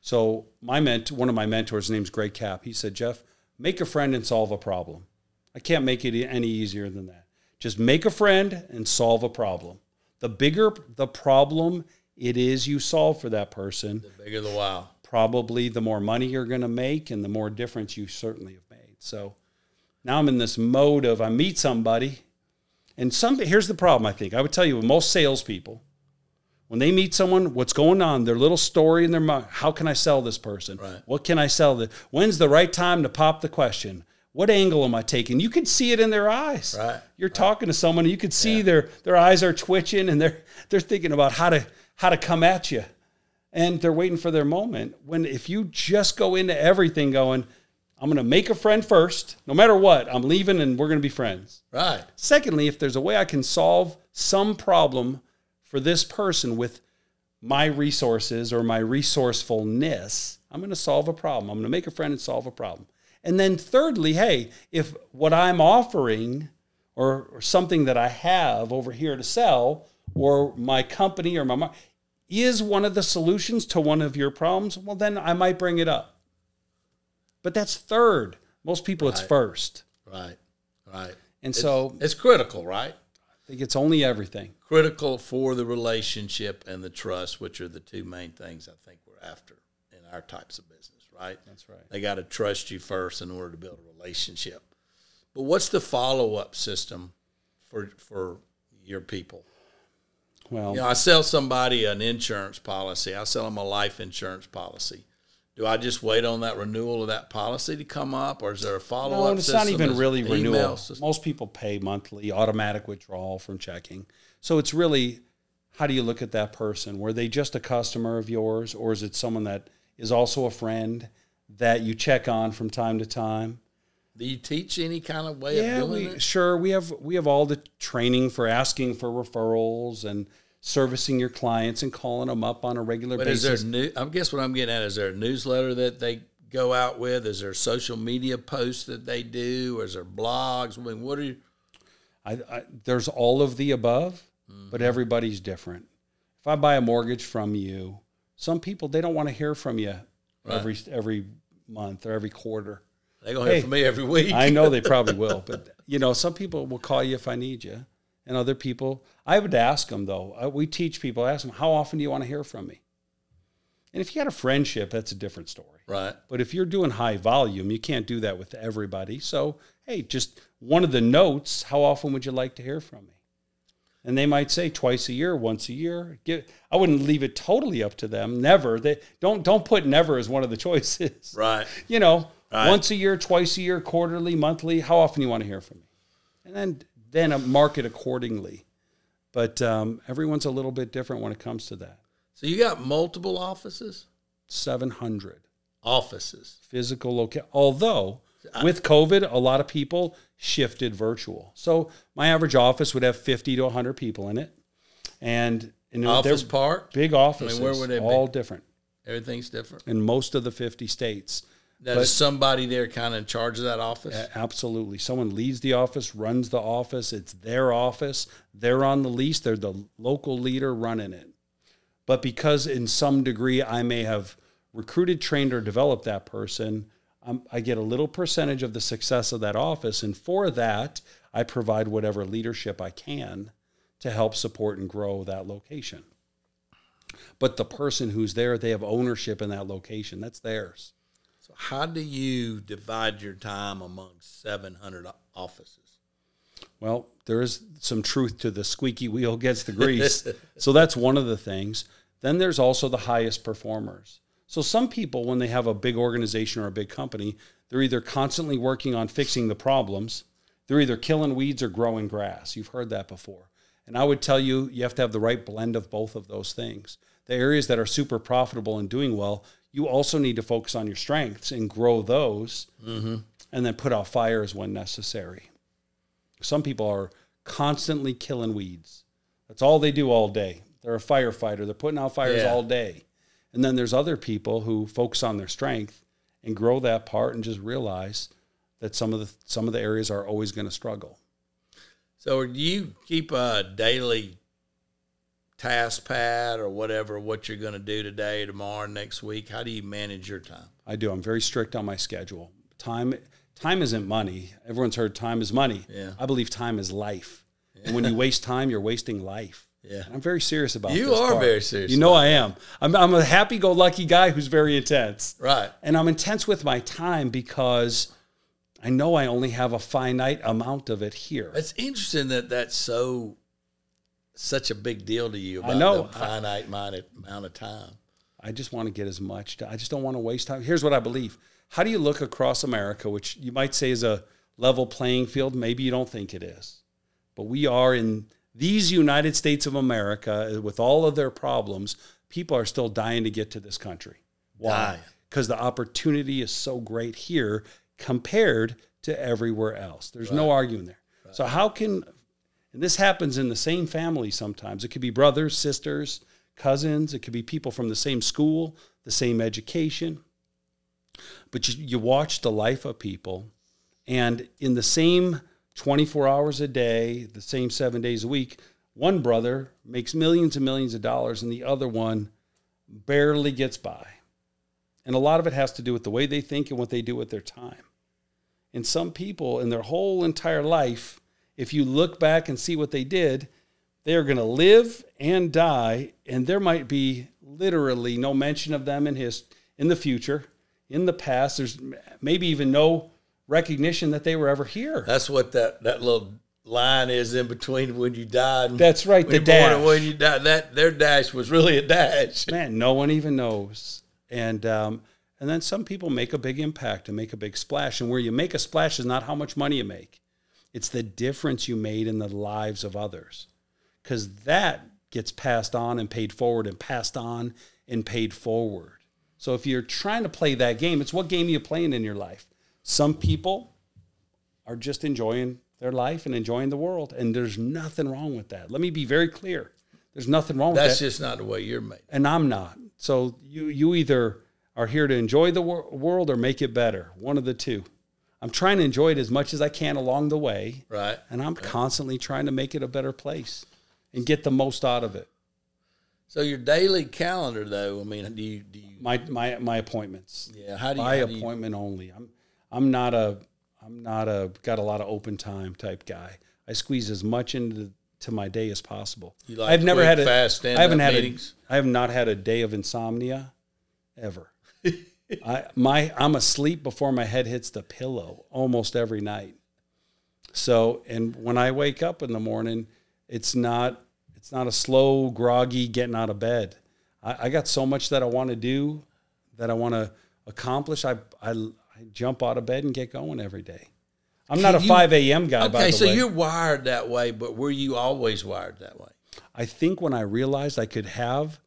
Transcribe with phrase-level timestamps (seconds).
[0.00, 2.64] So my ment, one of my mentors, name's Greg Cap.
[2.64, 3.22] He said, Jeff,
[3.58, 5.04] make a friend and solve a problem.
[5.54, 7.26] I can't make it any easier than that.
[7.60, 9.78] Just make a friend and solve a problem.
[10.18, 11.84] The bigger the problem
[12.16, 14.88] it is you solve for that person, The bigger the wow.
[15.02, 18.62] probably the more money you're going to make and the more difference you certainly have
[18.70, 18.96] made.
[18.98, 19.34] So
[20.04, 22.20] now I'm in this mode of I meet somebody,
[22.96, 24.06] and some here's the problem.
[24.06, 25.82] I think I would tell you with most salespeople,
[26.68, 29.46] when they meet someone, what's going on, their little story in their mind.
[29.48, 30.78] How can I sell this person?
[30.78, 31.02] Right.
[31.04, 31.76] What can I sell?
[31.76, 31.92] This?
[32.10, 34.04] When's the right time to pop the question?
[34.32, 35.40] What angle am I taking?
[35.40, 36.74] You can see it in their eyes.
[36.78, 37.00] Right.
[37.18, 40.38] You're talking to someone, and you can see their their eyes are twitching, and they're
[40.68, 42.84] they're thinking about how to how to come at you
[43.52, 44.96] and they're waiting for their moment.
[45.04, 47.46] When if you just go into everything going,
[48.02, 50.98] I'm going to make a friend first, no matter what, I'm leaving and we're going
[50.98, 51.62] to be friends.
[51.70, 52.02] Right.
[52.16, 55.22] Secondly, if there's a way I can solve some problem
[55.62, 56.80] for this person with
[57.40, 61.48] my resources or my resourcefulness, I'm going to solve a problem.
[61.48, 62.88] I'm going to make a friend and solve a problem.
[63.22, 66.48] And then thirdly, hey, if what I'm offering
[66.96, 71.70] or, or something that I have over here to sell or my company or my
[72.28, 75.78] is one of the solutions to one of your problems, well then I might bring
[75.78, 76.11] it up.
[77.42, 78.36] But that's third.
[78.64, 79.82] Most people it's first.
[80.06, 80.36] Right.
[80.92, 81.14] Right.
[81.42, 82.92] And so It's critical, right?
[82.94, 84.54] I think it's only everything.
[84.60, 89.00] Critical for the relationship and the trust, which are the two main things I think
[89.06, 89.56] we're after
[89.90, 91.38] in our types of business, right?
[91.46, 91.90] That's right.
[91.90, 94.62] They got to trust you first in order to build a relationship.
[95.34, 97.12] But what's the follow up system
[97.68, 98.38] for for
[98.84, 99.44] your people?
[100.50, 103.14] Well, You know, I sell somebody an insurance policy.
[103.14, 105.04] I sell them a life insurance policy.
[105.54, 108.62] Do I just wait on that renewal of that policy to come up, or is
[108.62, 109.30] there a follow no, up?
[109.30, 110.78] and it's not even really renewal.
[110.78, 111.06] System?
[111.06, 114.06] Most people pay monthly, automatic withdrawal from checking.
[114.40, 115.20] So it's really
[115.76, 116.98] how do you look at that person?
[116.98, 120.50] Were they just a customer of yours, or is it someone that is also a
[120.50, 121.08] friend
[121.58, 123.60] that you check on from time to time?
[124.16, 126.22] Do you teach any kind of way Yeah, of doing we, it?
[126.22, 126.56] sure.
[126.56, 130.26] We have we have all the training for asking for referrals and
[130.62, 133.62] servicing your clients and calling them up on a regular But is basis.
[133.64, 133.92] there new?
[133.96, 137.26] I guess what I'm getting at is there a newsletter that they go out with?
[137.26, 139.80] Is there social media posts that they do?
[139.80, 140.78] Or is there blogs?
[140.78, 141.36] I mean, what are you?
[142.24, 144.82] I, I, there's all of the above, but mm-hmm.
[144.88, 145.86] everybody's different.
[146.40, 147.98] If I buy a mortgage from you,
[148.36, 149.96] some people they don't want to hear from you
[150.48, 151.24] every every
[151.68, 152.82] month or every quarter.
[153.22, 154.32] They gonna hear from me every week.
[154.32, 157.34] I know they probably will, but you know, some people will call you if I
[157.34, 157.84] need you,
[158.26, 159.04] and other people.
[159.26, 160.50] I would ask them though.
[160.54, 161.26] We teach people.
[161.26, 162.80] Ask them how often do you want to hear from me.
[163.94, 165.80] And if you got a friendship, that's a different story.
[165.86, 166.14] right.
[166.28, 169.18] But if you're doing high volume, you can't do that with everybody.
[169.18, 173.04] So, hey, just one of the notes, how often would you like to hear from
[173.06, 173.12] me?
[174.04, 176.18] And they might say twice a year, once a year.
[176.24, 178.40] Give, I wouldn't leave it totally up to them.
[178.40, 178.80] Never.
[178.80, 181.34] They don't don't put never as one of the choices.
[181.36, 181.66] Right.
[181.86, 182.68] You know, Right.
[182.68, 184.80] once a year, twice a year, quarterly, monthly.
[184.80, 185.84] How often do you want to hear from me?
[186.44, 186.82] And then
[187.12, 188.64] then uh, mark accordingly.
[189.32, 192.00] But um, everyone's a little bit different when it comes to that.
[192.34, 194.06] So you got multiple offices.
[194.46, 195.40] Seven hundred.
[195.84, 196.58] Offices.
[196.68, 197.46] physical location.
[197.52, 198.20] Although
[198.62, 201.52] with COVID, a lot of people shifted virtual.
[201.54, 204.56] So my average office would have 50 to 100 people in it.
[205.20, 206.92] And, and Office park.
[206.92, 208.04] big offices, where would they be?
[208.04, 208.64] all different
[209.06, 209.84] Everything's different.
[209.86, 211.44] in most of the 50 states.
[211.84, 214.28] Now, is somebody there kind of in charge of that office?
[214.36, 214.98] Absolutely.
[214.98, 217.12] Someone leads the office, runs the office.
[217.12, 218.28] It's their office.
[218.54, 219.40] They're on the lease.
[219.40, 221.30] They're the local leader running it.
[222.06, 224.36] But because in some degree I may have
[224.72, 226.86] recruited, trained, or developed that person,
[227.24, 230.04] um, I get a little percentage of the success of that office.
[230.04, 231.00] And for that,
[231.34, 233.50] I provide whatever leadership I can
[234.00, 236.04] to help support and grow that location.
[237.38, 240.20] But the person who's there, they have ownership in that location.
[240.20, 240.92] That's theirs.
[241.68, 245.98] How do you divide your time among 700 offices?
[246.80, 250.26] Well, there is some truth to the squeaky wheel gets the grease.
[250.56, 251.84] so that's one of the things.
[252.20, 254.18] Then there's also the highest performers.
[254.48, 257.36] So some people, when they have a big organization or a big company,
[257.68, 260.24] they're either constantly working on fixing the problems,
[260.66, 262.56] they're either killing weeds or growing grass.
[262.56, 263.50] You've heard that before.
[263.86, 266.26] And I would tell you, you have to have the right blend of both of
[266.26, 266.98] those things.
[267.26, 270.86] The areas that are super profitable and doing well, you also need to focus on
[270.86, 273.16] your strengths and grow those mm-hmm.
[273.50, 275.50] and then put out fires when necessary.
[276.42, 277.10] Some people are
[277.44, 279.04] constantly killing weeds.
[279.48, 280.62] That's all they do all day.
[280.82, 281.64] They're a firefighter.
[281.64, 282.52] They're putting out fires yeah.
[282.52, 283.04] all day.
[283.52, 286.04] And then there's other people who focus on their strength
[286.42, 288.28] and grow that part and just realize
[288.80, 291.18] that some of the some of the areas are always going to struggle.
[292.18, 294.38] So do you keep a daily
[295.62, 299.48] task pad or whatever what you're going to do today, tomorrow, next week?
[299.48, 300.66] How do you manage your time?
[300.86, 301.12] I do.
[301.12, 302.50] I'm very strict on my schedule.
[302.78, 303.14] Time
[303.58, 304.50] time isn't money.
[304.68, 305.84] Everyone's heard time is money.
[305.88, 306.10] Yeah.
[306.18, 307.44] I believe time is life.
[307.74, 307.82] Yeah.
[307.86, 309.68] And when you waste time, you're wasting life.
[309.84, 310.02] Yeah.
[310.06, 311.44] And I'm very serious about you are part.
[311.44, 311.92] very serious.
[311.92, 312.54] You know I am.
[312.80, 315.36] I'm, I'm a happy-go-lucky guy who's very intense.
[315.40, 315.70] Right.
[315.82, 318.12] And I'm intense with my time because
[318.82, 321.52] I know I only have a finite amount of it here.
[321.54, 323.36] It's interesting that that's so
[324.34, 325.60] such a big deal to you.
[325.60, 327.92] About I know the finite I, amount of time.
[328.40, 329.58] I just want to get as much.
[329.58, 330.62] To, I just don't want to waste time.
[330.62, 331.38] Here's what I believe.
[331.68, 334.24] How do you look across America, which you might say is a
[334.56, 335.54] level playing field?
[335.54, 336.82] Maybe you don't think it is,
[337.34, 341.96] but we are in these United States of America eh, with all of their problems.
[342.28, 344.18] People are still dying to get to this country.
[344.58, 344.98] Why?
[345.28, 347.64] Because the opportunity is so great here
[347.96, 350.10] compared to everywhere else.
[350.10, 350.36] There's right.
[350.36, 351.00] no arguing there.
[351.24, 351.34] Right.
[351.34, 352.04] So how can
[352.72, 354.84] and this happens in the same family sometimes.
[354.84, 356.24] It could be brothers, sisters,
[356.56, 360.20] cousins, it could be people from the same school, the same education.
[361.50, 363.50] But you, you watch the life of people,
[364.06, 365.40] and in the same
[365.74, 368.58] 24 hours a day, the same seven days a week,
[368.94, 372.30] one brother makes millions and millions of dollars, and the other one
[372.88, 374.06] barely gets by.
[375.04, 376.90] And a lot of it has to do with the way they think and what
[376.90, 377.84] they do with their time.
[378.74, 381.20] And some people in their whole entire life,
[381.56, 383.48] if you look back and see what they did,
[384.04, 388.84] they are going to live and die, and there might be literally no mention of
[388.84, 389.44] them in his
[389.78, 390.46] in the future,
[390.88, 391.58] in the past.
[391.58, 391.78] There's
[392.20, 393.10] maybe even no
[393.46, 395.04] recognition that they were ever here.
[395.06, 396.34] That's what that that little
[396.64, 398.78] line is in between when you died.
[398.78, 399.28] That's right.
[399.28, 399.84] The dash.
[399.84, 402.46] when you died, that their dash was really a dash.
[402.50, 404.02] Man, no one even knows.
[404.30, 405.02] And um,
[405.38, 408.00] and then some people make a big impact and make a big splash.
[408.00, 410.21] And where you make a splash is not how much money you make,
[410.72, 413.46] it's the difference you made in the lives of others.
[414.02, 417.54] Because that gets passed on and paid forward and passed on
[417.86, 418.92] and paid forward.
[419.36, 422.02] So if you're trying to play that game, it's what game are you playing in
[422.02, 422.46] your life?
[422.82, 423.76] Some people
[424.66, 427.12] are just enjoying their life and enjoying the world.
[427.12, 428.70] And there's nothing wrong with that.
[428.70, 429.72] Let me be very clear.
[430.14, 431.04] There's nothing wrong That's with that.
[431.04, 432.02] That's just not the way you're made.
[432.08, 432.78] And I'm not.
[432.96, 434.40] So you you either
[434.76, 437.10] are here to enjoy the wor- world or make it better.
[437.16, 437.84] One of the two.
[438.42, 440.84] I'm trying to enjoy it as much as I can along the way.
[440.88, 441.16] Right.
[441.30, 441.64] And I'm right.
[441.64, 443.64] constantly trying to make it a better place
[444.12, 445.28] and get the most out of it.
[446.26, 450.50] So your daily calendar, though, I mean, do you do you my my my appointments?
[450.54, 452.10] Yeah, how do you by how appointment you, only?
[452.10, 452.30] I'm
[452.72, 453.38] I'm not a
[453.84, 456.38] I'm not a got a lot of open time type guy.
[456.66, 459.36] I squeeze as much into to my day as possible.
[459.46, 461.54] You like I've never had a fast I haven't had meetings?
[461.68, 463.52] a I have not had a day of insomnia
[464.20, 464.50] ever.
[465.44, 469.56] I my I'm asleep before my head hits the pillow almost every night.
[470.52, 472.86] So and when I wake up in the morning,
[473.28, 474.02] it's not
[474.36, 476.76] it's not a slow, groggy getting out of bed.
[477.22, 479.04] I, I got so much that I want to do,
[479.56, 480.12] that I want to
[480.46, 481.04] accomplish.
[481.04, 483.88] I, I I jump out of bed and get going every day.
[484.48, 485.46] I'm Can not a you, 5 a.m.
[485.46, 485.66] guy.
[485.66, 486.14] Okay, so way.
[486.14, 489.08] you're wired that way, but were you always wired that way?
[489.54, 491.58] I think when I realized I could have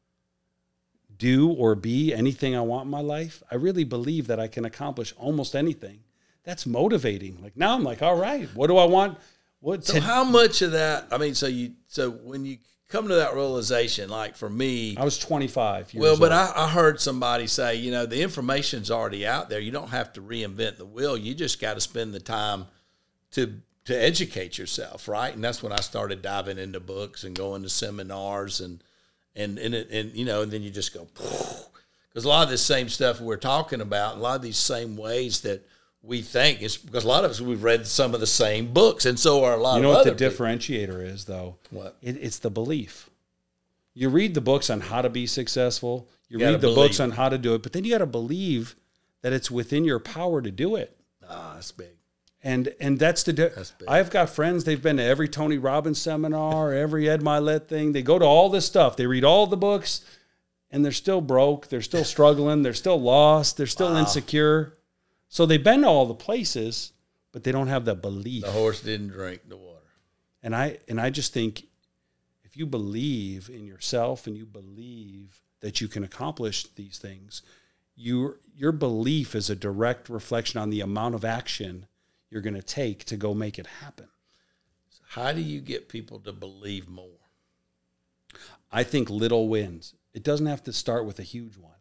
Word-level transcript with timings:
do 1.18 1.50
or 1.52 1.76
be 1.76 2.14
anything 2.14 2.56
I 2.56 2.62
want 2.62 2.86
in 2.86 2.92
my 2.92 3.02
life, 3.02 3.42
I 3.52 3.56
really 3.56 3.84
believe 3.84 4.28
that 4.28 4.40
I 4.40 4.48
can 4.48 4.66
accomplish 4.66 5.14
almost 5.18 5.56
anything. 5.56 6.00
That's 6.44 6.66
motivating. 6.66 7.42
Like 7.42 7.58
now 7.58 7.74
I'm 7.74 7.84
like, 7.84 8.02
all 8.02 8.18
right, 8.18 8.48
what 8.54 8.68
do 8.68 8.78
I 8.78 8.86
want? 8.86 9.18
What 9.60 9.86
So 9.86 10.00
how 10.00 10.24
much 10.24 10.62
of 10.62 10.74
that 10.74 11.08
I 11.12 11.18
mean, 11.18 11.34
so 11.34 11.48
you 11.48 11.74
so 11.88 12.12
when 12.12 12.46
you 12.46 12.58
come 12.90 13.08
to 13.08 13.16
that 13.16 13.34
realization, 13.34 14.10
like 14.10 14.36
for 14.36 14.50
me 14.50 14.96
I 14.98 15.04
was 15.04 15.18
25 15.18 15.94
years 15.94 16.02
Well, 16.02 16.20
but. 16.20 16.32
I, 16.32 16.52
I 16.56 16.70
heard 16.70 17.02
somebody 17.02 17.48
say, 17.48 17.76
you 17.76 17.92
know, 17.92 18.06
the 18.06 18.22
information's 18.22 18.92
already 18.92 19.26
out 19.26 19.50
there. 19.50 19.60
You 19.60 19.72
don't 19.72 19.90
have 19.90 20.14
to 20.14 20.22
reinvent 20.22 20.78
the 20.78 20.86
wheel. 20.86 21.18
You 21.18 21.34
just 21.34 21.60
got 21.60 21.74
to 21.74 21.82
spend 21.82 22.14
the 22.14 22.20
time 22.20 22.68
to 23.32 23.62
to 23.86 23.96
educate 23.96 24.58
yourself, 24.58 25.08
right? 25.08 25.34
And 25.34 25.44
that's 25.44 25.62
when 25.62 25.72
I 25.72 25.80
started 25.80 26.22
diving 26.22 26.58
into 26.58 26.80
books 26.80 27.24
and 27.24 27.36
going 27.36 27.62
to 27.64 27.70
seminars 27.70 28.60
and 28.60 28.84
and 29.36 29.58
and 29.58 29.74
it, 29.76 29.90
and 29.92 30.14
you 30.14 30.26
know, 30.26 30.42
and 30.42 30.52
then 30.52 30.62
you 30.62 30.72
just 30.72 30.94
go 30.94 31.08
because 32.10 32.26
a 32.26 32.30
lot 32.30 32.44
of 32.44 32.50
this 32.50 32.62
same 32.66 32.90
stuff 32.90 33.20
we're 33.20 33.38
talking 33.38 33.82
about, 33.82 34.16
a 34.18 34.20
lot 34.20 34.36
of 34.38 34.42
these 34.42 34.58
same 34.58 34.96
ways 34.98 35.42
that 35.42 35.68
we 36.02 36.22
think 36.22 36.62
is 36.62 36.78
because 36.78 37.04
a 37.04 37.08
lot 37.08 37.26
of 37.26 37.32
us 37.32 37.42
we've 37.42 37.64
read 37.64 37.88
some 37.88 38.14
of 38.14 38.20
the 38.20 38.28
same 38.28 38.72
books, 38.74 39.06
and 39.06 39.20
so 39.20 39.44
are 39.44 39.54
a 39.54 39.58
lot 39.58 39.78
You 39.78 39.84
know 39.84 39.90
what 39.90 40.06
the 40.06 40.12
people. 40.14 40.46
differentiator 40.46 41.06
is, 41.06 41.26
though? 41.26 41.58
What? 41.72 41.98
It, 42.02 42.18
it's 42.22 42.40
the 42.40 42.52
belief. 42.52 43.10
You 43.94 44.10
read 44.10 44.34
the 44.34 44.42
books 44.42 44.70
on 44.70 44.82
how 44.82 45.02
to 45.02 45.10
be 45.10 45.26
successful. 45.26 46.08
You, 46.28 46.40
gotta 46.40 46.54
read 46.54 46.62
the 46.62 46.76
books 46.76 47.00
on 47.00 47.12
how 47.12 47.30
to 47.30 47.38
do 47.38 47.56
it, 47.56 47.64
but 47.64 47.74
then 47.74 47.84
you 47.86 47.92
got 47.92 48.00
to 48.00 48.06
believe 48.06 48.76
that 49.22 49.32
it's 49.34 49.50
within 49.50 49.84
your 49.86 50.00
power 50.00 50.42
to 50.42 50.52
do 50.52 50.76
it. 50.76 50.96
Ah, 51.28 51.54
that's 51.56 51.72
big. 51.72 51.95
And 52.46 52.76
and 52.80 53.00
that's 53.00 53.24
the. 53.24 53.34
Di- 53.34 53.48
That's. 53.50 53.74
I've 53.88 54.12
got 54.12 54.30
friends. 54.30 54.64
They've 54.66 54.82
been 54.82 54.98
to 54.98 55.04
every 55.04 55.28
Tony 55.28 55.58
Robbins 55.58 56.00
seminar, 56.00 56.72
every 56.74 57.10
Ed 57.10 57.22
Mylett 57.22 57.68
thing. 57.68 57.92
They 57.92 58.04
go 58.04 58.20
to 58.20 58.26
all 58.26 58.52
this 58.52 58.68
stuff. 58.68 58.96
They 58.96 59.08
read 59.08 59.24
all 59.24 59.48
the 59.48 59.58
books, 59.58 60.06
and 60.70 60.86
they're 60.86 60.92
still 60.92 61.22
broke. 61.22 61.70
They're 61.70 61.82
still 61.82 62.04
struggling. 62.04 62.62
They're 62.62 62.76
still 62.76 63.02
lost. 63.02 63.58
They're 63.58 63.66
still 63.66 63.98
insecure. 63.98 64.78
So 65.28 65.48
they've 65.48 65.64
been 65.64 65.82
to 65.82 65.88
all 65.88 66.06
the 66.06 66.14
places, 66.14 66.94
but 67.32 67.44
they 67.44 67.52
don't 67.52 67.68
have 67.68 67.86
that 67.86 68.04
belief. 68.04 68.44
The 68.44 68.52
horse 68.52 68.80
didn't 68.80 69.08
drink 69.08 69.42
the 69.50 69.58
water. 69.58 69.80
And 70.44 70.56
I 70.56 70.78
and 70.88 71.02
I 71.02 71.10
just 71.10 71.34
think 71.34 71.66
if 72.44 72.56
you 72.56 72.68
believe 72.68 73.50
in 73.50 73.66
yourself 73.66 74.28
and 74.28 74.38
you 74.38 74.46
believe 74.46 75.42
that 75.62 75.82
you 75.82 75.88
can 75.88 76.04
accomplish 76.04 76.68
these 76.76 77.00
things, 77.00 77.42
your 77.96 78.38
your 78.56 78.72
belief 78.72 79.34
is 79.34 79.50
a 79.50 79.56
direct 79.56 80.10
reflection 80.10 80.62
on 80.62 80.70
the 80.70 80.82
amount 80.82 81.16
of 81.16 81.26
action 81.26 81.88
you're 82.30 82.42
going 82.42 82.56
to 82.56 82.62
take 82.62 83.06
to 83.06 83.18
go 83.18 83.34
make 83.34 83.60
it 83.60 83.68
happen. 83.68 84.08
So 84.90 85.02
How 85.08 85.32
do 85.32 85.42
you 85.42 85.62
get 85.62 85.90
people 85.90 86.20
to 86.20 86.34
believe 86.34 86.90
more? 86.90 87.20
I 88.72 88.84
think 88.84 89.10
little 89.10 89.48
wins. 89.48 89.94
It 90.14 90.24
doesn't 90.24 90.48
have 90.48 90.64
to 90.64 90.74
start 90.74 91.06
with 91.06 91.20
a 91.20 91.24
huge 91.24 91.58
one. 91.58 91.72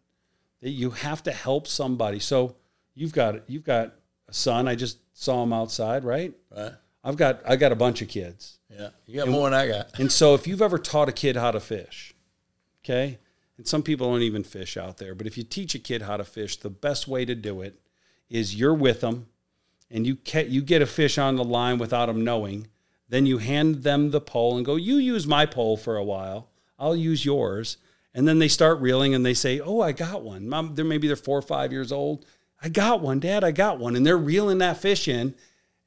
You 0.60 0.90
have 0.90 1.22
to 1.24 1.32
help 1.32 1.66
somebody. 1.66 2.20
So 2.20 2.56
you've 2.94 3.12
got 3.12 3.48
you've 3.48 3.64
got 3.64 3.94
a 4.28 4.32
son. 4.32 4.68
I 4.68 4.74
just 4.74 4.98
saw 5.12 5.42
him 5.42 5.52
outside, 5.52 6.04
right? 6.04 6.32
Right? 6.56 6.72
I've 7.02 7.16
got 7.16 7.40
I 7.46 7.56
got 7.56 7.72
a 7.72 7.76
bunch 7.76 8.00
of 8.00 8.08
kids. 8.08 8.58
Yeah, 8.70 8.88
you 9.06 9.16
got 9.16 9.28
more 9.28 9.50
than 9.50 9.58
I 9.58 9.68
got. 9.68 9.98
And 9.98 10.10
so 10.10 10.34
if 10.34 10.46
you've 10.46 10.62
ever 10.62 10.78
taught 10.78 11.08
a 11.08 11.12
kid 11.12 11.36
how 11.36 11.50
to 11.50 11.60
fish, 11.60 12.14
okay? 12.82 13.18
And 13.56 13.68
some 13.68 13.82
people 13.82 14.10
don't 14.10 14.22
even 14.22 14.42
fish 14.42 14.76
out 14.76 14.96
there, 14.96 15.14
but 15.14 15.26
if 15.26 15.36
you 15.36 15.44
teach 15.44 15.74
a 15.74 15.78
kid 15.78 16.02
how 16.02 16.16
to 16.16 16.24
fish, 16.24 16.56
the 16.56 16.70
best 16.70 17.06
way 17.06 17.24
to 17.24 17.34
do 17.34 17.60
it 17.60 17.78
is 18.28 18.56
you're 18.56 18.74
with 18.74 19.00
them 19.00 19.26
and 19.94 20.06
you 20.06 20.16
ca- 20.16 20.46
you 20.46 20.60
get 20.60 20.82
a 20.82 20.86
fish 20.86 21.16
on 21.16 21.36
the 21.36 21.44
line 21.44 21.78
without 21.78 22.06
them 22.06 22.22
knowing, 22.22 22.66
then 23.08 23.24
you 23.24 23.38
hand 23.38 23.76
them 23.76 24.10
the 24.10 24.20
pole 24.20 24.56
and 24.56 24.66
go, 24.66 24.76
"You 24.76 24.96
use 24.96 25.26
my 25.26 25.46
pole 25.46 25.78
for 25.78 25.96
a 25.96 26.04
while. 26.04 26.50
I'll 26.78 26.96
use 26.96 27.24
yours." 27.24 27.78
And 28.12 28.28
then 28.28 28.38
they 28.38 28.48
start 28.48 28.80
reeling 28.80 29.14
and 29.14 29.24
they 29.24 29.34
say, 29.34 29.60
"Oh, 29.60 29.80
I 29.80 29.92
got 29.92 30.22
one." 30.22 30.48
Mom, 30.48 30.74
they're 30.74 30.84
maybe 30.84 31.06
they're 31.06 31.16
4 31.16 31.38
or 31.38 31.42
5 31.42 31.72
years 31.72 31.90
old. 31.90 32.26
"I 32.62 32.68
got 32.68 33.00
one, 33.00 33.20
dad. 33.20 33.42
I 33.42 33.52
got 33.52 33.78
one." 33.78 33.96
And 33.96 34.04
they're 34.06 34.18
reeling 34.18 34.58
that 34.58 34.76
fish 34.76 35.08
in 35.08 35.34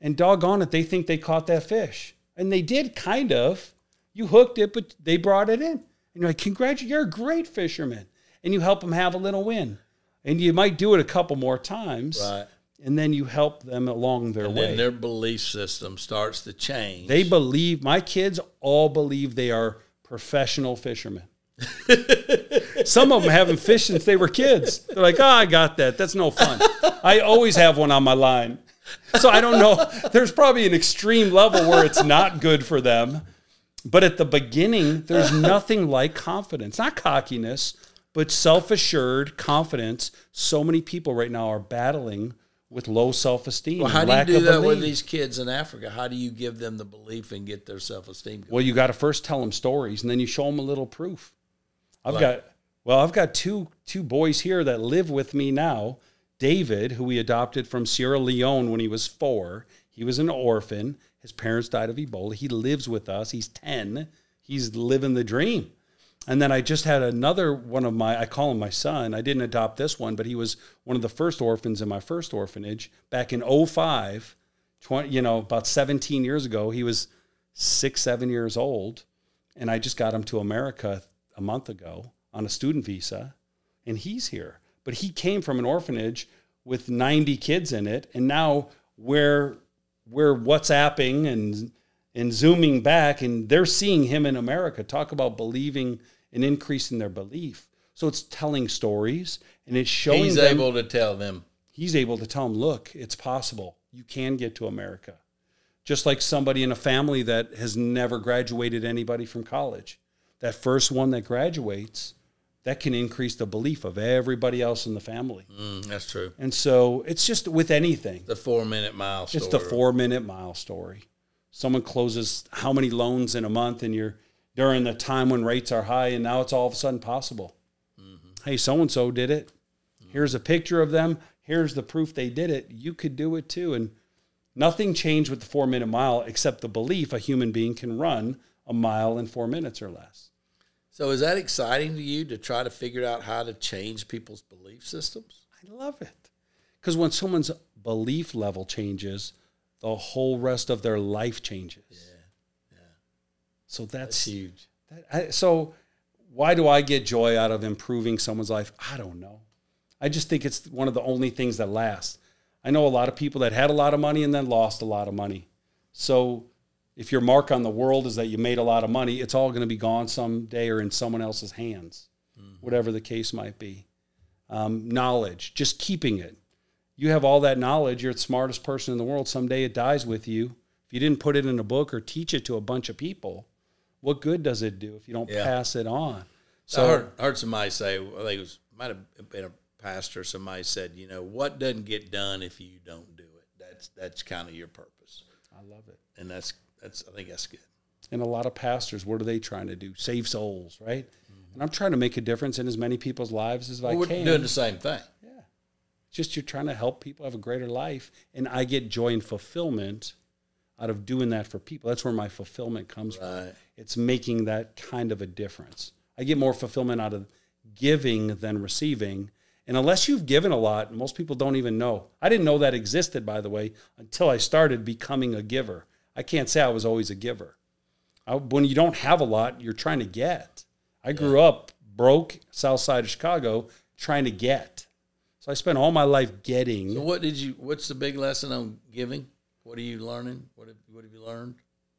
and 0.01 0.15
doggone 0.15 0.61
it, 0.61 0.71
they 0.71 0.83
think 0.83 1.07
they 1.07 1.17
caught 1.17 1.47
that 1.47 1.63
fish. 1.63 2.15
And 2.35 2.51
they 2.51 2.61
did 2.61 2.95
kind 2.95 3.31
of. 3.31 3.73
You 4.13 4.27
hooked 4.27 4.57
it, 4.57 4.73
but 4.73 4.95
they 5.01 5.17
brought 5.17 5.49
it 5.49 5.61
in. 5.61 5.71
And 5.71 5.81
you're 6.13 6.29
like, 6.29 6.37
congratulations, 6.37 6.89
you're 6.89 7.01
a 7.01 7.09
great 7.09 7.47
fisherman. 7.47 8.07
And 8.43 8.53
you 8.53 8.59
help 8.59 8.81
them 8.81 8.91
have 8.91 9.13
a 9.13 9.17
little 9.17 9.43
win. 9.43 9.79
And 10.23 10.39
you 10.41 10.53
might 10.53 10.77
do 10.77 10.93
it 10.93 10.99
a 10.99 11.03
couple 11.03 11.35
more 11.35 11.57
times. 11.57 12.19
Right. 12.21 12.47
And 12.83 12.97
then 12.97 13.11
you 13.11 13.25
help 13.25 13.63
them 13.63 13.87
along 13.87 14.33
their 14.33 14.45
And 14.45 14.55
way. 14.55 14.61
then 14.67 14.77
their 14.77 14.91
belief 14.91 15.41
system 15.41 15.97
starts 15.97 16.41
to 16.43 16.53
change. 16.53 17.07
they 17.07 17.23
believe, 17.23 17.83
my 17.83 17.99
kids 18.01 18.39
all 18.59 18.89
believe 18.89 19.33
they 19.35 19.49
are 19.51 19.77
professional 20.03 20.75
fishermen. 20.75 21.23
Some 22.85 23.11
of 23.11 23.23
them 23.23 23.31
haven't 23.31 23.57
fished 23.59 23.87
since 23.87 24.05
they 24.05 24.15
were 24.15 24.27
kids. 24.27 24.79
They're 24.85 25.01
like, 25.01 25.19
oh, 25.19 25.23
I 25.25 25.45
got 25.47 25.77
that. 25.77 25.97
That's 25.97 26.15
no 26.15 26.29
fun. 26.31 26.59
I 27.03 27.19
always 27.19 27.55
have 27.55 27.77
one 27.77 27.91
on 27.91 28.03
my 28.03 28.13
line. 28.13 28.59
So 29.15 29.29
I 29.29 29.41
don't 29.41 29.59
know. 29.59 29.83
There's 30.11 30.31
probably 30.31 30.65
an 30.67 30.73
extreme 30.73 31.31
level 31.31 31.69
where 31.69 31.83
it's 31.83 32.03
not 32.03 32.41
good 32.41 32.65
for 32.65 32.79
them. 32.79 33.21
But 33.83 34.03
at 34.03 34.17
the 34.17 34.25
beginning, 34.25 35.03
there's 35.03 35.31
nothing 35.31 35.87
like 35.89 36.13
confidence, 36.13 36.77
not 36.77 36.95
cockiness, 36.95 37.75
but 38.13 38.31
self 38.31 38.69
assured 38.71 39.37
confidence. 39.37 40.11
So 40.31 40.63
many 40.63 40.81
people 40.81 41.15
right 41.15 41.31
now 41.31 41.47
are 41.49 41.59
battling 41.59 42.33
with 42.69 42.87
low 42.87 43.11
self 43.11 43.47
esteem. 43.47 43.79
well, 43.79 43.89
how 43.89 44.05
do 44.05 44.13
you 44.13 44.39
do 44.39 44.45
that 44.45 44.61
with 44.61 44.81
these 44.81 45.01
kids 45.01 45.39
in 45.39 45.49
Africa? 45.49 45.89
How 45.89 46.07
do 46.07 46.15
you 46.15 46.31
give 46.31 46.59
them 46.59 46.77
the 46.77 46.85
belief 46.85 47.31
and 47.31 47.45
get 47.45 47.65
their 47.65 47.79
self 47.79 48.07
esteem? 48.07 48.45
Well, 48.49 48.63
you 48.63 48.73
got 48.73 48.87
to 48.87 48.93
first 48.93 49.23
tell 49.25 49.39
them 49.39 49.51
stories, 49.51 50.01
and 50.01 50.09
then 50.09 50.19
you 50.19 50.27
show 50.27 50.45
them 50.45 50.59
a 50.59 50.63
little 50.63 50.85
proof. 50.85 51.33
I've 52.03 52.19
got 52.19 52.43
well, 52.83 52.99
I've 52.99 53.13
got 53.13 53.33
two 53.33 53.67
two 53.85 54.03
boys 54.03 54.41
here 54.41 54.63
that 54.63 54.79
live 54.79 55.09
with 55.09 55.33
me 55.33 55.51
now. 55.51 55.97
David, 56.39 56.93
who 56.93 57.03
we 57.03 57.17
adopted 57.17 57.67
from 57.67 57.87
Sierra 57.87 58.19
Leone 58.19 58.69
when 58.69 58.79
he 58.79 58.87
was 58.87 59.07
four, 59.07 59.65
he 59.89 60.03
was 60.03 60.19
an 60.19 60.29
orphan. 60.29 60.97
His 61.19 61.31
parents 61.31 61.67
died 61.67 61.89
of 61.89 61.95
Ebola. 61.95 62.35
He 62.35 62.47
lives 62.47 62.87
with 62.87 63.09
us. 63.09 63.31
He's 63.31 63.47
ten. 63.47 64.07
He's 64.41 64.75
living 64.75 65.15
the 65.15 65.23
dream. 65.23 65.71
And 66.29 66.41
then 66.41 66.51
I 66.51 66.59
just 66.59 66.83
had 66.83 67.01
another 67.01 67.53
one 67.53 67.85
of 67.85 67.93
my, 67.93 68.19
I 68.19 68.25
call 68.25 68.51
him 68.51 68.59
my 68.59 68.69
son. 68.69 69.13
I 69.13 69.21
didn't 69.21 69.43
adopt 69.43 69.77
this 69.77 69.97
one, 69.97 70.17
but 70.17 70.25
he 70.25 70.35
was 70.35 70.57
one 70.83 70.97
of 70.97 71.01
the 71.01 71.07
first 71.07 71.41
orphans 71.41 71.81
in 71.81 71.87
my 71.87 72.01
first 72.01 72.33
orphanage 72.33 72.91
back 73.09 73.31
in 73.31 73.41
05, 73.41 74.35
20, 74.81 75.07
you 75.07 75.21
know, 75.21 75.37
about 75.37 75.65
17 75.65 76.25
years 76.25 76.45
ago. 76.45 76.69
He 76.69 76.83
was 76.83 77.07
six, 77.53 78.01
seven 78.01 78.29
years 78.29 78.57
old. 78.57 79.05
And 79.55 79.71
I 79.71 79.79
just 79.79 79.95
got 79.95 80.13
him 80.13 80.23
to 80.25 80.39
America 80.39 81.01
a 81.37 81.41
month 81.41 81.69
ago 81.69 82.11
on 82.33 82.45
a 82.45 82.49
student 82.49 82.83
visa. 82.83 83.33
And 83.85 83.97
he's 83.97 84.27
here. 84.27 84.59
But 84.83 84.95
he 84.95 85.09
came 85.09 85.41
from 85.41 85.59
an 85.59 85.65
orphanage 85.65 86.27
with 86.65 86.89
90 86.89 87.37
kids 87.37 87.71
in 87.71 87.87
it. 87.87 88.11
And 88.13 88.27
now 88.27 88.67
we're, 88.97 89.57
we're 90.05 90.35
WhatsApping 90.35 91.25
and, 91.25 91.71
and 92.13 92.33
zooming 92.33 92.81
back, 92.81 93.21
and 93.21 93.47
they're 93.47 93.65
seeing 93.65 94.03
him 94.03 94.25
in 94.25 94.35
America. 94.35 94.83
Talk 94.83 95.13
about 95.13 95.37
believing 95.37 96.01
and 96.31 96.43
increasing 96.43 96.99
their 96.99 97.09
belief. 97.09 97.67
So 97.93 98.07
it's 98.07 98.21
telling 98.23 98.67
stories 98.67 99.39
and 99.65 99.75
it's 99.75 99.89
showing 99.89 100.25
He's 100.25 100.35
them 100.35 100.55
able 100.55 100.73
to 100.73 100.83
tell 100.83 101.15
them. 101.17 101.45
he's 101.71 101.95
able 101.95 102.17
to 102.19 102.27
tell 102.27 102.47
them, 102.47 102.57
look, 102.57 102.91
it's 102.93 103.15
possible. 103.15 103.77
You 103.91 104.03
can 104.03 104.37
get 104.37 104.55
to 104.55 104.67
America. 104.67 105.15
Just 105.83 106.05
like 106.05 106.21
somebody 106.21 106.63
in 106.63 106.71
a 106.71 106.75
family 106.75 107.23
that 107.23 107.53
has 107.55 107.75
never 107.77 108.19
graduated 108.19 108.83
anybody 108.83 109.25
from 109.25 109.43
college. 109.43 109.99
That 110.41 110.53
first 110.53 110.91
one 110.91 111.11
that 111.11 111.21
graduates, 111.21 112.13
that 112.63 112.79
can 112.81 112.93
increase 112.93 113.35
the 113.35 113.45
belief 113.47 113.85
of 113.85 113.97
everybody 113.97 114.61
else 114.61 114.85
in 114.85 114.93
the 114.93 114.99
family. 114.99 115.45
Mm, 115.57 115.85
that's 115.85 116.11
true. 116.11 116.33
And 116.37 116.53
so 116.53 117.03
it's 117.07 117.25
just 117.25 117.47
with 117.47 117.71
anything. 117.71 118.23
The 118.25 118.35
four 118.35 118.65
minute 118.65 118.93
mile 118.95 119.25
story. 119.27 119.43
It's 119.43 119.51
the 119.51 119.59
four 119.59 119.93
minute 119.93 120.25
mile 120.25 120.53
story. 120.53 121.03
Someone 121.51 121.81
closes 121.81 122.43
how 122.51 122.73
many 122.73 122.89
loans 122.91 123.33
in 123.33 123.45
a 123.45 123.49
month, 123.49 123.81
and 123.81 123.95
you're 123.95 124.17
during 124.57 124.83
the 124.83 124.93
time 124.93 125.29
when 125.29 125.45
rates 125.45 125.71
are 125.71 125.83
high, 125.83 126.07
and 126.07 126.23
now 126.23 126.41
it's 126.41 126.51
all 126.51 126.67
of 126.67 126.73
a 126.73 126.75
sudden 126.75 126.99
possible. 126.99 127.55
Mm-hmm. 128.01 128.43
Hey, 128.43 128.57
so 128.57 128.81
and 128.81 128.91
so 128.91 129.11
did 129.11 129.29
it. 129.29 129.53
Here's 130.09 130.33
a 130.33 130.39
picture 130.39 130.81
of 130.81 130.91
them. 130.91 131.19
Here's 131.41 131.75
the 131.75 131.83
proof 131.83 132.13
they 132.13 132.29
did 132.29 132.49
it. 132.49 132.71
You 132.71 132.93
could 132.93 133.15
do 133.15 133.35
it 133.35 133.47
too. 133.47 133.73
And 133.73 133.91
nothing 134.55 134.93
changed 134.93 135.29
with 135.29 135.41
the 135.41 135.45
four 135.45 135.67
minute 135.67 135.87
mile 135.87 136.21
except 136.21 136.61
the 136.61 136.67
belief 136.67 137.13
a 137.13 137.19
human 137.19 137.51
being 137.51 137.75
can 137.75 137.99
run 137.99 138.39
a 138.65 138.73
mile 138.73 139.19
in 139.19 139.27
four 139.27 139.47
minutes 139.47 139.81
or 139.81 139.89
less. 139.89 140.31
So 140.89 141.11
is 141.11 141.19
that 141.19 141.37
exciting 141.37 141.95
to 141.95 142.01
you 142.01 142.25
to 142.25 142.37
try 142.37 142.63
to 142.63 142.71
figure 142.71 143.05
out 143.05 143.23
how 143.23 143.43
to 143.43 143.53
change 143.53 144.07
people's 144.07 144.41
belief 144.41 144.87
systems? 144.87 145.45
I 145.63 145.71
love 145.71 146.01
it. 146.01 146.31
Because 146.81 146.97
when 146.97 147.11
someone's 147.11 147.51
belief 147.83 148.33
level 148.33 148.65
changes, 148.65 149.33
the 149.81 149.95
whole 149.95 150.39
rest 150.39 150.71
of 150.71 150.81
their 150.81 150.97
life 150.97 151.43
changes. 151.43 151.83
Yeah. 151.89 152.06
So 153.67 153.83
that's, 153.83 153.91
That's 153.91 154.25
huge. 154.25 154.67
that, 154.89 155.05
I, 155.11 155.29
so 155.29 155.73
why 156.33 156.55
do 156.55 156.67
I 156.67 156.81
get 156.81 157.05
joy 157.05 157.37
out 157.37 157.51
of 157.51 157.63
improving 157.63 158.17
someone's 158.17 158.49
life? 158.49 158.71
I 158.91 158.97
don't 158.97 159.19
know. 159.19 159.41
I 159.99 160.09
just 160.09 160.29
think 160.29 160.45
it's 160.45 160.67
one 160.67 160.87
of 160.87 160.93
the 160.93 161.01
only 161.01 161.29
things 161.29 161.57
that 161.57 161.69
lasts. 161.69 162.17
I 162.63 162.71
know 162.71 162.85
a 162.85 162.89
lot 162.89 163.07
of 163.07 163.15
people 163.15 163.41
that 163.41 163.53
had 163.53 163.69
a 163.69 163.73
lot 163.73 163.93
of 163.93 163.99
money 163.99 164.23
and 164.23 164.33
then 164.33 164.47
lost 164.47 164.81
a 164.81 164.85
lot 164.85 165.07
of 165.07 165.13
money. 165.13 165.47
So 165.91 166.45
if 166.95 167.11
your 167.11 167.21
mark 167.21 167.51
on 167.51 167.63
the 167.63 167.69
world 167.69 168.05
is 168.05 168.15
that 168.15 168.27
you 168.27 168.37
made 168.37 168.57
a 168.57 168.63
lot 168.63 168.83
of 168.83 168.89
money, 168.89 169.21
it's 169.21 169.33
all 169.33 169.49
going 169.49 169.61
to 169.61 169.67
be 169.67 169.77
gone 169.77 170.07
someday 170.07 170.69
or 170.69 170.81
in 170.81 170.91
someone 170.91 171.21
else's 171.21 171.51
hands, 171.53 172.09
whatever 172.61 172.91
the 172.91 173.01
case 173.01 173.33
might 173.33 173.57
be. 173.57 173.85
Um, 174.49 174.89
knowledge, 174.89 175.53
just 175.55 175.79
keeping 175.79 176.19
it. 176.19 176.37
You 176.95 177.09
have 177.09 177.25
all 177.25 177.41
that 177.41 177.57
knowledge. 177.57 178.03
You're 178.03 178.13
the 178.13 178.19
smartest 178.19 178.63
person 178.63 178.93
in 178.93 178.97
the 178.97 179.03
world. 179.03 179.27
Someday 179.27 179.63
it 179.63 179.73
dies 179.73 180.05
with 180.05 180.27
you. 180.27 180.55
If 180.87 180.93
you 180.93 180.99
didn't 180.99 181.19
put 181.19 181.35
it 181.35 181.45
in 181.45 181.59
a 181.59 181.63
book 181.63 181.93
or 181.93 181.99
teach 181.99 182.33
it 182.33 182.45
to 182.45 182.55
a 182.55 182.61
bunch 182.61 182.89
of 182.89 182.97
people, 182.97 183.45
what 184.07 184.21
good 184.21 184.41
does 184.41 184.61
it 184.61 184.79
do 184.79 184.95
if 184.95 185.07
you 185.07 185.13
don't 185.13 185.29
Yeah. 185.29 185.43
pass 185.43 185.75
it 185.75 185.85
on? 185.87 186.25
So 186.65 186.83
I 186.83 186.87
heard, 186.87 187.11
heard 187.19 187.37
somebody 187.37 187.69
say, 187.69 187.97
I 187.97 187.99
think 188.23 188.37
it 188.37 188.39
was 188.39 188.59
might 188.77 188.87
have 188.89 189.29
been 189.29 189.45
a 189.45 189.51
pastor. 189.81 190.23
Somebody 190.23 190.63
said, 190.63 190.91
you 190.95 191.07
know, 191.07 191.21
what 191.21 191.59
doesn't 191.59 191.85
get 191.85 192.11
done 192.11 192.41
if 192.41 192.61
you 192.61 192.79
don't 192.85 193.15
do 193.17 193.23
it? 193.23 193.45
That's 193.59 193.89
that's 193.89 194.23
kind 194.23 194.47
of 194.47 194.55
your 194.55 194.67
purpose, 194.67 195.23
I 195.57 195.61
love 195.63 195.83
it. 195.87 195.99
and 196.17 196.29
that's 196.29 196.53
that's 196.81 197.03
I 197.07 197.11
think 197.15 197.27
that's 197.29 197.47
good. 197.47 197.59
And 198.11 198.21
a 198.21 198.25
lot 198.25 198.45
of 198.45 198.55
pastors, 198.55 199.05
what 199.05 199.19
are 199.21 199.25
they 199.25 199.39
trying 199.39 199.67
to 199.67 199.75
do? 199.75 199.93
Save 199.95 200.27
souls, 200.29 200.77
right? 200.79 201.05
And 201.53 201.61
I'm 201.63 201.69
trying 201.69 201.91
to 201.91 201.97
make 201.97 202.15
a 202.17 202.21
difference 202.21 202.59
in 202.59 202.67
as 202.67 202.77
many 202.77 202.97
people's 202.97 203.31
lives 203.31 203.69
as 203.69 203.83
I 203.83 203.89
Well, 203.89 203.97
we're 203.97 204.05
can. 204.07 204.23
doing 204.25 204.41
the 204.41 204.47
same 204.47 204.77
thing. 204.77 205.01
It's 206.09 206.15
just 206.15 206.35
you're 206.37 206.43
trying 206.43 206.67
to 206.67 206.73
help 206.73 207.03
people 207.03 207.25
have 207.25 207.33
a 207.35 207.39
greater 207.39 207.67
life. 207.67 208.11
And 208.33 208.47
I 208.47 208.63
get 208.63 208.87
joy 208.89 209.11
and 209.11 209.21
fulfillment 209.23 210.13
out 210.79 210.89
of 210.89 211.05
doing 211.05 211.29
that 211.29 211.47
for 211.47 211.59
people. 211.59 211.89
That's 211.89 212.05
where 212.05 212.13
my 212.13 212.27
fulfillment 212.27 212.87
comes 212.87 213.15
from. 213.15 213.25
It's 213.75 213.97
making 213.97 214.45
that 214.45 214.75
kind 214.75 215.11
of 215.11 215.21
a 215.21 215.27
difference. 215.27 215.91
I 216.17 216.23
get 216.23 216.37
more 216.37 216.53
fulfillment 216.53 217.01
out 217.01 217.13
of 217.13 217.27
giving 217.75 218.27
than 218.27 218.61
receiving. 218.61 219.31
And 219.65 219.75
unless 219.75 220.07
you've 220.07 220.25
given 220.25 220.51
a 220.51 220.57
lot, 220.57 220.93
most 220.93 221.15
people 221.15 221.35
don't 221.35 221.55
even 221.55 221.77
know. 221.77 222.07
I 222.21 222.29
didn't 222.29 222.45
know 222.45 222.57
that 222.59 222.73
existed, 222.73 223.25
by 223.25 223.41
the 223.41 223.49
way, 223.49 223.73
until 223.97 224.29
I 224.29 224.37
started 224.37 224.85
becoming 224.85 225.35
a 225.35 225.43
giver. 225.43 225.85
I 226.15 226.23
can't 226.23 226.49
say 226.49 226.61
I 226.61 226.69
was 226.69 226.85
always 226.85 227.09
a 227.09 227.15
giver. 227.15 227.57
I, 228.25 228.35
when 228.35 228.65
you 228.65 228.75
don't 228.75 228.95
have 228.97 229.19
a 229.19 229.25
lot, 229.25 229.61
you're 229.61 229.73
trying 229.73 229.99
to 229.99 230.05
get. 230.05 230.63
I 231.03 231.13
grew 231.13 231.39
up 231.39 231.71
broke, 231.95 232.39
south 232.51 232.79
side 232.79 233.03
of 233.03 233.09
Chicago, 233.09 233.67
trying 233.97 234.23
to 234.25 234.31
get. 234.31 234.87
So 235.39 235.51
I 235.51 235.55
spent 235.55 235.77
all 235.77 235.91
my 235.91 236.03
life 236.03 236.43
getting. 236.43 236.93
So 236.93 237.01
what 237.01 237.21
did 237.21 237.37
you? 237.37 237.55
What's 237.57 237.87
the 237.87 237.95
big 237.95 238.17
lesson 238.17 238.51
on 238.51 238.79
giving? 238.91 239.27
What 239.67 239.77
are 239.77 239.81
you 239.81 239.99
learning? 239.99 240.47
What 240.55 240.69
have, 240.69 240.77
what 240.91 241.03
have 241.03 241.11
you 241.13 241.23
learned? 241.25 241.55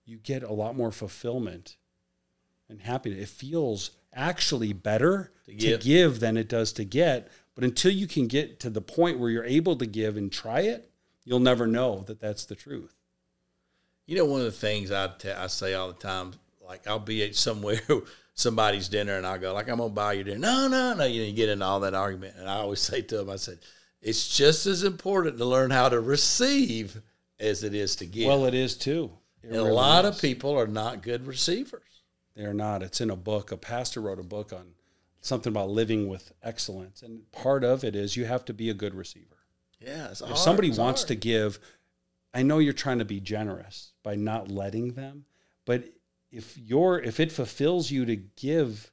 you 0.07 0.17
get 0.17 0.43
a 0.43 0.51
lot 0.51 0.75
more 0.75 0.91
fulfillment 0.91 1.77
and 2.71 2.81
happiness. 2.81 3.21
It 3.21 3.29
feels 3.29 3.91
actually 4.15 4.73
better 4.73 5.33
To 5.45 5.51
to 5.53 5.57
give. 5.59 5.81
give. 5.83 6.21
than 6.21 6.39
it 6.39 6.49
does 6.49 6.73
to 6.75 6.85
get. 6.85 7.29
But 7.55 7.63
until 7.65 7.93
you 7.93 8.07
can 8.07 8.27
get 8.27 8.59
to 8.61 8.71
the 8.71 8.81
point 8.81 9.19
where 9.19 9.29
you're 9.29 9.45
able 9.45 9.77
to 9.77 9.85
give 9.85 10.17
and 10.17 10.33
try 10.33 10.61
it, 10.61 10.91
you'll 11.27 11.41
never 11.41 11.67
know 11.67 12.05
that 12.07 12.21
that's 12.21 12.47
the 12.47 12.55
truth. 12.55 12.95
You 14.07 14.17
know, 14.17 14.25
one 14.25 14.41
of 14.41 14.47
the 14.47 14.51
things 14.53 14.91
I 14.91 15.09
te- 15.19 15.31
I 15.33 15.47
say 15.49 15.75
all 15.75 15.89
the 15.89 15.99
time, 15.99 16.33
like 16.67 16.87
I'll 16.87 16.99
be 16.99 17.23
at 17.25 17.37
somewhere, 17.37 17.79
somebody's 18.35 18.89
dinner, 18.89 19.15
and 19.19 19.27
I'll 19.27 19.39
go, 19.39 19.53
like, 19.53 19.69
I'm 19.69 19.77
gonna 19.77 19.91
buy 19.91 20.15
you 20.15 20.25
dinner. 20.25 20.39
No, 20.39 20.69
no, 20.69 20.95
no. 20.95 21.05
You 21.05 21.21
know, 21.21 21.27
you 21.27 21.35
get 21.35 21.51
into 21.51 21.67
all 21.67 21.81
that 21.81 21.93
argument, 21.93 22.37
and 22.39 22.49
I 22.49 22.55
always 22.61 22.81
say 22.91 23.03
to 23.03 23.19
them, 23.19 23.29
I 23.29 23.37
said, 23.37 23.59
it's 24.01 24.35
just 24.35 24.65
as 24.65 24.85
important 24.85 25.37
to 25.37 25.45
learn 25.45 25.71
how 25.71 25.91
to 25.91 26.01
receive 26.01 27.03
as 27.41 27.63
it 27.65 27.75
is 27.75 27.97
to 27.97 28.07
give. 28.07 28.27
Well, 28.27 28.45
it 28.45 28.55
is 28.55 28.77
too. 28.77 29.13
It 29.43 29.49
and 29.49 29.57
a 29.57 29.63
really 29.63 29.73
lot 29.73 30.05
of 30.05 30.21
people 30.21 30.59
are 30.59 30.67
not 30.67 31.03
good 31.03 31.27
receivers. 31.27 31.83
They're 32.35 32.55
not. 32.55 32.83
It's 32.83 33.01
in 33.01 33.11
a 33.11 33.17
book. 33.17 33.51
A 33.51 33.57
pastor 33.57 34.01
wrote 34.01 34.21
a 34.21 34.25
book 34.25 34.53
on 34.53 34.75
something 35.21 35.53
about 35.53 35.71
living 35.71 36.09
with 36.09 36.33
excellence. 36.43 37.03
And 37.03 37.31
part 37.33 37.65
of 37.65 37.85
it 37.85 37.97
is 37.97 38.17
you 38.17 38.27
have 38.27 38.45
to 38.47 38.55
be 38.55 38.71
a 38.71 38.75
good 38.75 38.95
receiver. 38.95 39.37
Yeah, 39.81 40.11
if 40.11 40.21
hard. 40.21 40.39
somebody 40.39 40.71
wants 40.71 41.03
hard. 41.03 41.09
to 41.09 41.15
give, 41.15 41.59
I 42.35 42.43
know 42.43 42.59
you're 42.59 42.73
trying 42.73 42.99
to 42.99 43.05
be 43.05 43.21
generous 43.21 43.93
by 44.03 44.17
not 44.17 44.51
letting 44.51 44.95
them, 44.95 45.25
but 45.65 45.85
if 46.31 46.59
you're 46.59 46.99
if 46.99 47.21
it 47.21 47.33
fulfills 47.33 47.91
you 47.91 48.05
to 48.05 48.17
give, 48.17 48.93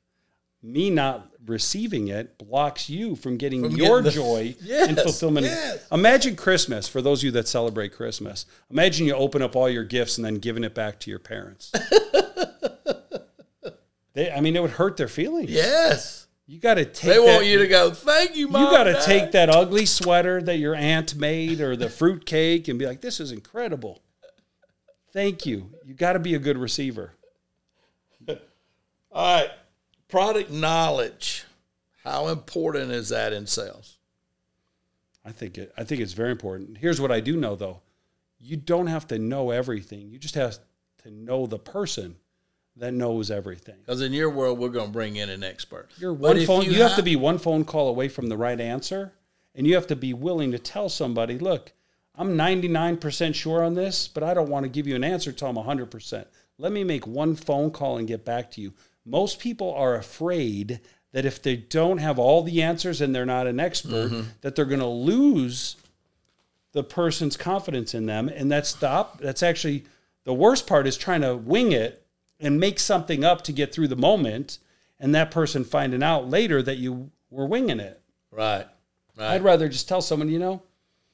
me 0.66 0.89
not 0.89 1.30
receiving 1.45 2.07
it 2.07 2.38
blocks 2.39 2.89
you 2.89 3.16
from 3.16 3.38
getting 3.38 3.61
From 3.63 3.72
your 3.76 4.01
getting 4.01 4.03
the- 4.03 4.11
joy 4.28 4.55
Yes, 4.63 4.88
and 4.89 4.97
fulfillment. 4.99 5.45
yes. 5.45 5.88
Imagine 5.91 6.36
Christmas 6.36 6.88
for 6.88 7.01
those 7.01 7.20
of 7.20 7.26
you 7.26 7.32
that 7.32 7.47
celebrate 7.47 7.89
Christmas. 7.93 8.45
Imagine 8.72 9.05
you 9.05 9.13
open 9.13 9.41
up 9.43 9.55
all 9.55 9.70
your 9.70 9.84
gifts 9.84 10.18
and 10.18 10.26
then 10.26 10.36
giving 10.36 10.63
it 10.63 10.74
back 10.74 10.99
to 11.01 11.09
your 11.11 11.20
parents. 11.20 11.72
they, 14.13 14.32
I 14.32 14.41
mean, 14.41 14.55
it 14.55 14.61
would 14.61 14.72
hurt 14.72 14.97
their 14.97 15.07
feelings. 15.07 15.51
yes, 15.51 16.28
You 16.47 16.59
got 16.59 16.76
to 16.76 16.86
take. 16.86 17.11
they 17.13 17.20
want 17.20 17.41
that- 17.41 17.45
you 17.47 17.59
to 17.59 17.68
go. 17.68 17.91
Thank 17.91 18.36
you, 18.36 18.47
mom. 18.47 18.63
you 18.63 18.70
got 18.72 18.86
to 18.86 19.01
take 19.05 19.32
that 19.34 19.49
ugly 19.49 19.86
sweater 19.86 20.41
that 20.41 20.57
your 20.57 20.74
aunt 20.76 21.16
made 21.16 21.61
or 21.61 21.76
the 21.76 21.89
fruit 21.89 22.26
cake 22.26 22.68
and 22.68 22.80
be 22.80 22.86
like, 22.86 23.01
this 23.01 23.20
is 23.20 23.32
incredible. 23.32 24.01
Thank 25.13 25.45
you. 25.45 25.70
You 25.86 25.93
got 25.93 26.13
to 26.13 26.20
be 26.20 26.34
a 26.36 26.39
good 26.39 26.57
receiver. 26.57 27.13
All 28.28 28.36
right, 29.13 29.49
product 30.08 30.51
knowledge. 30.51 31.45
How 32.03 32.28
important 32.28 32.91
is 32.91 33.10
that 33.10 33.34
in 33.34 33.47
sales? 33.47 33.97
I 35.26 35.32
think 35.32 35.58
it, 35.58 35.74
I 35.78 35.84
think 35.84 36.01
it's 36.01 36.14
very 36.14 36.32
important. 36.32 36.78
Here's 36.78 37.01
what 37.01 37.12
I 37.12 37.20
do 37.20 37.36
know 37.36 37.56
though. 37.56 37.82
You 38.39 38.58
don't 38.58 38.88
have 38.88 39.08
to 39.08 39.18
know 39.18 39.49
everything. 39.49 40.10
You 40.12 40.20
just 40.20 40.36
have 40.36 40.58
to 41.03 41.10
know 41.10 41.47
the 41.47 41.58
person 41.58 42.16
that 42.78 42.93
knows 42.93 43.32
everything. 43.32 43.78
Because 43.80 44.01
in 44.01 44.14
your 44.14 44.30
world, 44.30 44.60
we're 44.60 44.70
going 44.70 44.88
to 44.88 44.91
bring 44.91 45.16
in 45.16 45.30
an 45.30 45.43
expert. 45.43 45.89
You're 45.97 46.14
one 46.14 46.45
phone 46.45 46.66
you, 46.66 46.74
have 46.82 46.91
ha- 46.91 46.97
to 46.97 47.03
be 47.03 47.16
one 47.16 47.38
phone 47.38 47.64
call 47.64 47.88
away 47.88 48.10
from 48.10 48.28
the 48.28 48.38
right 48.38 48.60
answer 48.60 49.14
and 49.56 49.66
you 49.66 49.76
have 49.76 49.88
to 49.88 49.95
be 49.95 50.14
willing 50.14 50.51
to 50.51 50.60
tell 50.60 50.89
somebody, 50.89 51.39
look, 51.39 51.72
I'm 52.16 52.38
99% 52.38 53.34
sure 53.34 53.64
on 53.64 53.74
this, 53.74 54.08
but 54.08 54.24
I 54.24 54.34
don't 54.34 54.49
want 54.49 54.64
to 54.64 54.70
give 54.70 54.88
you 54.88 54.95
an 54.95 55.03
answer 55.03 55.32
till 55.32 55.47
I'm 55.47 55.56
100%. 55.56 56.26
Let 56.58 56.72
me 56.72 56.84
make 56.84 57.08
one 57.08 57.36
phone 57.36 57.72
call 57.72 57.97
and 57.97 58.08
get 58.08 58.26
back 58.26 58.51
to 58.51 58.62
you. 58.62 58.74
Most 59.06 59.39
people 59.39 59.74
are 59.74 59.95
afraid 59.95 60.80
that 61.12 61.26
if 61.26 61.41
they 61.41 61.56
don't 61.56 61.99
have 61.99 62.20
all 62.20 62.41
the 62.43 62.62
answers 62.62 62.99
and 63.01 63.14
they're 63.16 63.26
not 63.26 63.47
an 63.47 63.60
expert, 63.60 64.26
that 64.41 64.56
they're 64.56 64.66
going 64.66 64.80
to 64.82 64.86
lose 64.88 65.78
the 66.74 66.84
person's 66.84 67.38
confidence 67.38 67.93
in 67.93 68.06
them 68.06 68.28
and 68.28 68.51
that's 68.51 68.74
the 68.74 68.89
op- 68.89 69.20
that's 69.22 69.41
actually 69.41 69.86
the 70.26 70.34
worst 70.34 70.68
part 70.68 70.86
is 70.86 70.97
trying 70.97 71.22
to 71.22 71.34
wing 71.34 71.72
it 71.72 72.06
and 72.38 72.60
make 72.60 72.80
something 72.82 73.24
up 73.24 73.43
to 73.43 73.53
get 73.53 73.74
through 73.74 73.88
the 73.88 73.95
moment 73.95 74.60
and 74.99 75.16
that 75.16 75.32
person 75.32 75.64
finding 75.64 76.03
out 76.03 76.30
later 76.30 76.62
that 76.62 76.76
you 76.78 77.12
were 77.30 77.45
winging 77.45 77.80
it 77.80 78.01
Right. 78.30 78.66
Right. 79.18 79.36
i'd 79.36 79.41
rather 79.43 79.70
just 79.70 79.88
tell 79.88 80.01
someone 80.01 80.28
you 80.28 80.38
know 80.38 80.64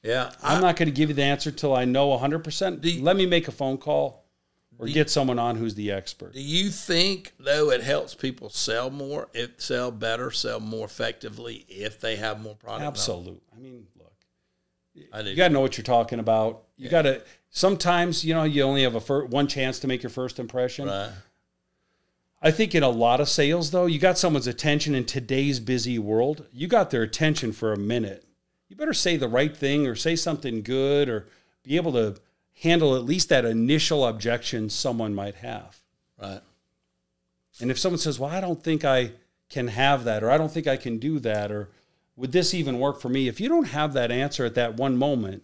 yeah. 0.02 0.32
i'm 0.42 0.60
not 0.60 0.74
going 0.74 0.88
to 0.88 0.92
give 0.92 1.10
you 1.10 1.14
the 1.14 1.22
answer 1.22 1.52
till 1.52 1.76
i 1.76 1.84
know 1.84 2.08
100% 2.18 3.00
let 3.00 3.14
me 3.14 3.24
make 3.26 3.46
a 3.46 3.52
phone 3.52 3.78
call 3.78 4.21
or 4.82 4.88
get 4.88 5.10
someone 5.10 5.38
on 5.38 5.56
who's 5.56 5.74
the 5.74 5.90
expert 5.90 6.32
Do 6.32 6.40
you 6.40 6.70
think 6.70 7.32
though 7.38 7.70
it 7.70 7.82
helps 7.82 8.14
people 8.14 8.50
sell 8.50 8.90
more, 8.90 9.28
if 9.32 9.60
sell 9.60 9.90
better, 9.90 10.30
sell 10.30 10.60
more 10.60 10.86
effectively 10.86 11.64
if 11.68 12.00
they 12.00 12.16
have 12.16 12.40
more 12.40 12.54
product? 12.54 12.80
knowledge? 12.82 12.94
absolutely 12.98 13.40
i 13.56 13.58
mean 13.58 13.86
look 13.96 14.12
I 15.12 15.20
you 15.20 15.36
got 15.36 15.48
to 15.48 15.54
know 15.54 15.60
what 15.60 15.78
you're 15.78 15.84
talking 15.84 16.18
about 16.18 16.64
you 16.76 16.88
got 16.88 17.02
to 17.02 17.22
sometimes 17.50 18.24
you 18.24 18.34
know 18.34 18.44
you 18.44 18.62
only 18.62 18.82
have 18.82 18.94
a 18.94 19.00
fir- 19.00 19.24
one 19.26 19.46
chance 19.46 19.78
to 19.80 19.86
make 19.86 20.02
your 20.02 20.10
first 20.10 20.38
impression 20.38 20.88
right. 20.88 21.10
I 22.44 22.50
think 22.50 22.74
in 22.74 22.82
a 22.82 22.88
lot 22.88 23.20
of 23.20 23.28
sales, 23.28 23.70
though, 23.70 23.86
you 23.86 24.00
got 24.00 24.18
someone's 24.18 24.48
attention 24.48 24.96
in 24.96 25.04
today's 25.04 25.60
busy 25.60 25.96
world. 25.96 26.44
You 26.52 26.66
got 26.66 26.90
their 26.90 27.02
attention 27.02 27.52
for 27.52 27.72
a 27.72 27.78
minute. 27.78 28.24
You 28.68 28.74
better 28.74 28.92
say 28.92 29.16
the 29.16 29.28
right 29.28 29.56
thing 29.56 29.86
or 29.86 29.94
say 29.94 30.16
something 30.16 30.62
good 30.62 31.08
or 31.08 31.28
be 31.62 31.76
able 31.76 31.92
to 31.92 32.16
handle 32.62 32.94
at 32.94 33.04
least 33.04 33.28
that 33.28 33.44
initial 33.44 34.06
objection 34.06 34.70
someone 34.70 35.14
might 35.14 35.36
have. 35.36 35.80
Right. 36.20 36.40
And 37.60 37.70
if 37.70 37.78
someone 37.78 37.98
says, 37.98 38.18
Well, 38.18 38.30
I 38.30 38.40
don't 38.40 38.62
think 38.62 38.84
I 38.84 39.12
can 39.50 39.68
have 39.68 40.04
that, 40.04 40.22
or 40.22 40.30
I 40.30 40.38
don't 40.38 40.50
think 40.50 40.66
I 40.66 40.76
can 40.76 40.98
do 40.98 41.18
that, 41.20 41.50
or 41.50 41.70
would 42.16 42.32
this 42.32 42.54
even 42.54 42.78
work 42.78 43.00
for 43.00 43.08
me? 43.08 43.28
If 43.28 43.40
you 43.40 43.48
don't 43.48 43.68
have 43.68 43.92
that 43.92 44.10
answer 44.10 44.44
at 44.44 44.54
that 44.54 44.76
one 44.76 44.96
moment, 44.96 45.42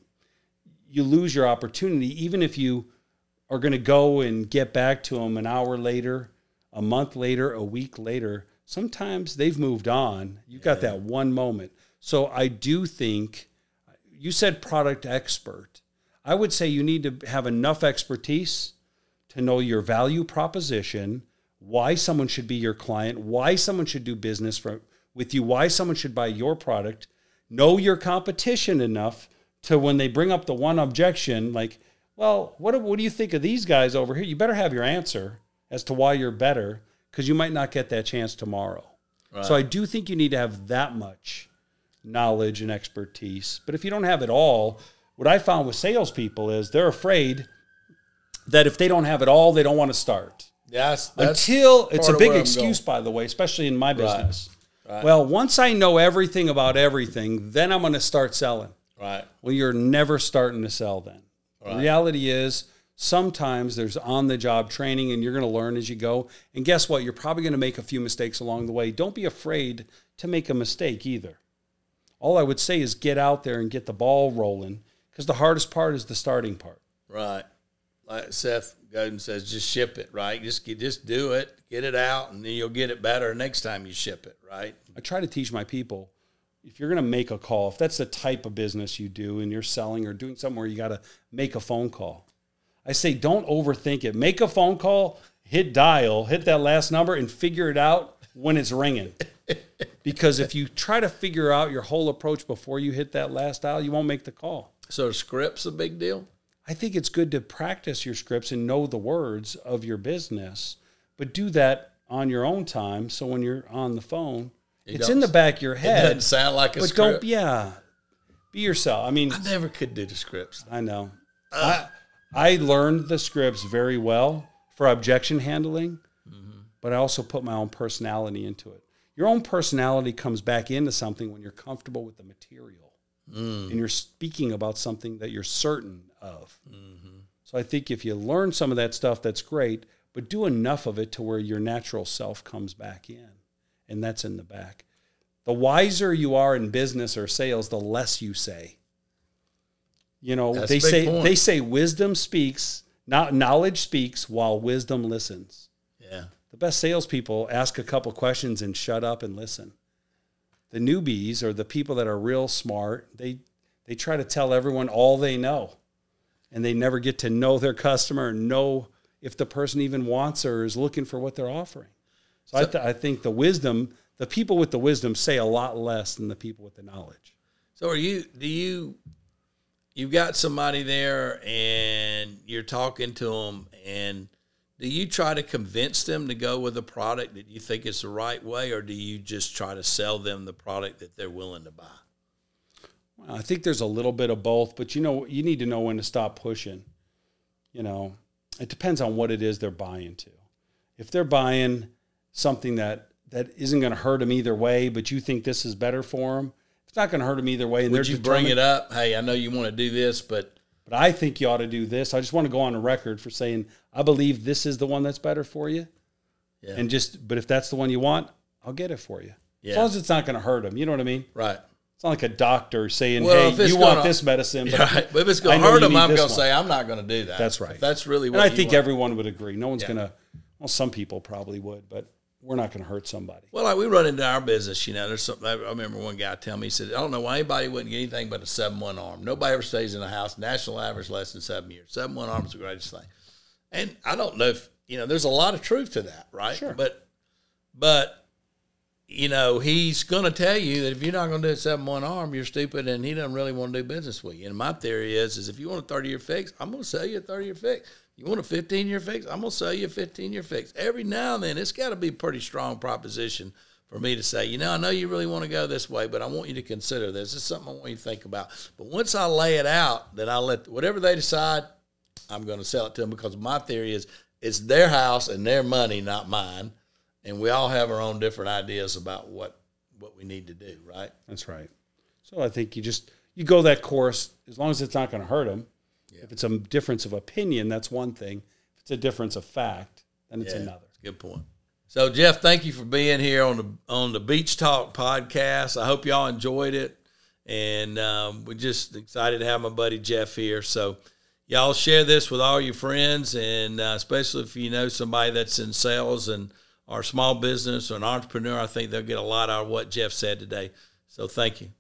you 0.88 1.02
lose 1.02 1.34
your 1.34 1.46
opportunity, 1.46 2.24
even 2.24 2.42
if 2.42 2.56
you 2.56 2.86
are 3.50 3.58
going 3.58 3.72
to 3.72 3.78
go 3.78 4.20
and 4.20 4.48
get 4.48 4.72
back 4.72 5.02
to 5.04 5.16
them 5.16 5.36
an 5.36 5.46
hour 5.46 5.76
later, 5.76 6.30
a 6.72 6.82
month 6.82 7.16
later, 7.16 7.52
a 7.52 7.64
week 7.64 7.98
later. 7.98 8.46
Sometimes 8.64 9.36
they've 9.36 9.58
moved 9.58 9.88
on. 9.88 10.40
You've 10.46 10.62
got 10.62 10.82
that 10.82 11.00
one 11.00 11.32
moment. 11.32 11.72
So 12.00 12.26
I 12.28 12.48
do 12.48 12.86
think 12.86 13.48
you 14.10 14.30
said 14.30 14.62
product 14.62 15.06
expert. 15.06 15.77
I 16.24 16.34
would 16.34 16.52
say 16.52 16.66
you 16.66 16.82
need 16.82 17.02
to 17.04 17.26
have 17.26 17.46
enough 17.46 17.82
expertise 17.82 18.72
to 19.30 19.40
know 19.40 19.58
your 19.58 19.80
value 19.80 20.24
proposition, 20.24 21.22
why 21.58 21.94
someone 21.94 22.28
should 22.28 22.46
be 22.46 22.54
your 22.54 22.74
client, 22.74 23.18
why 23.18 23.54
someone 23.54 23.86
should 23.86 24.04
do 24.04 24.14
business 24.14 24.58
for, 24.58 24.80
with 25.14 25.34
you, 25.34 25.42
why 25.42 25.68
someone 25.68 25.96
should 25.96 26.14
buy 26.14 26.26
your 26.26 26.54
product, 26.56 27.06
know 27.50 27.78
your 27.78 27.96
competition 27.96 28.80
enough 28.80 29.28
to 29.62 29.78
when 29.78 29.96
they 29.96 30.08
bring 30.08 30.30
up 30.30 30.46
the 30.46 30.54
one 30.54 30.78
objection, 30.78 31.52
like, 31.52 31.78
well, 32.16 32.54
what, 32.58 32.80
what 32.80 32.96
do 32.96 33.04
you 33.04 33.10
think 33.10 33.32
of 33.32 33.42
these 33.42 33.64
guys 33.64 33.94
over 33.94 34.14
here? 34.14 34.24
You 34.24 34.36
better 34.36 34.54
have 34.54 34.72
your 34.72 34.84
answer 34.84 35.40
as 35.70 35.84
to 35.84 35.94
why 35.94 36.14
you're 36.14 36.30
better 36.30 36.82
because 37.10 37.28
you 37.28 37.34
might 37.34 37.52
not 37.52 37.70
get 37.70 37.88
that 37.90 38.06
chance 38.06 38.34
tomorrow. 38.34 38.84
So 39.42 39.54
I 39.54 39.62
do 39.62 39.84
think 39.86 40.08
you 40.08 40.16
need 40.16 40.30
to 40.30 40.38
have 40.38 40.68
that 40.68 40.96
much 40.96 41.48
knowledge 42.02 42.62
and 42.62 42.70
expertise. 42.70 43.60
But 43.66 43.74
if 43.74 43.84
you 43.84 43.90
don't 43.90 44.04
have 44.04 44.22
it 44.22 44.30
all, 44.30 44.80
what 45.18 45.26
I 45.26 45.40
found 45.40 45.66
with 45.66 45.74
salespeople 45.74 46.48
is 46.48 46.70
they're 46.70 46.86
afraid 46.86 47.48
that 48.46 48.68
if 48.68 48.78
they 48.78 48.86
don't 48.86 49.02
have 49.02 49.20
it 49.20 49.26
all, 49.26 49.52
they 49.52 49.64
don't 49.64 49.76
want 49.76 49.90
to 49.90 49.98
start. 49.98 50.44
That's 51.16 51.40
Until 51.40 51.88
it's 51.90 52.08
a 52.08 52.16
big 52.16 52.30
excuse, 52.36 52.80
by 52.80 53.00
the 53.00 53.10
way, 53.10 53.24
especially 53.24 53.66
in 53.66 53.76
my 53.76 53.92
business. 53.94 54.48
Right. 54.88 55.02
Well, 55.02 55.26
once 55.26 55.58
I 55.58 55.72
know 55.72 55.98
everything 55.98 56.48
about 56.48 56.76
everything, 56.76 57.50
then 57.50 57.72
I'm 57.72 57.80
going 57.80 57.94
to 57.94 58.00
start 58.00 58.32
selling. 58.32 58.70
right. 59.00 59.24
Well, 59.42 59.52
you're 59.52 59.72
never 59.72 60.20
starting 60.20 60.62
to 60.62 60.70
sell 60.70 61.00
then. 61.00 61.22
The 61.66 61.74
reality 61.74 62.30
is 62.30 62.64
sometimes 62.94 63.74
there's 63.74 63.96
on 63.96 64.28
the 64.28 64.38
job 64.38 64.70
training 64.70 65.10
and 65.10 65.20
you're 65.20 65.32
going 65.32 65.42
to 65.44 65.48
learn 65.48 65.76
as 65.76 65.90
you 65.90 65.96
go. 65.96 66.28
And 66.54 66.64
guess 66.64 66.88
what? 66.88 67.02
You're 67.02 67.12
probably 67.12 67.42
going 67.42 67.52
to 67.52 67.58
make 67.58 67.76
a 67.76 67.82
few 67.82 68.00
mistakes 68.00 68.38
along 68.38 68.66
the 68.66 68.72
way. 68.72 68.92
Don't 68.92 69.16
be 69.16 69.24
afraid 69.24 69.84
to 70.18 70.28
make 70.28 70.48
a 70.48 70.54
mistake 70.54 71.04
either. 71.04 71.40
All 72.20 72.38
I 72.38 72.44
would 72.44 72.60
say 72.60 72.80
is 72.80 72.94
get 72.94 73.18
out 73.18 73.42
there 73.42 73.58
and 73.58 73.68
get 73.68 73.86
the 73.86 73.92
ball 73.92 74.30
rolling 74.30 74.84
because 75.18 75.26
the 75.26 75.34
hardest 75.34 75.72
part 75.72 75.96
is 75.96 76.04
the 76.04 76.14
starting 76.14 76.54
part. 76.54 76.80
Right. 77.08 77.42
Like 78.06 78.32
Seth 78.32 78.76
Godin 78.92 79.18
says, 79.18 79.50
just 79.50 79.68
ship 79.68 79.98
it, 79.98 80.08
right? 80.12 80.40
Just 80.40 80.64
get, 80.64 80.78
just 80.78 81.06
do 81.06 81.32
it, 81.32 81.58
get 81.68 81.82
it 81.82 81.96
out, 81.96 82.30
and 82.30 82.44
then 82.44 82.52
you'll 82.52 82.68
get 82.68 82.88
it 82.90 83.02
better 83.02 83.34
next 83.34 83.62
time 83.62 83.84
you 83.84 83.92
ship 83.92 84.26
it, 84.26 84.38
right? 84.48 84.76
I 84.96 85.00
try 85.00 85.18
to 85.18 85.26
teach 85.26 85.52
my 85.52 85.64
people 85.64 86.08
if 86.62 86.78
you're 86.78 86.88
going 86.88 87.02
to 87.02 87.10
make 87.10 87.32
a 87.32 87.38
call, 87.38 87.68
if 87.68 87.78
that's 87.78 87.96
the 87.96 88.06
type 88.06 88.46
of 88.46 88.54
business 88.54 89.00
you 89.00 89.08
do 89.08 89.40
and 89.40 89.50
you're 89.50 89.60
selling 89.60 90.06
or 90.06 90.12
doing 90.12 90.36
something 90.36 90.56
where 90.56 90.68
you 90.68 90.76
got 90.76 90.88
to 90.88 91.00
make 91.32 91.56
a 91.56 91.60
phone 91.60 91.90
call, 91.90 92.28
I 92.86 92.92
say 92.92 93.12
don't 93.12 93.46
overthink 93.48 94.04
it. 94.04 94.14
Make 94.14 94.40
a 94.40 94.46
phone 94.46 94.78
call, 94.78 95.18
hit 95.42 95.74
dial, 95.74 96.26
hit 96.26 96.44
that 96.44 96.60
last 96.60 96.92
number, 96.92 97.16
and 97.16 97.28
figure 97.28 97.70
it 97.70 97.76
out 97.76 98.18
when 98.34 98.56
it's 98.56 98.70
ringing. 98.70 99.14
because 100.04 100.38
if 100.38 100.54
you 100.54 100.68
try 100.68 101.00
to 101.00 101.08
figure 101.08 101.50
out 101.50 101.72
your 101.72 101.82
whole 101.82 102.08
approach 102.08 102.46
before 102.46 102.78
you 102.78 102.92
hit 102.92 103.10
that 103.12 103.32
last 103.32 103.62
dial, 103.62 103.80
you 103.80 103.90
won't 103.90 104.06
make 104.06 104.22
the 104.22 104.30
call. 104.30 104.74
So, 104.88 105.12
scripts 105.12 105.66
a 105.66 105.72
big 105.72 105.98
deal? 105.98 106.26
I 106.68 106.74
think 106.74 106.94
it's 106.94 107.08
good 107.08 107.30
to 107.32 107.40
practice 107.40 108.04
your 108.04 108.14
scripts 108.14 108.52
and 108.52 108.66
know 108.66 108.86
the 108.86 108.98
words 108.98 109.54
of 109.56 109.84
your 109.84 109.96
business, 109.96 110.76
but 111.16 111.32
do 111.32 111.48
that 111.50 111.92
on 112.10 112.28
your 112.28 112.44
own 112.44 112.66
time. 112.66 113.08
So 113.08 113.26
when 113.26 113.42
you're 113.42 113.64
on 113.70 113.96
the 113.96 114.02
phone, 114.02 114.50
You 114.84 114.96
it's 114.96 115.08
in 115.08 115.20
the 115.20 115.28
back 115.28 115.56
of 115.56 115.62
your 115.62 115.74
It 115.74 115.78
head. 115.78 116.02
doesn't 116.02 116.20
sound 116.22 116.56
like 116.56 116.76
a 116.76 116.80
script. 116.80 116.80
but 116.80 116.88
script. 116.88 117.20
don't, 117.22 117.24
yeah, 117.24 117.72
be 118.52 118.60
yourself. 118.60 119.06
I 119.06 119.10
mean, 119.10 119.32
I 119.32 119.42
never 119.44 119.68
could 119.70 119.94
do 119.94 120.04
the 120.04 120.14
scripts. 120.14 120.64
I 120.70 120.82
know. 120.82 121.10
I, 121.52 121.88
I 122.34 122.56
learned 122.56 123.08
the 123.08 123.18
scripts 123.18 123.64
very 123.64 123.96
well 123.96 124.46
for 124.76 124.86
objection 124.88 125.38
handling, 125.38 125.98
mm-hmm. 126.28 126.58
but 126.82 126.92
I 126.92 126.96
also 126.96 127.22
put 127.22 127.44
my 127.44 127.54
own 127.54 127.70
personality 127.70 128.44
into 128.44 128.70
it. 128.72 128.82
Your 129.16 129.26
own 129.26 129.40
personality 129.40 130.12
comes 130.12 130.42
back 130.42 130.70
into 130.70 130.92
something 130.92 131.32
when 131.32 131.40
you're 131.40 131.50
comfortable 131.50 132.04
with 132.04 132.18
the 132.18 132.22
material 132.22 132.87
Mm. 133.30 133.70
and 133.70 133.78
you're 133.78 133.88
speaking 133.88 134.52
about 134.52 134.78
something 134.78 135.18
that 135.18 135.30
you're 135.30 135.42
certain 135.42 136.04
of. 136.22 136.58
Mm-hmm. 136.68 137.18
So 137.44 137.58
I 137.58 137.62
think 137.62 137.90
if 137.90 138.04
you 138.04 138.14
learn 138.14 138.52
some 138.52 138.70
of 138.70 138.76
that 138.76 138.94
stuff, 138.94 139.22
that's 139.22 139.42
great, 139.42 139.86
but 140.12 140.28
do 140.28 140.46
enough 140.46 140.86
of 140.86 140.98
it 140.98 141.12
to 141.12 141.22
where 141.22 141.38
your 141.38 141.60
natural 141.60 142.04
self 142.04 142.42
comes 142.44 142.74
back 142.74 143.08
in, 143.10 143.30
and 143.88 144.02
that's 144.02 144.24
in 144.24 144.36
the 144.36 144.42
back. 144.42 144.84
The 145.44 145.52
wiser 145.54 146.12
you 146.12 146.34
are 146.34 146.54
in 146.54 146.70
business 146.70 147.16
or 147.16 147.26
sales, 147.26 147.70
the 147.70 147.80
less 147.80 148.20
you 148.20 148.34
say. 148.34 148.76
You 150.20 150.36
know, 150.36 150.52
That's 150.52 150.68
they 150.68 150.80
say 150.80 151.06
point. 151.06 151.22
they 151.24 151.34
say 151.34 151.60
wisdom 151.60 152.14
speaks, 152.14 152.82
not 153.06 153.32
knowledge 153.32 153.80
speaks 153.80 154.28
while 154.28 154.60
wisdom 154.60 155.04
listens. 155.04 155.68
Yeah. 155.98 156.24
The 156.50 156.56
best 156.56 156.80
salespeople 156.80 157.48
ask 157.50 157.78
a 157.78 157.84
couple 157.84 158.10
questions 158.12 158.60
and 158.62 158.76
shut 158.76 159.04
up 159.04 159.22
and 159.22 159.36
listen. 159.36 159.72
The 160.70 160.78
newbies 160.78 161.42
or 161.42 161.52
the 161.52 161.64
people 161.64 161.94
that 161.96 162.06
are 162.06 162.18
real 162.18 162.48
smart, 162.48 163.08
they 163.14 163.38
they 163.86 163.94
try 163.94 164.16
to 164.16 164.24
tell 164.24 164.52
everyone 164.52 164.88
all 164.88 165.16
they 165.16 165.36
know, 165.36 165.78
and 166.52 166.64
they 166.64 166.74
never 166.74 166.98
get 166.98 167.18
to 167.20 167.30
know 167.30 167.58
their 167.58 167.74
customer 167.74 168.28
and 168.28 168.48
know 168.48 168.88
if 169.22 169.36
the 169.36 169.46
person 169.46 169.80
even 169.80 170.04
wants 170.06 170.44
or 170.44 170.64
is 170.64 170.76
looking 170.76 171.04
for 171.04 171.18
what 171.18 171.34
they're 171.34 171.48
offering. 171.48 171.88
So, 172.44 172.58
I, 172.58 172.64
th- 172.64 172.84
I 172.84 172.92
think 172.92 173.22
the 173.22 173.30
wisdom, 173.30 173.94
the 174.18 174.26
people 174.26 174.58
with 174.58 174.70
the 174.70 174.78
wisdom, 174.78 175.14
say 175.14 175.36
a 175.36 175.44
lot 175.44 175.76
less 175.76 176.14
than 176.14 176.28
the 176.28 176.36
people 176.36 176.64
with 176.64 176.76
the 176.76 176.82
knowledge. 176.82 177.34
So 177.74 177.88
are 177.88 177.96
you? 177.96 178.24
Do 178.24 178.46
you? 178.46 178.96
You've 179.94 180.10
got 180.10 180.36
somebody 180.36 180.82
there, 180.82 181.40
and 181.46 182.38
you're 182.46 182.62
talking 182.62 183.14
to 183.14 183.24
them, 183.24 183.68
and 183.86 184.28
do 184.80 184.88
you 184.88 185.06
try 185.06 185.34
to 185.34 185.42
convince 185.42 186.04
them 186.04 186.28
to 186.28 186.34
go 186.34 186.58
with 186.58 186.76
a 186.76 186.82
product 186.82 187.34
that 187.34 187.48
you 187.48 187.58
think 187.58 187.84
is 187.84 188.02
the 188.02 188.08
right 188.08 188.42
way, 188.44 188.70
or 188.70 188.80
do 188.80 188.92
you 188.92 189.18
just 189.18 189.56
try 189.56 189.74
to 189.74 189.82
sell 189.82 190.18
them 190.18 190.44
the 190.44 190.52
product 190.52 191.00
that 191.00 191.16
they're 191.16 191.30
willing 191.30 191.64
to 191.64 191.70
buy? 191.70 191.84
Well, 193.16 193.36
I 193.36 193.42
think 193.42 193.64
there's 193.64 193.80
a 193.80 193.86
little 193.86 194.12
bit 194.12 194.30
of 194.30 194.42
both, 194.42 194.76
but 194.76 194.94
you 194.94 195.00
know, 195.00 195.26
you 195.26 195.42
need 195.42 195.58
to 195.58 195.66
know 195.66 195.80
when 195.80 195.96
to 195.96 196.02
stop 196.02 196.38
pushing. 196.38 196.84
You 197.72 197.82
know, 197.82 198.16
it 198.60 198.68
depends 198.68 199.00
on 199.00 199.16
what 199.16 199.30
it 199.30 199.42
is 199.42 199.58
they're 199.58 199.70
buying 199.70 200.14
to. 200.16 200.30
If 200.96 201.10
they're 201.10 201.24
buying 201.24 201.88
something 202.32 202.76
that 202.76 203.08
that 203.30 203.50
isn't 203.58 203.80
going 203.80 203.92
to 203.92 203.98
hurt 203.98 204.20
them 204.20 204.32
either 204.32 204.54
way, 204.54 204.88
but 204.88 205.10
you 205.10 205.20
think 205.20 205.44
this 205.44 205.66
is 205.66 205.74
better 205.74 206.02
for 206.02 206.36
them, 206.36 206.52
it's 206.86 206.96
not 206.96 207.10
going 207.10 207.20
to 207.20 207.26
hurt 207.26 207.36
them 207.36 207.48
either 207.48 207.68
way. 207.68 207.84
And 207.84 207.92
Would 207.92 208.06
they're 208.06 208.12
you 208.12 208.18
bring 208.18 208.46
it 208.46 208.58
up? 208.58 208.92
Hey, 208.92 209.14
I 209.14 209.20
know 209.20 209.34
you 209.34 209.50
want 209.50 209.66
to 209.66 209.72
do 209.72 209.90
this, 209.90 210.22
but 210.22 210.57
But 210.88 210.98
I 211.00 211.12
think 211.12 211.40
you 211.40 211.48
ought 211.48 211.58
to 211.58 211.66
do 211.66 211.84
this. 211.86 212.14
I 212.14 212.20
just 212.20 212.32
want 212.32 212.46
to 212.46 212.50
go 212.50 212.60
on 212.60 212.72
the 212.72 212.78
record 212.78 213.20
for 213.20 213.30
saying 213.30 213.66
I 213.92 214.02
believe 214.02 214.44
this 214.44 214.64
is 214.66 214.78
the 214.78 214.86
one 214.86 215.02
that's 215.02 215.18
better 215.18 215.44
for 215.44 215.68
you. 215.68 215.86
Yeah. 216.62 216.74
And 216.76 216.88
just, 216.90 217.26
but 217.28 217.38
if 217.38 217.46
that's 217.46 217.70
the 217.70 217.76
one 217.76 217.90
you 217.90 218.00
want, 218.00 218.28
I'll 218.64 218.72
get 218.72 218.90
it 218.90 218.98
for 218.98 219.22
you. 219.22 219.34
Yeah. 219.62 219.72
As 219.72 219.76
long 219.76 219.86
as 219.86 219.96
it's 219.96 220.08
not 220.08 220.24
going 220.26 220.34
to 220.34 220.40
hurt 220.40 220.62
them. 220.62 220.76
You 220.76 220.86
know 220.86 220.92
what 220.92 221.00
I 221.00 221.04
mean? 221.04 221.24
right, 221.34 221.58
It's 221.94 222.04
not 222.04 222.10
like 222.10 222.22
a 222.22 222.28
doctor 222.28 222.88
saying, 222.88 223.24
Well, 223.24 223.50
"Hey, 223.52 223.66
you 223.66 223.76
want 223.76 223.96
gonna- 223.98 224.08
this 224.08 224.22
medicine." 224.22 224.68
But 224.70 224.78
right. 224.92 225.06
But 225.12 225.22
if 225.22 225.28
it's 225.28 225.40
going 225.40 225.60
to 225.60 225.66
hurt 225.66 225.80
them, 225.80 225.94
I'm 225.96 226.14
going 226.14 226.28
to 226.28 226.34
say 226.34 226.50
I'm 226.50 226.68
not 226.68 226.86
going 226.86 227.00
to 227.00 227.06
do 227.06 227.26
that. 227.26 227.38
That's 227.38 227.60
right. 227.60 227.72
If 227.72 227.80
that's 227.80 228.06
really 228.06 228.28
And 228.28 228.36
what 228.36 228.44
I 228.46 228.50
you 228.50 228.56
think 228.56 228.68
want. 228.68 228.76
everyone 228.78 229.16
would 229.16 229.26
agree. 229.26 229.56
No 229.56 229.68
one's 229.68 229.82
Yeah. 229.82 229.88
gonna. 229.88 230.12
Well, 230.58 230.68
some 230.68 230.90
people 230.90 231.20
probably 231.20 231.60
would, 231.60 231.88
but 231.88 232.06
we're 232.40 232.56
not 232.56 232.72
gonna 232.72 232.84
hurt 232.84 233.08
somebody. 233.08 233.46
Well, 233.50 233.64
like 233.64 233.76
we 233.76 233.86
run 233.86 234.06
into 234.06 234.24
our 234.24 234.40
business, 234.40 234.86
you 234.86 234.94
know. 234.94 235.08
There's 235.08 235.22
something. 235.22 235.46
I 235.46 235.54
remember 235.54 235.98
one 235.98 236.16
guy 236.16 236.34
tell 236.36 236.56
me 236.56 236.66
he 236.66 236.70
said, 236.70 236.88
"I 236.88 237.00
don't 237.00 237.10
know 237.10 237.20
why 237.20 237.38
anybody 237.38 237.68
wouldn't 237.68 237.90
get 237.90 237.98
anything 237.98 238.28
but 238.28 238.42
a 238.42 238.46
seven 238.46 238.78
one 238.80 238.98
ARM. 238.98 239.24
Nobody 239.24 239.54
ever 239.54 239.62
stays 239.62 239.94
in 239.94 240.02
a 240.02 240.08
house. 240.08 240.38
National 240.38 240.80
average 240.80 241.10
less 241.10 241.32
than 241.32 241.42
seven 241.42 241.70
years. 241.70 241.92
Seven 241.92 242.14
one 242.14 242.28
ARM 242.28 242.46
is 242.46 242.52
the 242.52 242.58
greatest 242.58 242.90
thing." 242.90 243.06
And 243.70 243.96
I 244.04 244.16
don't 244.16 244.36
know 244.38 244.46
if 244.46 244.68
you 244.86 244.98
know. 244.98 245.06
There's 245.06 245.24
a 245.24 245.28
lot 245.28 245.54
of 245.54 245.62
truth 245.62 245.92
to 245.92 246.02
that, 246.02 246.28
right? 246.32 246.56
Sure. 246.56 246.74
But, 246.74 247.08
but 247.74 248.28
you 249.08 249.28
know, 249.28 249.58
he's 249.58 250.02
going 250.02 250.24
to 250.24 250.30
tell 250.30 250.56
you 250.56 250.82
that 250.82 250.92
if 250.92 251.02
you're 251.02 251.12
not 251.12 251.28
going 251.28 251.40
to 251.40 251.48
do 251.48 251.52
a 251.52 251.56
seven 251.56 251.86
one 251.86 252.04
ARM, 252.04 252.34
you're 252.34 252.44
stupid, 252.44 252.86
and 252.86 253.04
he 253.04 253.14
doesn't 253.14 253.32
really 253.32 253.52
want 253.52 253.72
to 253.72 253.82
do 253.82 253.88
business 253.88 254.22
with 254.22 254.36
you. 254.36 254.46
And 254.46 254.56
my 254.56 254.74
theory 254.74 255.16
is, 255.16 255.38
is 255.38 255.48
if 255.48 255.58
you 255.58 255.70
want 255.70 255.84
a 255.84 255.86
30 255.86 256.08
year 256.10 256.18
fix, 256.18 256.52
I'm 256.60 256.70
going 256.70 256.82
to 256.82 256.88
sell 256.88 257.06
you 257.06 257.18
a 257.18 257.20
30 257.20 257.44
year 257.46 257.54
fix. 257.54 257.90
You 258.18 258.26
want 258.26 258.40
a 258.40 258.42
15 258.42 258.88
year 258.88 258.98
fix? 258.98 259.26
I'm 259.26 259.40
going 259.40 259.50
to 259.50 259.56
sell 259.56 259.72
you 259.72 259.86
a 259.86 259.88
15 259.88 260.32
year 260.32 260.42
fix. 260.42 260.74
Every 260.76 261.04
now 261.04 261.36
and 261.36 261.44
then, 261.44 261.56
it's 261.56 261.70
got 261.70 261.90
to 261.90 261.96
be 261.96 262.08
a 262.08 262.12
pretty 262.12 262.40
strong 262.40 262.78
proposition 262.80 263.52
for 263.88 264.00
me 264.00 264.16
to 264.16 264.24
say, 264.24 264.44
you 264.44 264.58
know, 264.58 264.72
I 264.72 264.76
know 264.76 264.90
you 264.90 265.06
really 265.06 265.24
want 265.24 265.44
to 265.44 265.48
go 265.48 265.68
this 265.68 265.88
way, 265.88 266.08
but 266.08 266.20
I 266.20 266.26
want 266.26 266.48
you 266.48 266.54
to 266.54 266.62
consider 266.62 267.12
this. 267.12 267.32
Is 267.32 267.44
something 267.44 267.68
I 267.68 267.72
want 267.76 267.90
you 267.90 267.96
to 267.96 268.02
think 268.02 268.24
about. 268.24 268.48
But 268.76 268.88
once 268.88 269.14
I 269.14 269.26
lay 269.26 269.58
it 269.58 269.66
out, 269.66 270.16
then 270.16 270.28
I 270.28 270.38
let 270.38 270.66
whatever 270.66 270.98
they 270.98 271.14
decide, 271.14 271.62
I'm 272.28 272.44
going 272.44 272.58
to 272.58 272.64
sell 272.64 272.86
it 272.86 272.96
to 272.96 273.02
them 273.02 273.10
because 273.10 273.36
my 273.36 273.60
theory 273.60 273.92
is 273.92 274.08
it's 274.42 274.58
their 274.58 274.88
house 274.88 275.28
and 275.28 275.46
their 275.46 275.62
money, 275.62 276.00
not 276.00 276.28
mine. 276.28 276.72
And 277.24 277.40
we 277.40 277.50
all 277.50 277.68
have 277.68 277.88
our 277.88 278.00
own 278.00 278.18
different 278.18 278.48
ideas 278.48 278.96
about 278.96 279.28
what 279.28 279.60
what 280.00 280.16
we 280.16 280.24
need 280.24 280.48
to 280.48 280.54
do, 280.54 280.76
right? 280.84 281.10
That's 281.28 281.46
right. 281.46 281.70
So 282.22 282.42
I 282.42 282.48
think 282.48 282.74
you 282.74 282.82
just 282.82 283.12
you 283.36 283.44
go 283.44 283.62
that 283.62 283.80
course 283.80 284.30
as 284.48 284.58
long 284.58 284.70
as 284.70 284.82
it's 284.82 284.94
not 284.94 285.12
going 285.12 285.22
to 285.22 285.28
hurt 285.28 285.46
them. 285.46 285.68
If 286.22 286.32
it's 286.32 286.44
a 286.44 286.58
difference 286.58 287.04
of 287.04 287.12
opinion, 287.12 287.68
that's 287.68 287.90
one 287.90 288.12
thing. 288.12 288.42
If 288.76 288.82
it's 288.82 288.90
a 288.90 288.96
difference 288.96 289.36
of 289.36 289.44
fact, 289.44 290.04
then 290.30 290.42
it's 290.42 290.54
Yeah, 290.54 290.60
another. 290.60 290.86
Good 291.02 291.18
point. 291.18 291.42
So 291.86 292.10
Jeff, 292.10 292.42
thank 292.42 292.66
you 292.66 292.72
for 292.72 292.84
being 292.84 293.18
here 293.20 293.44
on 293.44 293.56
the 293.56 293.66
on 293.88 294.12
the 294.12 294.20
Beech 294.20 294.56
Talk 294.56 294.94
podcast. 294.94 295.80
I 295.80 295.86
hope 295.86 296.04
y'all 296.04 296.26
enjoyed 296.26 296.74
it, 296.74 296.98
and 297.46 297.98
um, 297.98 298.44
we're 298.44 298.54
just 298.54 298.94
excited 298.94 299.38
to 299.38 299.46
have 299.46 299.62
my 299.62 299.70
buddy 299.70 299.98
Jeff 299.98 300.34
here. 300.36 300.60
So 300.60 300.98
y'all 301.46 301.72
share 301.72 302.04
this 302.04 302.30
with 302.30 302.42
all 302.42 302.60
your 302.60 302.74
friends, 302.74 303.34
and 303.34 303.80
uh, 303.80 303.94
especially 303.96 304.42
if 304.42 304.54
you 304.54 304.68
know 304.68 304.88
somebody 304.88 305.30
that's 305.30 305.58
in 305.58 305.72
sales 305.72 306.28
and 306.28 306.52
or 306.86 307.02
small 307.02 307.36
business 307.36 307.90
or 307.90 307.96
an 307.96 308.04
entrepreneur, 308.04 308.60
I 308.60 308.66
think 308.66 308.90
they'll 308.90 309.02
get 309.02 309.18
a 309.18 309.22
lot 309.22 309.50
out 309.50 309.64
of 309.64 309.68
what 309.68 309.90
Jeff 309.90 310.12
said 310.12 310.38
today. 310.40 310.72
So 311.06 311.26
thank 311.26 311.60
you. 311.60 311.70